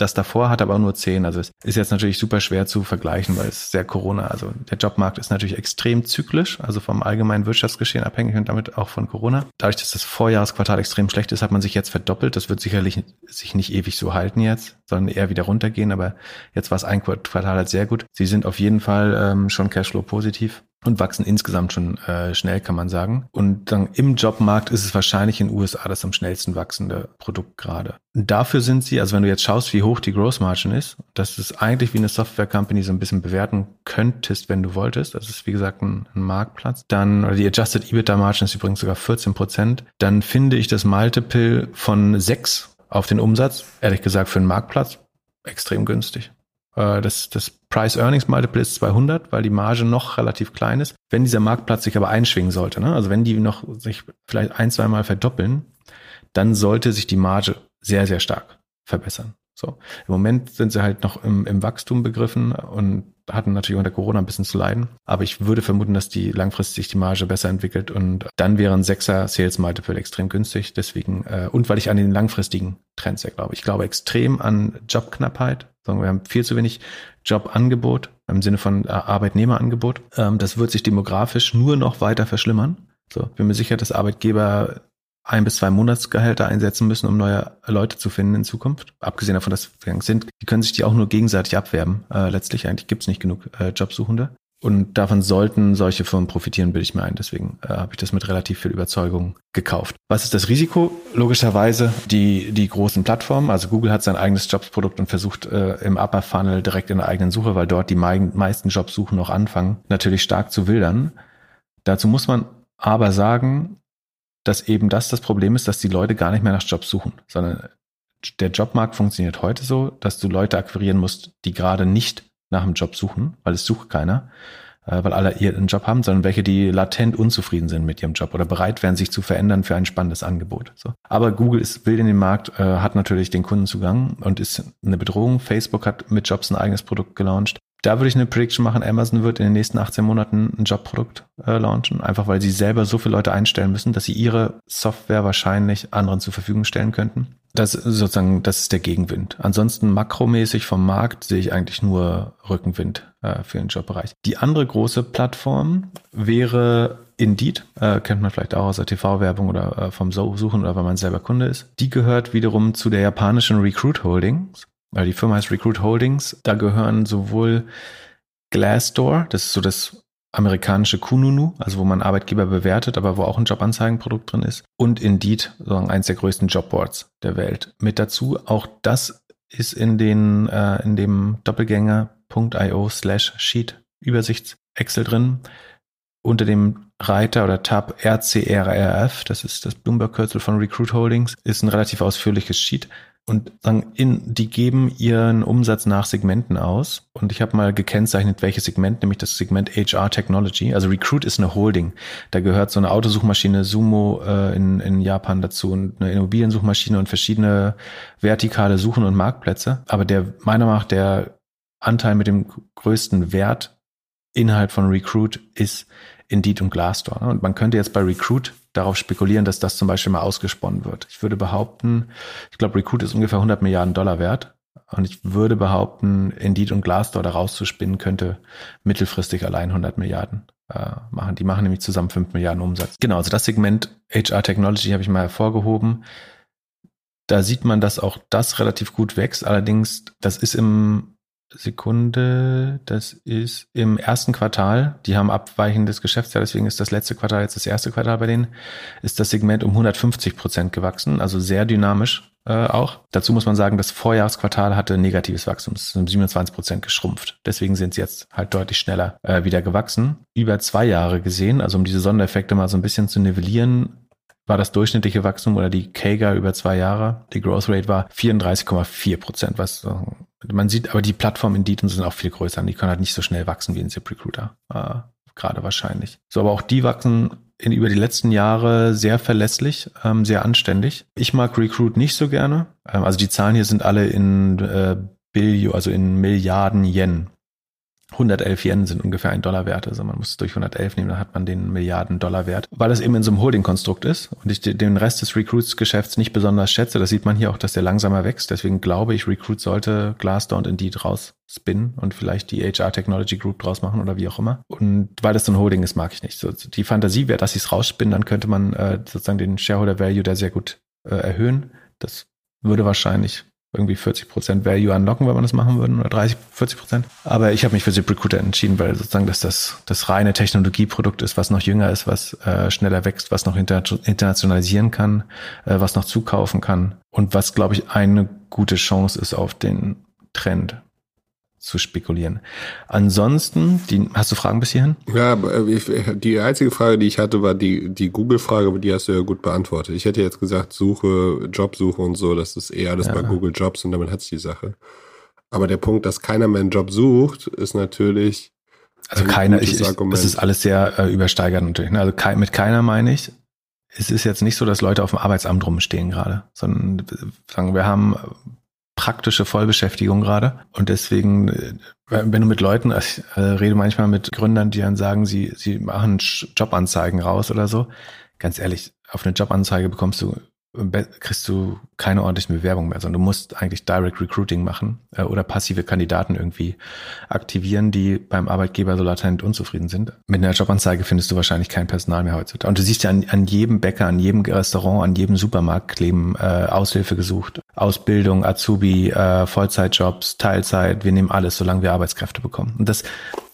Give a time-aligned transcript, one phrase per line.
[0.00, 1.26] Das davor hat aber nur 10.
[1.26, 4.78] Also es ist jetzt natürlich super schwer zu vergleichen, weil es sehr Corona, also der
[4.78, 9.44] Jobmarkt ist natürlich extrem zyklisch, also vom allgemeinen Wirtschaftsgeschehen abhängig und damit auch von Corona.
[9.58, 12.34] Dadurch, dass das Vorjahresquartal extrem schlecht ist, hat man sich jetzt verdoppelt.
[12.34, 15.92] Das wird sicherlich sich nicht ewig so halten jetzt, sondern eher wieder runtergehen.
[15.92, 16.14] Aber
[16.54, 18.06] jetzt war es ein Quartal halt sehr gut.
[18.12, 22.60] Sie sind auf jeden Fall ähm, schon Cashflow positiv und wachsen insgesamt schon äh, schnell,
[22.60, 23.26] kann man sagen.
[23.32, 27.58] Und dann im Jobmarkt ist es wahrscheinlich in den USA das am schnellsten wachsende Produkt
[27.58, 27.96] gerade.
[28.14, 31.38] Dafür sind sie, also wenn du jetzt schaust, wie hoch die Gross Margin ist, das
[31.38, 35.14] ist eigentlich wie eine Software Company so ein bisschen bewerten könntest, wenn du wolltest.
[35.14, 36.84] Das ist wie gesagt ein, ein Marktplatz.
[36.88, 39.84] Dann, oder die Adjusted EBITDA Margin ist übrigens sogar 14 Prozent.
[39.98, 44.98] Dann finde ich das Multiple von 6 auf den Umsatz, ehrlich gesagt, für einen Marktplatz
[45.44, 46.32] extrem günstig.
[46.74, 50.96] Äh, das, das Price-Earnings-Multiple ist 200, weil die Marge noch relativ klein ist.
[51.08, 52.94] Wenn dieser Marktplatz sich aber einschwingen sollte, ne?
[52.94, 55.64] also wenn die noch sich vielleicht ein, zwei Mal verdoppeln,
[56.32, 59.34] dann sollte sich die Marge sehr, sehr stark verbessern.
[59.54, 59.78] So.
[60.06, 64.18] Im Moment sind sie halt noch im, im Wachstum begriffen und hatten natürlich unter Corona
[64.18, 64.88] ein bisschen zu leiden.
[65.04, 68.84] Aber ich würde vermuten, dass die langfristig die Marge besser entwickelt und dann wäre ein
[68.84, 70.74] Sechser Sales Multiple extrem günstig.
[70.74, 73.54] Deswegen, äh, und weil ich an den langfristigen Trends ja glaube.
[73.54, 75.66] Ich glaube extrem an Jobknappheit.
[75.86, 76.80] Wir haben viel zu wenig
[77.24, 80.02] Jobangebot im Sinne von äh, Arbeitnehmerangebot.
[80.16, 82.76] Ähm, das wird sich demografisch nur noch weiter verschlimmern.
[83.12, 84.82] So, bin mir sicher, dass Arbeitgeber
[85.22, 88.94] ein bis zwei Monatsgehälter einsetzen müssen, um neue Leute zu finden in Zukunft.
[89.00, 92.04] Abgesehen davon, dass wir sind, die können sich die auch nur gegenseitig abwerben.
[92.12, 94.30] Äh, letztlich eigentlich gibt es nicht genug äh, Jobsuchende.
[94.62, 97.14] Und davon sollten solche Firmen profitieren, bilde ich mir ein.
[97.14, 99.96] Deswegen äh, habe ich das mit relativ viel Überzeugung gekauft.
[100.08, 100.92] Was ist das Risiko?
[101.14, 103.48] Logischerweise die, die großen Plattformen.
[103.48, 107.08] Also Google hat sein eigenes Jobsprodukt und versucht äh, im Upper Funnel direkt in der
[107.08, 111.12] eigenen Suche, weil dort die meisten Jobsuchen noch anfangen, natürlich stark zu wildern.
[111.84, 112.44] Dazu muss man
[112.76, 113.79] aber sagen,
[114.44, 117.12] dass eben das das Problem ist, dass die Leute gar nicht mehr nach Jobs suchen,
[117.28, 117.68] sondern
[118.38, 122.74] der Jobmarkt funktioniert heute so, dass du Leute akquirieren musst, die gerade nicht nach einem
[122.74, 124.30] Job suchen, weil es sucht keiner,
[124.86, 128.34] äh, weil alle ihren Job haben, sondern welche, die latent unzufrieden sind mit ihrem Job
[128.34, 130.72] oder bereit wären, sich zu verändern für ein spannendes Angebot.
[130.74, 130.92] So.
[131.08, 134.98] Aber Google ist wild in den Markt, äh, hat natürlich den Kundenzugang und ist eine
[134.98, 135.40] Bedrohung.
[135.40, 139.22] Facebook hat mit Jobs ein eigenes Produkt gelauncht da würde ich eine Prediction machen, Amazon
[139.22, 142.98] wird in den nächsten 18 Monaten ein Jobprodukt äh, launchen, einfach weil sie selber so
[142.98, 147.36] viele Leute einstellen müssen, dass sie ihre Software wahrscheinlich anderen zur Verfügung stellen könnten.
[147.52, 149.36] Das ist sozusagen, das ist der Gegenwind.
[149.40, 154.12] Ansonsten makromäßig vom Markt sehe ich eigentlich nur Rückenwind äh, für den Jobbereich.
[154.24, 159.76] Die andere große Plattform wäre Indeed, äh, kennt man vielleicht auch aus der TV-Werbung oder
[159.76, 161.68] äh, vom Suchen oder weil man selber Kunde ist.
[161.78, 166.40] Die gehört wiederum zu der japanischen Recruit Holdings weil die Firma heißt Recruit Holdings.
[166.42, 167.66] Da gehören sowohl
[168.50, 173.38] Glassdoor, das ist so das amerikanische Kununu, also wo man Arbeitgeber bewertet, aber wo auch
[173.38, 177.74] ein Jobanzeigenprodukt drin ist, und Indeed, sozusagen eins der größten Jobboards der Welt.
[177.80, 185.04] Mit dazu, auch das ist in den äh, in dem Doppelgänger.io slash Sheet Übersichts Excel
[185.04, 185.40] drin.
[186.22, 191.68] Unter dem Reiter oder Tab RCRRF, das ist das Bloomberg-Kürzel von Recruit Holdings, ist ein
[191.68, 192.88] relativ ausführliches Sheet
[193.26, 197.10] und sagen, in, die geben ihren Umsatz nach Segmenten aus.
[197.12, 200.74] Und ich habe mal gekennzeichnet, welches Segment, nämlich das Segment HR Technology.
[200.74, 201.92] Also Recruit ist eine Holding.
[202.32, 207.08] Da gehört so eine Autosuchmaschine Sumo äh, in, in Japan dazu und eine Immobiliensuchmaschine und
[207.08, 207.76] verschiedene
[208.20, 209.84] vertikale Suchen und Marktplätze.
[209.86, 211.38] Aber der meiner Meinung nach der
[211.78, 213.78] Anteil mit dem größten Wert
[214.32, 215.86] Inhalt von Recruit ist
[216.30, 217.22] Indeed und Glassdoor.
[217.22, 221.08] Und man könnte jetzt bei Recruit darauf spekulieren, dass das zum Beispiel mal ausgesponnen wird.
[221.10, 222.08] Ich würde behaupten,
[222.52, 224.54] ich glaube, Recruit ist ungefähr 100 Milliarden Dollar wert.
[224.92, 228.38] Und ich würde behaupten, Indeed und Glassdoor da rauszuspinnen könnte
[228.84, 231.34] mittelfristig allein 100 Milliarden äh, machen.
[231.34, 232.96] Die machen nämlich zusammen 5 Milliarden Umsatz.
[233.00, 236.04] Genau, also das Segment HR Technology habe ich mal hervorgehoben.
[237.26, 239.44] Da sieht man, dass auch das relativ gut wächst.
[239.44, 241.09] Allerdings, das ist im
[241.52, 244.98] Sekunde, das ist im ersten Quartal.
[245.06, 248.48] Die haben abweichendes Geschäftsjahr, deswegen ist das letzte Quartal jetzt das erste Quartal bei denen.
[249.02, 253.00] Ist das Segment um 150 Prozent gewachsen, also sehr dynamisch äh, auch.
[253.10, 257.38] Dazu muss man sagen, das Vorjahresquartal hatte negatives Wachstum, es ist um 27 Prozent geschrumpft.
[257.44, 260.18] Deswegen sind sie jetzt halt deutlich schneller äh, wieder gewachsen.
[260.34, 264.08] Über zwei Jahre gesehen, also um diese Sondereffekte mal so ein bisschen zu nivellieren,
[264.46, 269.16] war das durchschnittliche Wachstum oder die CAGR über zwei Jahre, die Growth Rate war 34,4
[269.16, 269.86] Prozent, was
[270.46, 272.62] man sieht, aber die Plattformen Indeed sind auch viel größer.
[272.62, 274.56] Die können halt nicht so schnell wachsen wie ein ZipRecruiter.
[274.72, 275.00] Äh,
[275.34, 276.18] gerade wahrscheinlich.
[276.28, 281.06] So, aber auch die wachsen in, über die letzten Jahre sehr verlässlich, ähm, sehr anständig.
[281.14, 282.66] Ich mag Recruit nicht so gerne.
[282.88, 284.96] Ähm, also die Zahlen hier sind alle in äh,
[285.32, 287.30] Billion, also in Milliarden Yen.
[288.12, 289.88] 111 Yen sind ungefähr ein Dollar wert.
[289.88, 292.68] Also man muss es durch 111 nehmen, dann hat man den Milliarden Dollar wert.
[292.70, 296.32] Weil es eben in so einem Holding-Konstrukt ist und ich den Rest des Recruits-Geschäfts nicht
[296.32, 298.50] besonders schätze, das sieht man hier auch, dass der langsamer wächst.
[298.50, 303.60] Deswegen glaube ich, Recruit sollte Glassdoor und Indeed rausspinnen und vielleicht die HR Technology Group
[303.60, 304.62] draus machen oder wie auch immer.
[304.68, 306.38] Und weil das so ein Holding ist, mag ich nicht.
[306.38, 309.98] So, die Fantasie wäre, dass sie es rausspinnen, dann könnte man äh, sozusagen den Shareholder
[309.98, 311.72] Value da sehr gut äh, erhöhen.
[311.98, 312.26] Das
[312.62, 317.04] würde wahrscheinlich irgendwie 40% Value unlocken, wenn man das machen würde, oder 30, 40%.
[317.24, 321.36] Aber ich habe mich für ZipRecruiter entschieden, weil sozusagen dass das das reine Technologieprodukt ist,
[321.36, 325.22] was noch jünger ist, was äh, schneller wächst, was noch inter internationalisieren kann,
[325.66, 329.96] äh, was noch zukaufen kann und was, glaube ich, eine gute Chance ist auf den
[330.32, 330.76] Trend
[331.60, 332.40] zu spekulieren.
[332.88, 334.96] Ansonsten, die, hast du Fragen bis hierhin?
[335.14, 339.08] Ja, äh, die einzige Frage, die ich hatte, war die, die Google-Frage, aber die hast
[339.08, 339.94] du ja gut beantwortet.
[339.94, 343.12] Ich hätte jetzt gesagt, Suche, Jobsuche und so, das ist eher alles ja.
[343.12, 344.74] bei Google Jobs und damit hat sich die Sache.
[345.50, 348.52] Aber der Punkt, dass keiner mehr einen Job sucht, ist natürlich.
[349.08, 351.90] Also keiner, ich, ich, das ist alles sehr äh, übersteigert natürlich.
[351.90, 352.00] Ne?
[352.00, 353.32] Also ke mit keiner meine ich,
[353.88, 357.04] es ist jetzt nicht so, dass Leute auf dem Arbeitsamt rumstehen gerade, sondern
[357.52, 358.16] sagen, wir haben
[359.00, 360.60] praktische Vollbeschäftigung gerade.
[360.72, 361.72] Und deswegen, äh,
[362.10, 365.78] wenn du mit Leuten, ich äh, rede manchmal mit Gründern, die dann sagen, sie, sie
[365.78, 366.18] machen
[366.54, 367.88] Jobanzeigen raus oder so.
[368.38, 370.36] Ganz ehrlich, auf eine Jobanzeige bekommst du
[370.72, 375.42] kriegst du keine ordentlichen Bewerbungen mehr, sondern du musst eigentlich Direct Recruiting machen äh, oder
[375.42, 376.76] passive Kandidaten irgendwie
[377.28, 380.12] aktivieren, die beim Arbeitgeber so latent unzufrieden sind.
[380.28, 382.68] Mit einer Jobanzeige findest du wahrscheinlich kein Personal mehr heutzutage.
[382.68, 386.36] Und du siehst ja an, an jedem Bäcker, an jedem Restaurant, an jedem Supermarkt kleben
[386.38, 392.74] äh, Aushilfe gesucht, Ausbildung, Azubi, äh, Vollzeitjobs, Teilzeit, wir nehmen alles, solange wir Arbeitskräfte bekommen.
[392.78, 393.02] Und das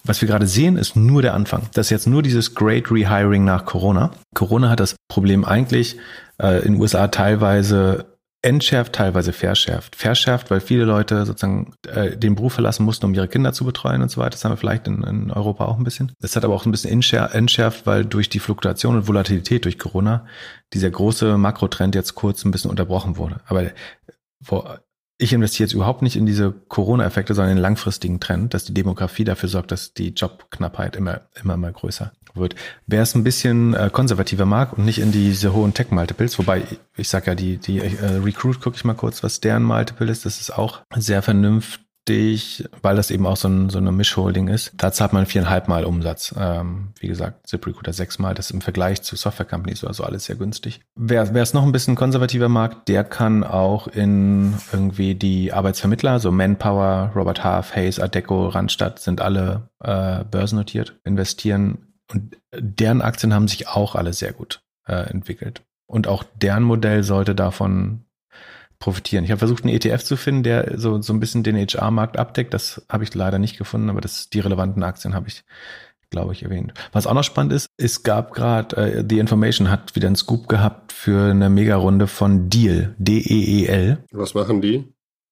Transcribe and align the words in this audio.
was 0.07 0.21
wir 0.21 0.29
gerade 0.29 0.47
sehen, 0.47 0.77
ist 0.77 0.97
nur 0.97 1.23
der 1.23 1.35
Anfang. 1.35 1.69
Das 1.75 1.87
ist 1.87 1.91
jetzt 1.91 2.07
nur 2.07 2.23
dieses 2.23 2.55
Great 2.55 2.91
Rehiring 2.91 3.45
nach 3.45 3.65
Corona. 3.65 4.13
Corona 4.35 4.71
hat 4.71 4.81
das 4.81 4.97
Problem 5.09 5.45
eigentlich 5.45 5.97
äh, 6.41 6.65
in 6.65 6.75
den 6.75 6.81
USA 6.81 7.09
teilweise 7.09 8.17
entschärft, 8.43 8.93
teilweise 8.93 9.33
verschärft. 9.33 9.97
Verschärft, 9.97 10.51
weil 10.51 10.61
viele 10.61 10.85
Leute 10.85 11.27
sozusagen 11.27 11.75
äh, 11.89 12.17
den 12.17 12.37
Beruf 12.37 12.55
verlassen 12.55 12.85
mussten, 12.85 13.07
um 13.07 13.15
ihre 13.15 13.29
Kinder 13.29 13.53
zu 13.53 13.65
betreuen 13.65 14.03
und 14.03 14.11
so 14.11 14.21
weiter. 14.21 14.31
Das 14.31 14.45
haben 14.45 14.53
wir 14.53 14.57
vielleicht 14.57 14.87
in, 14.87 15.03
in 15.03 15.31
Europa 15.33 15.65
auch 15.65 15.79
ein 15.79 15.85
bisschen. 15.85 16.13
Das 16.21 16.37
hat 16.37 16.45
aber 16.45 16.55
auch 16.55 16.65
ein 16.65 16.71
bisschen 16.71 16.91
entschärft, 16.91 17.87
weil 17.87 18.05
durch 18.05 18.29
die 18.29 18.39
Fluktuation 18.39 18.97
und 18.97 19.09
Volatilität 19.09 19.65
durch 19.65 19.79
Corona 19.79 20.27
dieser 20.73 20.91
große 20.91 21.37
Makrotrend 21.37 21.95
jetzt 21.97 22.15
kurz 22.15 22.45
ein 22.45 22.53
bisschen 22.53 22.71
unterbrochen 22.71 23.17
wurde. 23.17 23.41
Aber 23.47 23.65
vor, 24.43 24.81
ich 25.19 25.33
investiere 25.33 25.67
jetzt 25.67 25.75
überhaupt 25.75 26.03
nicht 26.03 26.17
in 26.17 26.27
diese 26.27 26.53
Corona-Effekte, 26.53 27.35
sondern 27.35 27.53
in 27.53 27.57
den 27.57 27.63
langfristigen 27.63 28.21
Trend, 28.21 28.53
dass 28.53 28.65
die 28.65 28.75
Demografie 28.75 29.25
dafür 29.25 29.49
sorgt, 29.49 29.73
dass 29.73 29.95
die 29.95 30.11
Jobknappheit 30.11 30.97
immer, 30.97 31.23
immer 31.43 31.57
mal 31.57 31.73
größer 31.73 32.13
wird. 32.35 32.55
Wer 32.87 33.03
es 33.03 33.15
ein 33.15 33.25
bisschen 33.25 33.73
äh, 33.73 33.89
konservativer 33.91 34.45
mag 34.45 34.77
und 34.77 34.85
nicht 34.85 34.99
in 34.99 35.13
diese 35.13 35.55
hohen 35.55 35.73
Tech-Multiples, 35.73 36.39
wobei 36.39 36.65
ich 36.97 37.09
sag 37.09 37.27
ja, 37.27 37.35
die, 37.35 37.57
die 37.57 37.79
äh, 37.79 38.17
Recruit, 38.23 38.61
gucke 38.61 38.77
ich 38.77 38.85
mal 38.85 38.95
kurz, 38.95 39.23
was 39.23 39.41
deren 39.41 39.63
Multiple 39.63 40.11
ist, 40.11 40.27
das 40.27 40.41
ist 40.41 40.51
auch 40.51 40.83
sehr 40.95 41.23
vernünftig 41.23 41.86
günstig, 42.07 42.65
weil 42.83 42.97
das 42.97 43.11
eben 43.11 43.27
auch 43.27 43.37
so, 43.37 43.49
ein, 43.49 43.71
so 43.71 43.79
eine 43.79 43.93
Mischholding 43.93 44.49
ist. 44.49 44.73
Da 44.77 44.93
zahlt 44.93 45.13
man 45.13 45.27
viereinhalb 45.27 45.69
Mal 45.69 45.85
Umsatz. 45.85 46.35
Ähm, 46.39 46.93
wie 47.01 47.09
gesagt, 47.09 47.47
ZipRecruiter 47.47 47.93
sechsmal. 47.93 48.35
Das 48.35 48.47
ist 48.47 48.53
im 48.53 48.61
Vergleich 48.61 49.03
zu 49.03 49.17
Software 49.17 49.47
Companies 49.47 49.85
also 49.85 50.05
alles 50.05 50.25
sehr 50.27 50.37
günstig. 50.37 50.81
Wer, 50.95 51.35
wer 51.35 51.43
es 51.43 51.55
noch 51.55 51.65
ein 51.65 51.73
bisschen 51.73 51.97
konservativer 51.97 52.49
mag, 52.49 52.87
der 52.87 53.05
kann 53.05 53.45
auch 53.45 53.89
in 53.89 54.55
irgendwie 54.73 55.15
die 55.15 55.53
Arbeitsvermittler, 55.53 56.21
so 56.21 56.31
Manpower, 56.31 57.13
Robert 57.15 57.45
Half, 57.45 57.75
Hayes, 57.75 58.01
Adeco, 58.01 58.49
Randstadt 58.49 58.99
sind 59.01 59.21
alle 59.21 59.69
äh, 59.83 60.25
börsennotiert, 60.25 60.99
investieren. 61.05 61.79
Und 62.13 62.37
deren 62.55 63.03
Aktien 63.03 63.35
haben 63.35 63.49
sich 63.49 63.69
auch 63.69 63.97
alle 63.97 64.13
sehr 64.13 64.33
gut 64.33 64.63
äh, 64.87 65.11
entwickelt. 65.11 65.63
Und 65.89 66.09
auch 66.09 66.25
deren 66.41 66.63
Modell 66.63 67.03
sollte 67.03 67.35
davon 67.35 68.06
profitieren. 68.79 69.25
Ich 69.25 69.31
habe 69.31 69.39
versucht, 69.39 69.65
einen 69.65 69.75
ETF 69.75 70.03
zu 70.03 70.17
finden, 70.17 70.43
der 70.43 70.79
so, 70.79 71.01
so 71.03 71.13
ein 71.13 71.21
bisschen 71.21 71.43
den 71.43 71.57
HR-Markt 71.57 72.19
abdeckt. 72.19 72.55
Das 72.55 72.85
habe 72.89 73.05
ich 73.05 73.15
leider 73.15 73.39
nicht 73.39 73.59
gefunden, 73.59 73.91
aber 73.91 74.01
das, 74.01 74.31
die 74.31 74.41
relevanten 74.41 74.83
Aktien 74.83 75.15
habe 75.15 75.29
ich, 75.29 75.45
glaube 76.11 76.33
ich, 76.33 76.43
erwähnt. 76.43 76.75
Was 76.93 77.07
auch 77.07 77.15
noch 77.15 77.25
spannend 77.25 77.53
ist, 77.53 77.69
es 77.77 78.03
gab 78.03 78.33
gerade, 78.33 78.77
äh, 78.77 79.05
The 79.09 79.19
Information 79.19 79.71
hat 79.71 79.95
wieder 79.97 80.07
einen 80.07 80.17
Scoop 80.17 80.49
gehabt 80.49 80.93
für 80.93 81.31
eine 81.31 81.49
Mega-Runde 81.49 82.07
von 82.07 82.51
Deal, 82.51 82.95
D-E-E-L. 82.99 83.99
Was 84.13 84.35
machen 84.35 84.61
die? 84.61 84.85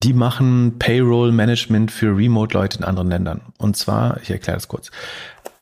Die 0.03 0.13
machen 0.13 0.79
Payroll 0.79 1.33
Management 1.33 1.91
für 1.91 2.17
Remote-Leute 2.17 2.79
in 2.79 2.85
anderen 2.85 3.09
Ländern. 3.09 3.41
Und 3.59 3.77
zwar, 3.77 4.21
ich 4.23 4.31
erkläre 4.31 4.57
das 4.57 4.69
kurz. 4.69 4.91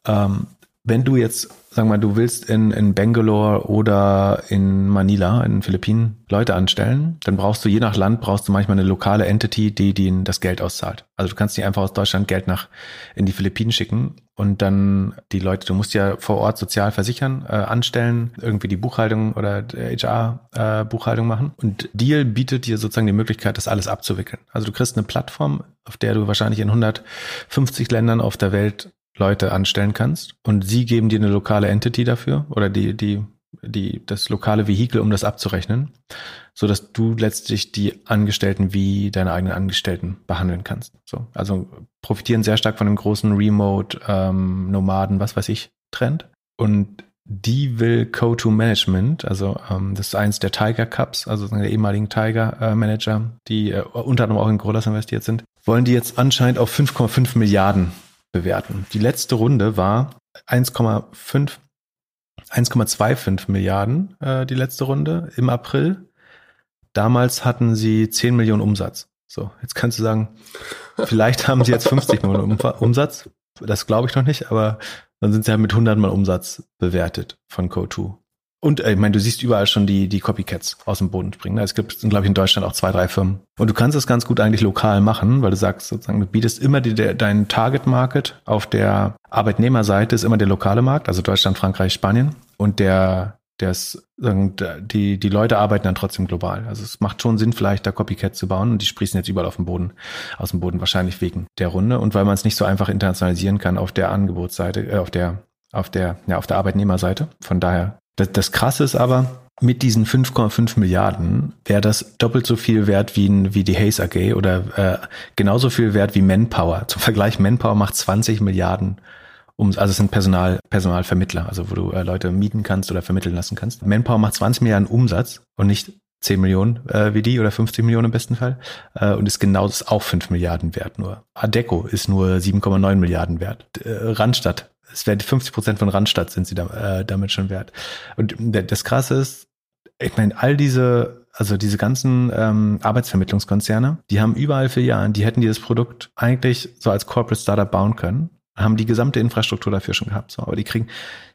Ähm, 0.07 0.47
wenn 0.85 1.05
du 1.05 1.17
jetzt, 1.17 1.49
sagen 1.73 1.89
wir 1.89 1.95
mal, 1.95 1.99
du 1.99 2.17
willst 2.17 2.51
in, 2.51 2.71
in 2.71 2.93
Bangalore 2.93 3.67
oder 3.67 4.43
in 4.49 4.89
Manila, 4.89 5.43
in 5.43 5.53
den 5.53 5.63
Philippinen, 5.63 6.23
Leute 6.29 6.55
anstellen, 6.55 7.17
dann 7.25 7.37
brauchst 7.37 7.65
du 7.65 7.71
je 7.71 7.81
nach 7.81 7.97
Land 7.97 8.21
brauchst 8.21 8.47
du 8.47 8.53
manchmal 8.53 8.79
eine 8.79 8.87
lokale 8.87 9.25
Entity, 9.25 9.75
die 9.75 9.95
denen 9.95 10.25
das 10.25 10.41
Geld 10.41 10.61
auszahlt. 10.61 11.07
Also 11.17 11.31
du 11.31 11.37
kannst 11.37 11.57
nicht 11.57 11.67
einfach 11.67 11.83
aus 11.83 11.95
Deutschland 11.95 12.29
Geld 12.29 12.47
nach 12.47 12.69
in 13.15 13.25
die 13.25 13.33
Philippinen 13.33 13.73
schicken 13.73 14.17
und 14.35 14.61
dann 14.61 15.15
die 15.33 15.39
Leute, 15.39 15.67
du 15.67 15.75
musst 15.75 15.95
ja 15.95 16.17
vor 16.19 16.39
Ort 16.39 16.59
sozial 16.59 16.93
versichern, 16.93 17.47
äh, 17.49 17.53
anstellen, 17.53 18.33
irgendwie 18.41 18.69
die 18.69 18.77
Buchhaltung 18.77 19.33
oder 19.33 19.65
HR-Buchhaltung 19.73 21.25
äh, 21.25 21.29
machen. 21.29 21.53
Und 21.57 21.89
Deal 21.95 22.25
bietet 22.27 22.67
dir 22.67 22.77
sozusagen 22.77 23.07
die 23.07 23.13
Möglichkeit, 23.15 23.57
das 23.57 23.69
alles 23.69 23.89
abzuwickeln. 23.89 24.43
Also 24.53 24.67
du 24.67 24.73
kriegst 24.73 24.97
eine 24.97 25.07
Plattform, 25.07 25.65
auf 25.85 25.97
der 25.97 26.15
du 26.15 26.27
wahrscheinlich 26.27 26.61
in 26.61 26.69
150 26.69 27.91
Ländern 27.91 28.21
auf 28.21 28.37
der 28.37 28.53
Welt 28.53 28.91
Leute 29.17 29.53
anstellen 29.53 29.95
kannst 29.95 30.35
und 30.43 30.67
sie 30.67 30.87
geben 30.87 31.09
dir 31.09 31.19
eine 31.19 31.29
lokale 31.29 31.69
Entity 31.69 32.05
dafür 32.05 32.47
oder 32.51 32.71
die, 32.71 32.97
die, 32.97 33.25
die, 33.63 34.05
das 34.07 34.29
lokale 34.29 34.67
Vehikel, 34.67 35.01
um 35.01 35.11
das 35.11 35.25
abzurechnen, 35.25 35.93
so 36.55 36.67
dass 36.67 36.93
du 36.93 37.15
letztlich 37.15 37.73
die 37.73 38.07
Angestellten 38.07 38.73
wie 38.73 39.11
deine 39.11 39.33
eigenen 39.33 39.55
Angestellten 39.55 40.19
behandeln 40.27 40.65
kannst. 40.65 40.95
So, 41.05 41.27
also 41.35 41.69
profitieren 42.01 42.43
sehr 42.43 42.57
stark 42.57 42.79
von 42.79 42.87
dem 42.87 42.97
großen 42.97 43.33
Remote, 43.33 44.01
ähm, 44.09 44.71
Nomaden, 44.71 45.21
was 45.21 45.37
weiß 45.37 45.49
ich, 45.51 45.71
Trend. 45.91 46.27
Und 46.57 47.05
die 47.25 47.79
will 47.79 48.09
Co2 48.11 48.51
Management, 48.51 49.25
also 49.25 49.57
ähm, 49.71 49.95
das 49.95 50.09
ist 50.09 50.15
eins 50.15 50.39
der 50.39 50.51
Tiger 50.51 50.87
Cups, 50.87 51.29
also 51.29 51.47
der 51.49 51.71
ehemaligen 51.71 52.09
Tiger 52.09 52.57
äh, 52.61 52.75
Manager, 52.75 53.31
die 53.49 53.71
äh, 53.71 53.83
unter 53.83 54.25
anderem 54.25 54.43
auch 54.43 54.49
in 54.49 54.59
Gorillas 54.59 54.87
investiert 54.87 55.23
sind, 55.23 55.45
wollen 55.65 55.85
die 55.85 55.93
jetzt 55.93 56.19
anscheinend 56.19 56.59
auf 56.59 56.77
5,5 56.77 57.39
Milliarden 57.39 57.93
bewerten. 58.33 58.87
Die 58.93 58.99
letzte 58.99 59.37
Runde 59.37 59.77
war 59.77 60.17
1,5 60.49 61.53
1,25 62.51 63.51
Milliarden 63.51 64.17
äh, 64.21 64.47
die 64.47 64.55
letzte 64.55 64.85
Runde 64.85 65.31
im 65.37 65.49
April. 65.49 66.09
Damals 66.93 67.45
hatten 67.45 67.75
sie 67.75 68.11
10 68.11 68.35
Millionen 68.37 68.63
Umsatz. 68.63 69.09
So, 69.27 69.51
jetzt 69.63 69.75
kannst 69.75 69.99
du 69.99 70.03
sagen, 70.03 70.29
vielleicht 71.05 71.49
haben 71.49 71.65
sie 71.65 71.73
jetzt 71.73 71.89
50 71.89 72.23
Millionen 72.23 72.59
Umsatz. 72.59 73.31
Das 73.61 73.87
glaube 73.87 74.09
ich 74.09 74.15
noch 74.15 74.25
nicht, 74.25 74.51
aber 74.51 74.79
dann 75.21 75.33
sind 75.33 75.45
sie 75.45 75.51
halt 75.51 75.61
mit 75.61 75.73
100 75.73 75.99
Mal 75.99 76.09
Umsatz 76.09 76.65
bewertet 76.79 77.39
von 77.49 77.71
Co2. 77.71 78.22
Und 78.65 78.81
äh, 78.81 78.93
ich 78.93 78.99
meine, 78.99 79.13
du 79.13 79.21
siehst 79.21 79.43
überall 79.43 79.67
schon 79.67 79.87
die, 79.87 80.09
die 80.09 80.21
Copycats 80.21 80.79
aus 80.87 80.99
dem 80.99 81.11
Boden 81.11 81.33
springen. 81.33 81.59
Es 81.59 81.75
gibt, 81.75 81.99
glaube 82.01 82.21
ich, 82.21 82.29
in 82.29 82.35
Deutschland 82.35 82.67
auch 82.67 82.73
zwei, 82.73 82.93
drei 82.93 83.09
Firmen. 83.09 83.41
Und 83.59 83.69
du 83.69 83.75
kannst 83.75 83.97
das 83.97 84.07
ganz 84.07 84.25
gut 84.25 84.41
eigentlich 84.41 84.61
lokal 84.61 85.01
machen, 85.01 85.43
weil 85.43 85.51
du 85.51 85.57
sagst 85.57 85.89
sozusagen, 85.89 86.21
du 86.21 86.27
bietest 86.27 86.61
immer 86.63 86.81
die, 86.81 86.95
der, 86.95 87.15
deinen 87.15 87.49
Target 87.49 87.87
Market 87.87 88.41
auf 88.45 88.67
der 88.67 89.17
Arbeitnehmerseite 89.29 90.15
ist 90.15 90.25
immer 90.25 90.39
der 90.39 90.49
lokale 90.49 90.83
Markt, 90.83 91.09
also 91.09 91.23
Deutschland, 91.23 91.59
Frankreich, 91.59 91.93
Spanien. 91.93 92.37
Und 92.57 92.79
der 92.79 93.39
Das, 93.59 94.03
die, 94.19 95.19
die 95.19 95.29
Leute 95.29 95.59
arbeiten 95.59 95.85
dann 95.85 95.95
trotzdem 95.95 96.27
global. 96.27 96.65
Also 96.69 96.83
es 96.83 97.01
macht 97.01 97.23
schon 97.23 97.39
Sinn, 97.39 97.53
vielleicht 97.53 97.87
da 97.87 97.93
Copycat 97.93 98.35
zu 98.35 98.49
bauen 98.49 98.73
und 98.73 98.83
die 98.83 98.87
sprießen 98.87 99.19
jetzt 99.19 99.29
überall 99.29 99.47
auf 99.47 99.57
dem 99.57 99.67
Boden, 99.67 99.93
aus 100.39 100.51
dem 100.51 100.61
Boden, 100.61 100.81
wahrscheinlich 100.81 101.21
wegen 101.21 101.47
der 101.59 101.69
Runde 101.69 101.99
und 101.99 102.15
weil 102.15 102.25
man 102.25 102.35
es 102.35 102.45
nicht 102.45 102.57
so 102.57 102.65
einfach 102.65 102.89
internationalisieren 102.89 103.59
kann 103.59 103.79
auf 103.79 103.93
der 103.93 104.11
Angebotsseite, 104.11 104.81
äh, 104.91 104.99
auf 104.99 105.11
der, 105.11 105.43
auf 105.73 105.91
der, 105.91 106.17
ja, 106.27 106.39
auf 106.39 106.47
der 106.47 106.57
Arbeitnehmerseite. 106.57 107.29
Von 107.41 107.61
daher, 107.61 107.99
das, 108.17 108.33
das 108.33 108.53
Krasse 108.53 108.85
ist 108.85 108.97
aber, 108.97 109.43
mit 109.61 109.83
diesen 109.83 110.07
5,5 110.07 110.79
Milliarden 110.79 111.53
wäre 111.65 111.81
das 111.81 112.17
doppelt 112.19 112.47
so 112.47 112.57
viel 112.57 112.87
wert 112.87 113.17
wie, 113.17 113.55
wie 113.55 113.65
die 113.65 113.77
Hayes 113.77 114.01
AG 114.01 114.35
oder 114.35 114.65
äh, 114.77 115.07
genauso 115.37 115.71
viel 115.71 115.95
wert 115.95 116.15
wie 116.15 116.23
Manpower. 116.23 116.89
Zum 116.89 117.01
Vergleich, 117.01 117.39
Manpower 117.39 117.75
macht 117.75 117.95
20 117.95 118.41
Milliarden 118.41 118.97
um, 119.57 119.69
also 119.69 119.91
es 119.91 119.97
sind 119.97 120.11
Personal, 120.11 120.59
Personalvermittler, 120.71 121.49
also 121.49 121.71
wo 121.71 121.75
du 121.75 121.93
äh, 121.93 122.03
Leute 122.03 122.33
mieten 122.33 122.63
kannst 122.63 122.91
oder 122.91 123.03
vermitteln 123.03 123.35
lassen 123.35 123.55
kannst. 123.55 123.87
Manpower 123.87 124.19
macht 124.19 124.35
20 124.35 124.63
Milliarden 124.63 124.89
Umsatz 124.89 125.43
und 125.57 125.67
nicht 125.67 125.93
10 126.23 126.41
Millionen 126.41 126.89
äh, 126.89 127.15
wie 127.15 127.23
die 127.23 127.39
oder 127.39 127.51
50 127.51 127.85
Millionen 127.85 128.07
im 128.07 128.11
besten 128.11 128.37
Fall 128.37 128.59
äh, 128.95 129.13
und 129.13 129.27
ist 129.27 129.39
genau 129.39 129.67
das 129.67 129.87
auch 129.87 130.03
5 130.03 130.31
Milliarden 130.31 130.75
wert 130.75 130.99
nur. 130.99 131.25
Adeco 131.35 131.87
ist 131.87 132.09
nur 132.09 132.37
7,9 132.37 132.97
Milliarden 132.97 133.41
wert. 133.41 133.67
Äh, 133.85 134.13
Randstadt, 134.13 134.72
es 134.93 135.07
wäre 135.07 135.19
50 135.19 135.53
Prozent 135.53 135.79
von 135.79 135.89
Randstadt 135.89 136.31
sind 136.31 136.47
sie 136.47 136.55
da, 136.55 137.01
äh, 137.01 137.05
damit 137.05 137.33
schon 137.33 137.51
wert. 137.51 137.73
Und 138.17 138.35
das 138.39 138.85
Krasse 138.85 139.15
ist, 139.15 139.49
ich 140.01 140.17
meine, 140.17 140.37
all 140.41 140.57
diese, 140.57 141.27
also 141.33 141.57
diese 141.57 141.79
ganzen 141.79 142.31
ähm, 142.35 142.79
Arbeitsvermittlungskonzerne, 142.83 143.99
die 144.11 144.21
haben 144.21 144.35
überall 144.35 144.69
Filialen, 144.69 145.13
die 145.13 145.25
hätten 145.25 145.41
dieses 145.41 145.61
Produkt 145.61 146.11
eigentlich 146.17 146.71
so 146.79 146.91
als 146.91 147.07
Corporate 147.07 147.41
Startup 147.41 147.71
bauen 147.71 147.97
können, 147.97 148.31
haben 148.57 148.77
die 148.77 148.87
gesamte 148.87 149.21
Infrastruktur 149.21 149.73
dafür 149.73 149.95
schon 149.95 150.09
gehabt. 150.09 150.33
So, 150.33 150.43
aber 150.43 150.57
die 150.57 150.65
kriegen 150.65 150.89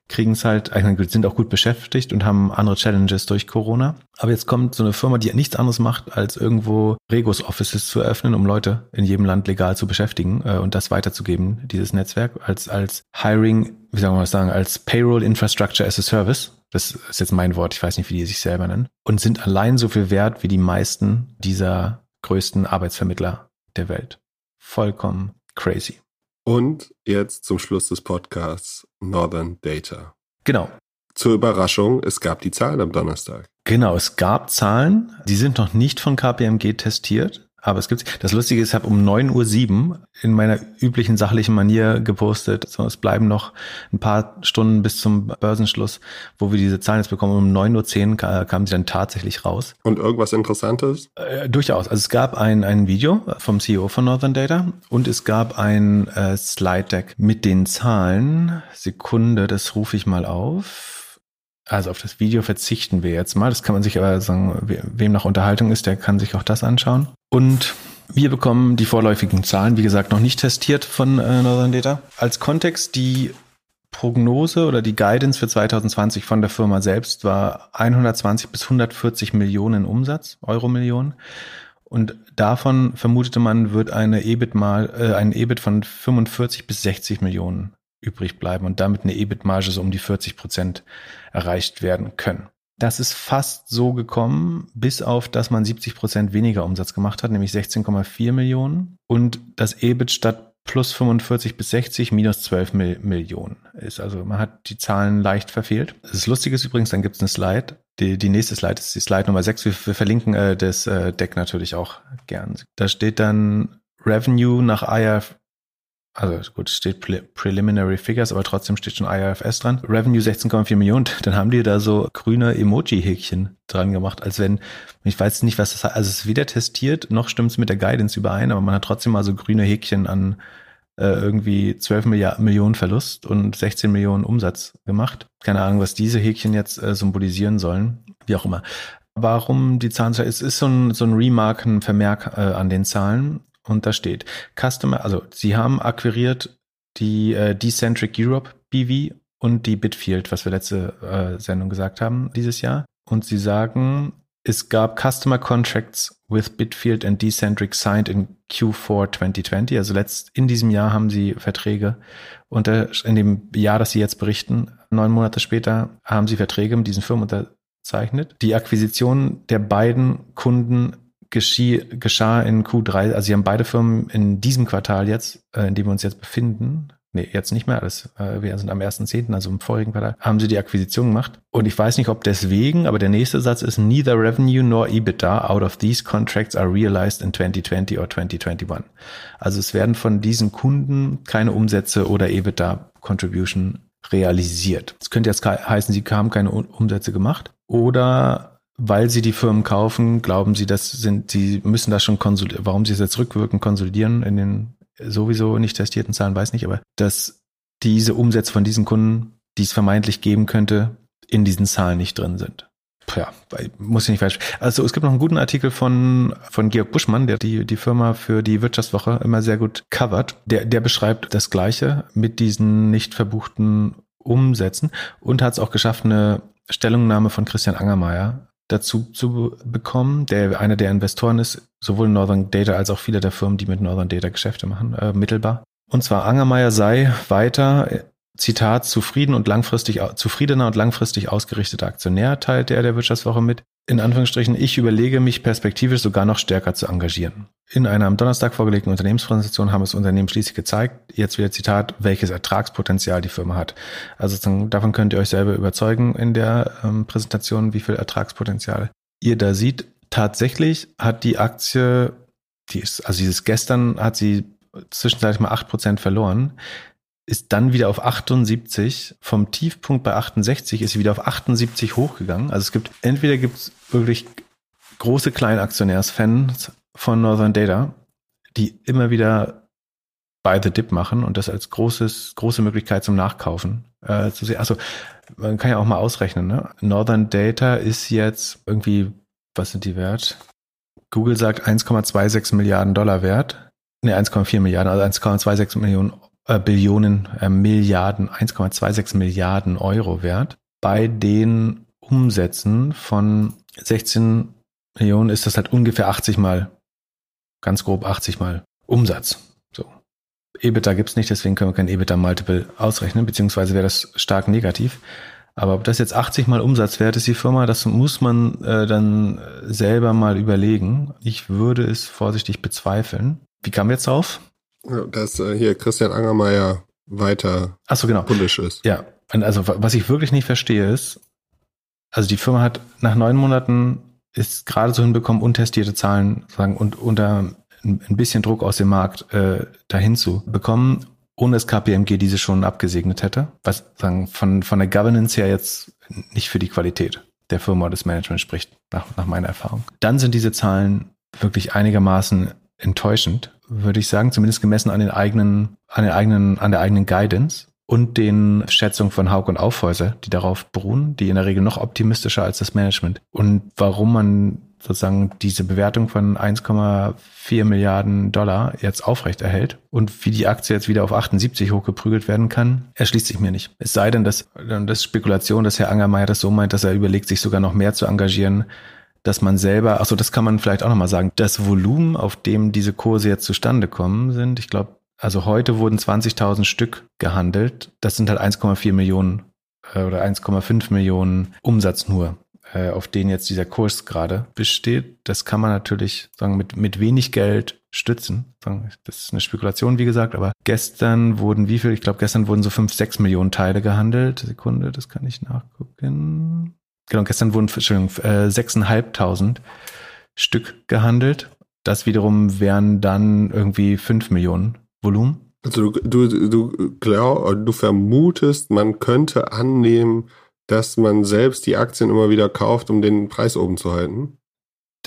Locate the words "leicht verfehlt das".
105.21-106.27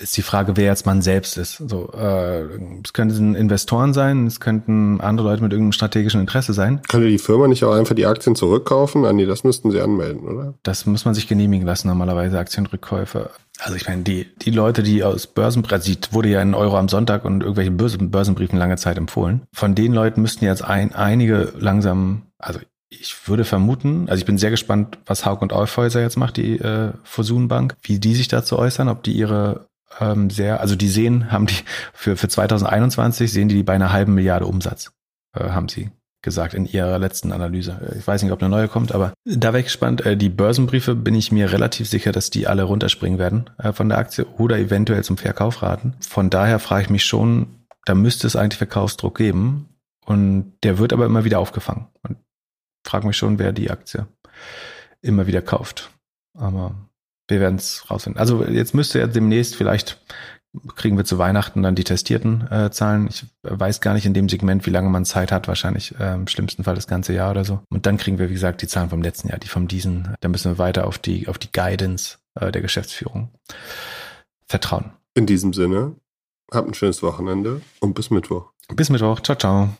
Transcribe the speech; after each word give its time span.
ist 0.00 0.16
die 0.16 0.22
Frage, 0.22 0.56
wer 0.56 0.66
jetzt 0.66 0.86
man 0.86 1.02
selbst 1.02 1.36
ist. 1.38 1.62
So, 1.66 1.90
äh, 1.92 2.44
es 2.84 2.92
könnten 2.92 3.34
Investoren 3.34 3.92
sein, 3.94 4.26
es 4.26 4.40
könnten 4.40 5.00
andere 5.00 5.28
Leute 5.28 5.42
mit 5.42 5.52
irgendeinem 5.52 5.72
strategischen 5.72 6.20
Interesse 6.20 6.52
sein. 6.52 6.80
Könnte 6.88 7.08
die 7.08 7.18
Firma 7.18 7.48
nicht 7.48 7.64
auch 7.64 7.74
einfach 7.74 7.94
die 7.94 8.06
Aktien 8.06 8.34
zurückkaufen? 8.34 9.04
Ah, 9.04 9.12
nee, 9.12 9.26
das 9.26 9.44
müssten 9.44 9.70
sie 9.70 9.80
anmelden, 9.80 10.26
oder? 10.26 10.54
Das 10.62 10.86
muss 10.86 11.04
man 11.04 11.14
sich 11.14 11.28
genehmigen 11.28 11.66
lassen, 11.66 11.88
normalerweise 11.88 12.38
Aktienrückkäufe. 12.38 13.30
Also 13.62 13.76
ich 13.76 13.86
meine, 13.86 14.02
die, 14.02 14.26
die 14.38 14.50
Leute, 14.50 14.82
die 14.82 15.04
aus 15.04 15.26
Börsenbriefen, 15.26 15.76
also 15.78 15.92
wurde 16.12 16.30
ja 16.30 16.40
in 16.40 16.54
Euro 16.54 16.78
am 16.78 16.88
Sonntag 16.88 17.24
und 17.24 17.42
irgendwelchen 17.42 17.76
Börsenbriefen 18.10 18.58
lange 18.58 18.76
Zeit 18.76 18.96
empfohlen. 18.96 19.42
Von 19.52 19.74
den 19.74 19.92
Leuten 19.92 20.22
müssten 20.22 20.44
jetzt 20.44 20.64
ein, 20.64 20.94
einige 20.94 21.52
langsam, 21.58 22.22
also 22.38 22.60
ich 22.88 23.28
würde 23.28 23.44
vermuten, 23.44 24.08
also 24.08 24.18
ich 24.18 24.26
bin 24.26 24.36
sehr 24.36 24.50
gespannt, 24.50 24.98
was 25.06 25.24
Haug 25.24 25.42
und 25.42 25.52
Aufhäuser 25.52 26.00
jetzt 26.00 26.16
macht, 26.16 26.36
die 26.36 26.58
äh, 26.58 26.92
Fusunbank, 27.04 27.76
wie 27.82 28.00
die 28.00 28.14
sich 28.14 28.28
dazu 28.28 28.58
äußern, 28.58 28.88
ob 28.88 29.04
die 29.04 29.12
ihre 29.12 29.69
ähm, 29.98 30.30
sehr, 30.30 30.60
also 30.60 30.76
die 30.76 30.88
sehen, 30.88 31.32
haben 31.32 31.46
die 31.46 31.56
für, 31.92 32.16
für 32.16 32.28
2021 32.28 33.32
sehen 33.32 33.48
die, 33.48 33.56
die 33.56 33.62
bei 33.62 33.74
einer 33.74 33.92
halben 33.92 34.14
Milliarde 34.14 34.46
Umsatz, 34.46 34.92
äh, 35.36 35.50
haben 35.50 35.68
sie 35.68 35.90
gesagt 36.22 36.54
in 36.54 36.66
ihrer 36.66 36.98
letzten 36.98 37.32
Analyse. 37.32 37.80
Äh, 37.80 37.98
ich 37.98 38.06
weiß 38.06 38.22
nicht, 38.22 38.32
ob 38.32 38.40
eine 38.42 38.50
neue 38.50 38.68
kommt, 38.68 38.92
aber 38.92 39.12
da 39.24 39.48
wäre 39.48 39.60
ich 39.60 39.66
gespannt. 39.66 40.04
Äh, 40.04 40.16
die 40.16 40.28
Börsenbriefe 40.28 40.94
bin 40.94 41.14
ich 41.14 41.32
mir 41.32 41.52
relativ 41.52 41.88
sicher, 41.88 42.12
dass 42.12 42.30
die 42.30 42.46
alle 42.46 42.64
runterspringen 42.64 43.18
werden 43.18 43.50
äh, 43.58 43.72
von 43.72 43.88
der 43.88 43.98
Aktie 43.98 44.26
oder 44.38 44.58
eventuell 44.58 45.04
zum 45.04 45.16
Verkauf 45.16 45.62
raten. 45.62 45.94
Von 46.00 46.30
daher 46.30 46.58
frage 46.58 46.84
ich 46.84 46.90
mich 46.90 47.04
schon, 47.04 47.66
da 47.84 47.94
müsste 47.94 48.26
es 48.26 48.36
eigentlich 48.36 48.58
Verkaufsdruck 48.58 49.16
geben 49.16 49.68
und 50.04 50.52
der 50.62 50.78
wird 50.78 50.92
aber 50.92 51.06
immer 51.06 51.24
wieder 51.24 51.38
aufgefangen. 51.38 51.88
Und 52.02 52.18
frage 52.84 53.06
mich 53.06 53.16
schon, 53.16 53.38
wer 53.38 53.52
die 53.52 53.70
Aktie 53.70 54.06
immer 55.02 55.26
wieder 55.26 55.42
kauft. 55.42 55.90
Aber 56.38 56.74
wir 57.30 57.40
werden 57.40 57.56
es 57.56 57.90
rausfinden. 57.90 58.20
Also 58.20 58.44
jetzt 58.44 58.74
müsste 58.74 58.98
ja 58.98 59.06
demnächst 59.06 59.56
vielleicht 59.56 60.00
kriegen 60.74 60.96
wir 60.96 61.04
zu 61.04 61.18
Weihnachten 61.18 61.62
dann 61.62 61.74
die 61.74 61.84
testierten 61.84 62.50
äh, 62.50 62.70
Zahlen. 62.70 63.08
Ich 63.08 63.24
weiß 63.42 63.80
gar 63.80 63.94
nicht 63.94 64.06
in 64.06 64.14
dem 64.14 64.28
Segment, 64.28 64.66
wie 64.66 64.70
lange 64.70 64.90
man 64.90 65.04
Zeit 65.04 65.30
hat, 65.30 65.48
wahrscheinlich 65.48 65.98
äh, 66.00 66.14
im 66.14 66.26
schlimmsten 66.26 66.64
Fall 66.64 66.74
das 66.74 66.86
ganze 66.86 67.12
Jahr 67.12 67.30
oder 67.30 67.44
so. 67.44 67.60
Und 67.70 67.86
dann 67.86 67.96
kriegen 67.96 68.18
wir, 68.18 68.28
wie 68.28 68.34
gesagt, 68.34 68.62
die 68.62 68.66
Zahlen 68.66 68.90
vom 68.90 69.02
letzten 69.02 69.28
Jahr, 69.28 69.38
die 69.38 69.48
vom 69.48 69.68
diesen. 69.68 70.14
Da 70.20 70.28
müssen 70.28 70.52
wir 70.52 70.58
weiter 70.58 70.86
auf 70.86 70.98
die, 70.98 71.28
auf 71.28 71.38
die 71.38 71.52
Guidance 71.52 72.18
äh, 72.34 72.50
der 72.50 72.62
Geschäftsführung 72.62 73.30
vertrauen. 74.46 74.92
In 75.14 75.26
diesem 75.26 75.52
Sinne, 75.52 75.94
habt 76.52 76.68
ein 76.68 76.74
schönes 76.74 77.02
Wochenende 77.02 77.60
und 77.80 77.94
bis 77.94 78.10
Mittwoch. 78.10 78.50
Bis 78.74 78.90
Mittwoch. 78.90 79.20
Ciao, 79.20 79.36
ciao. 79.36 79.70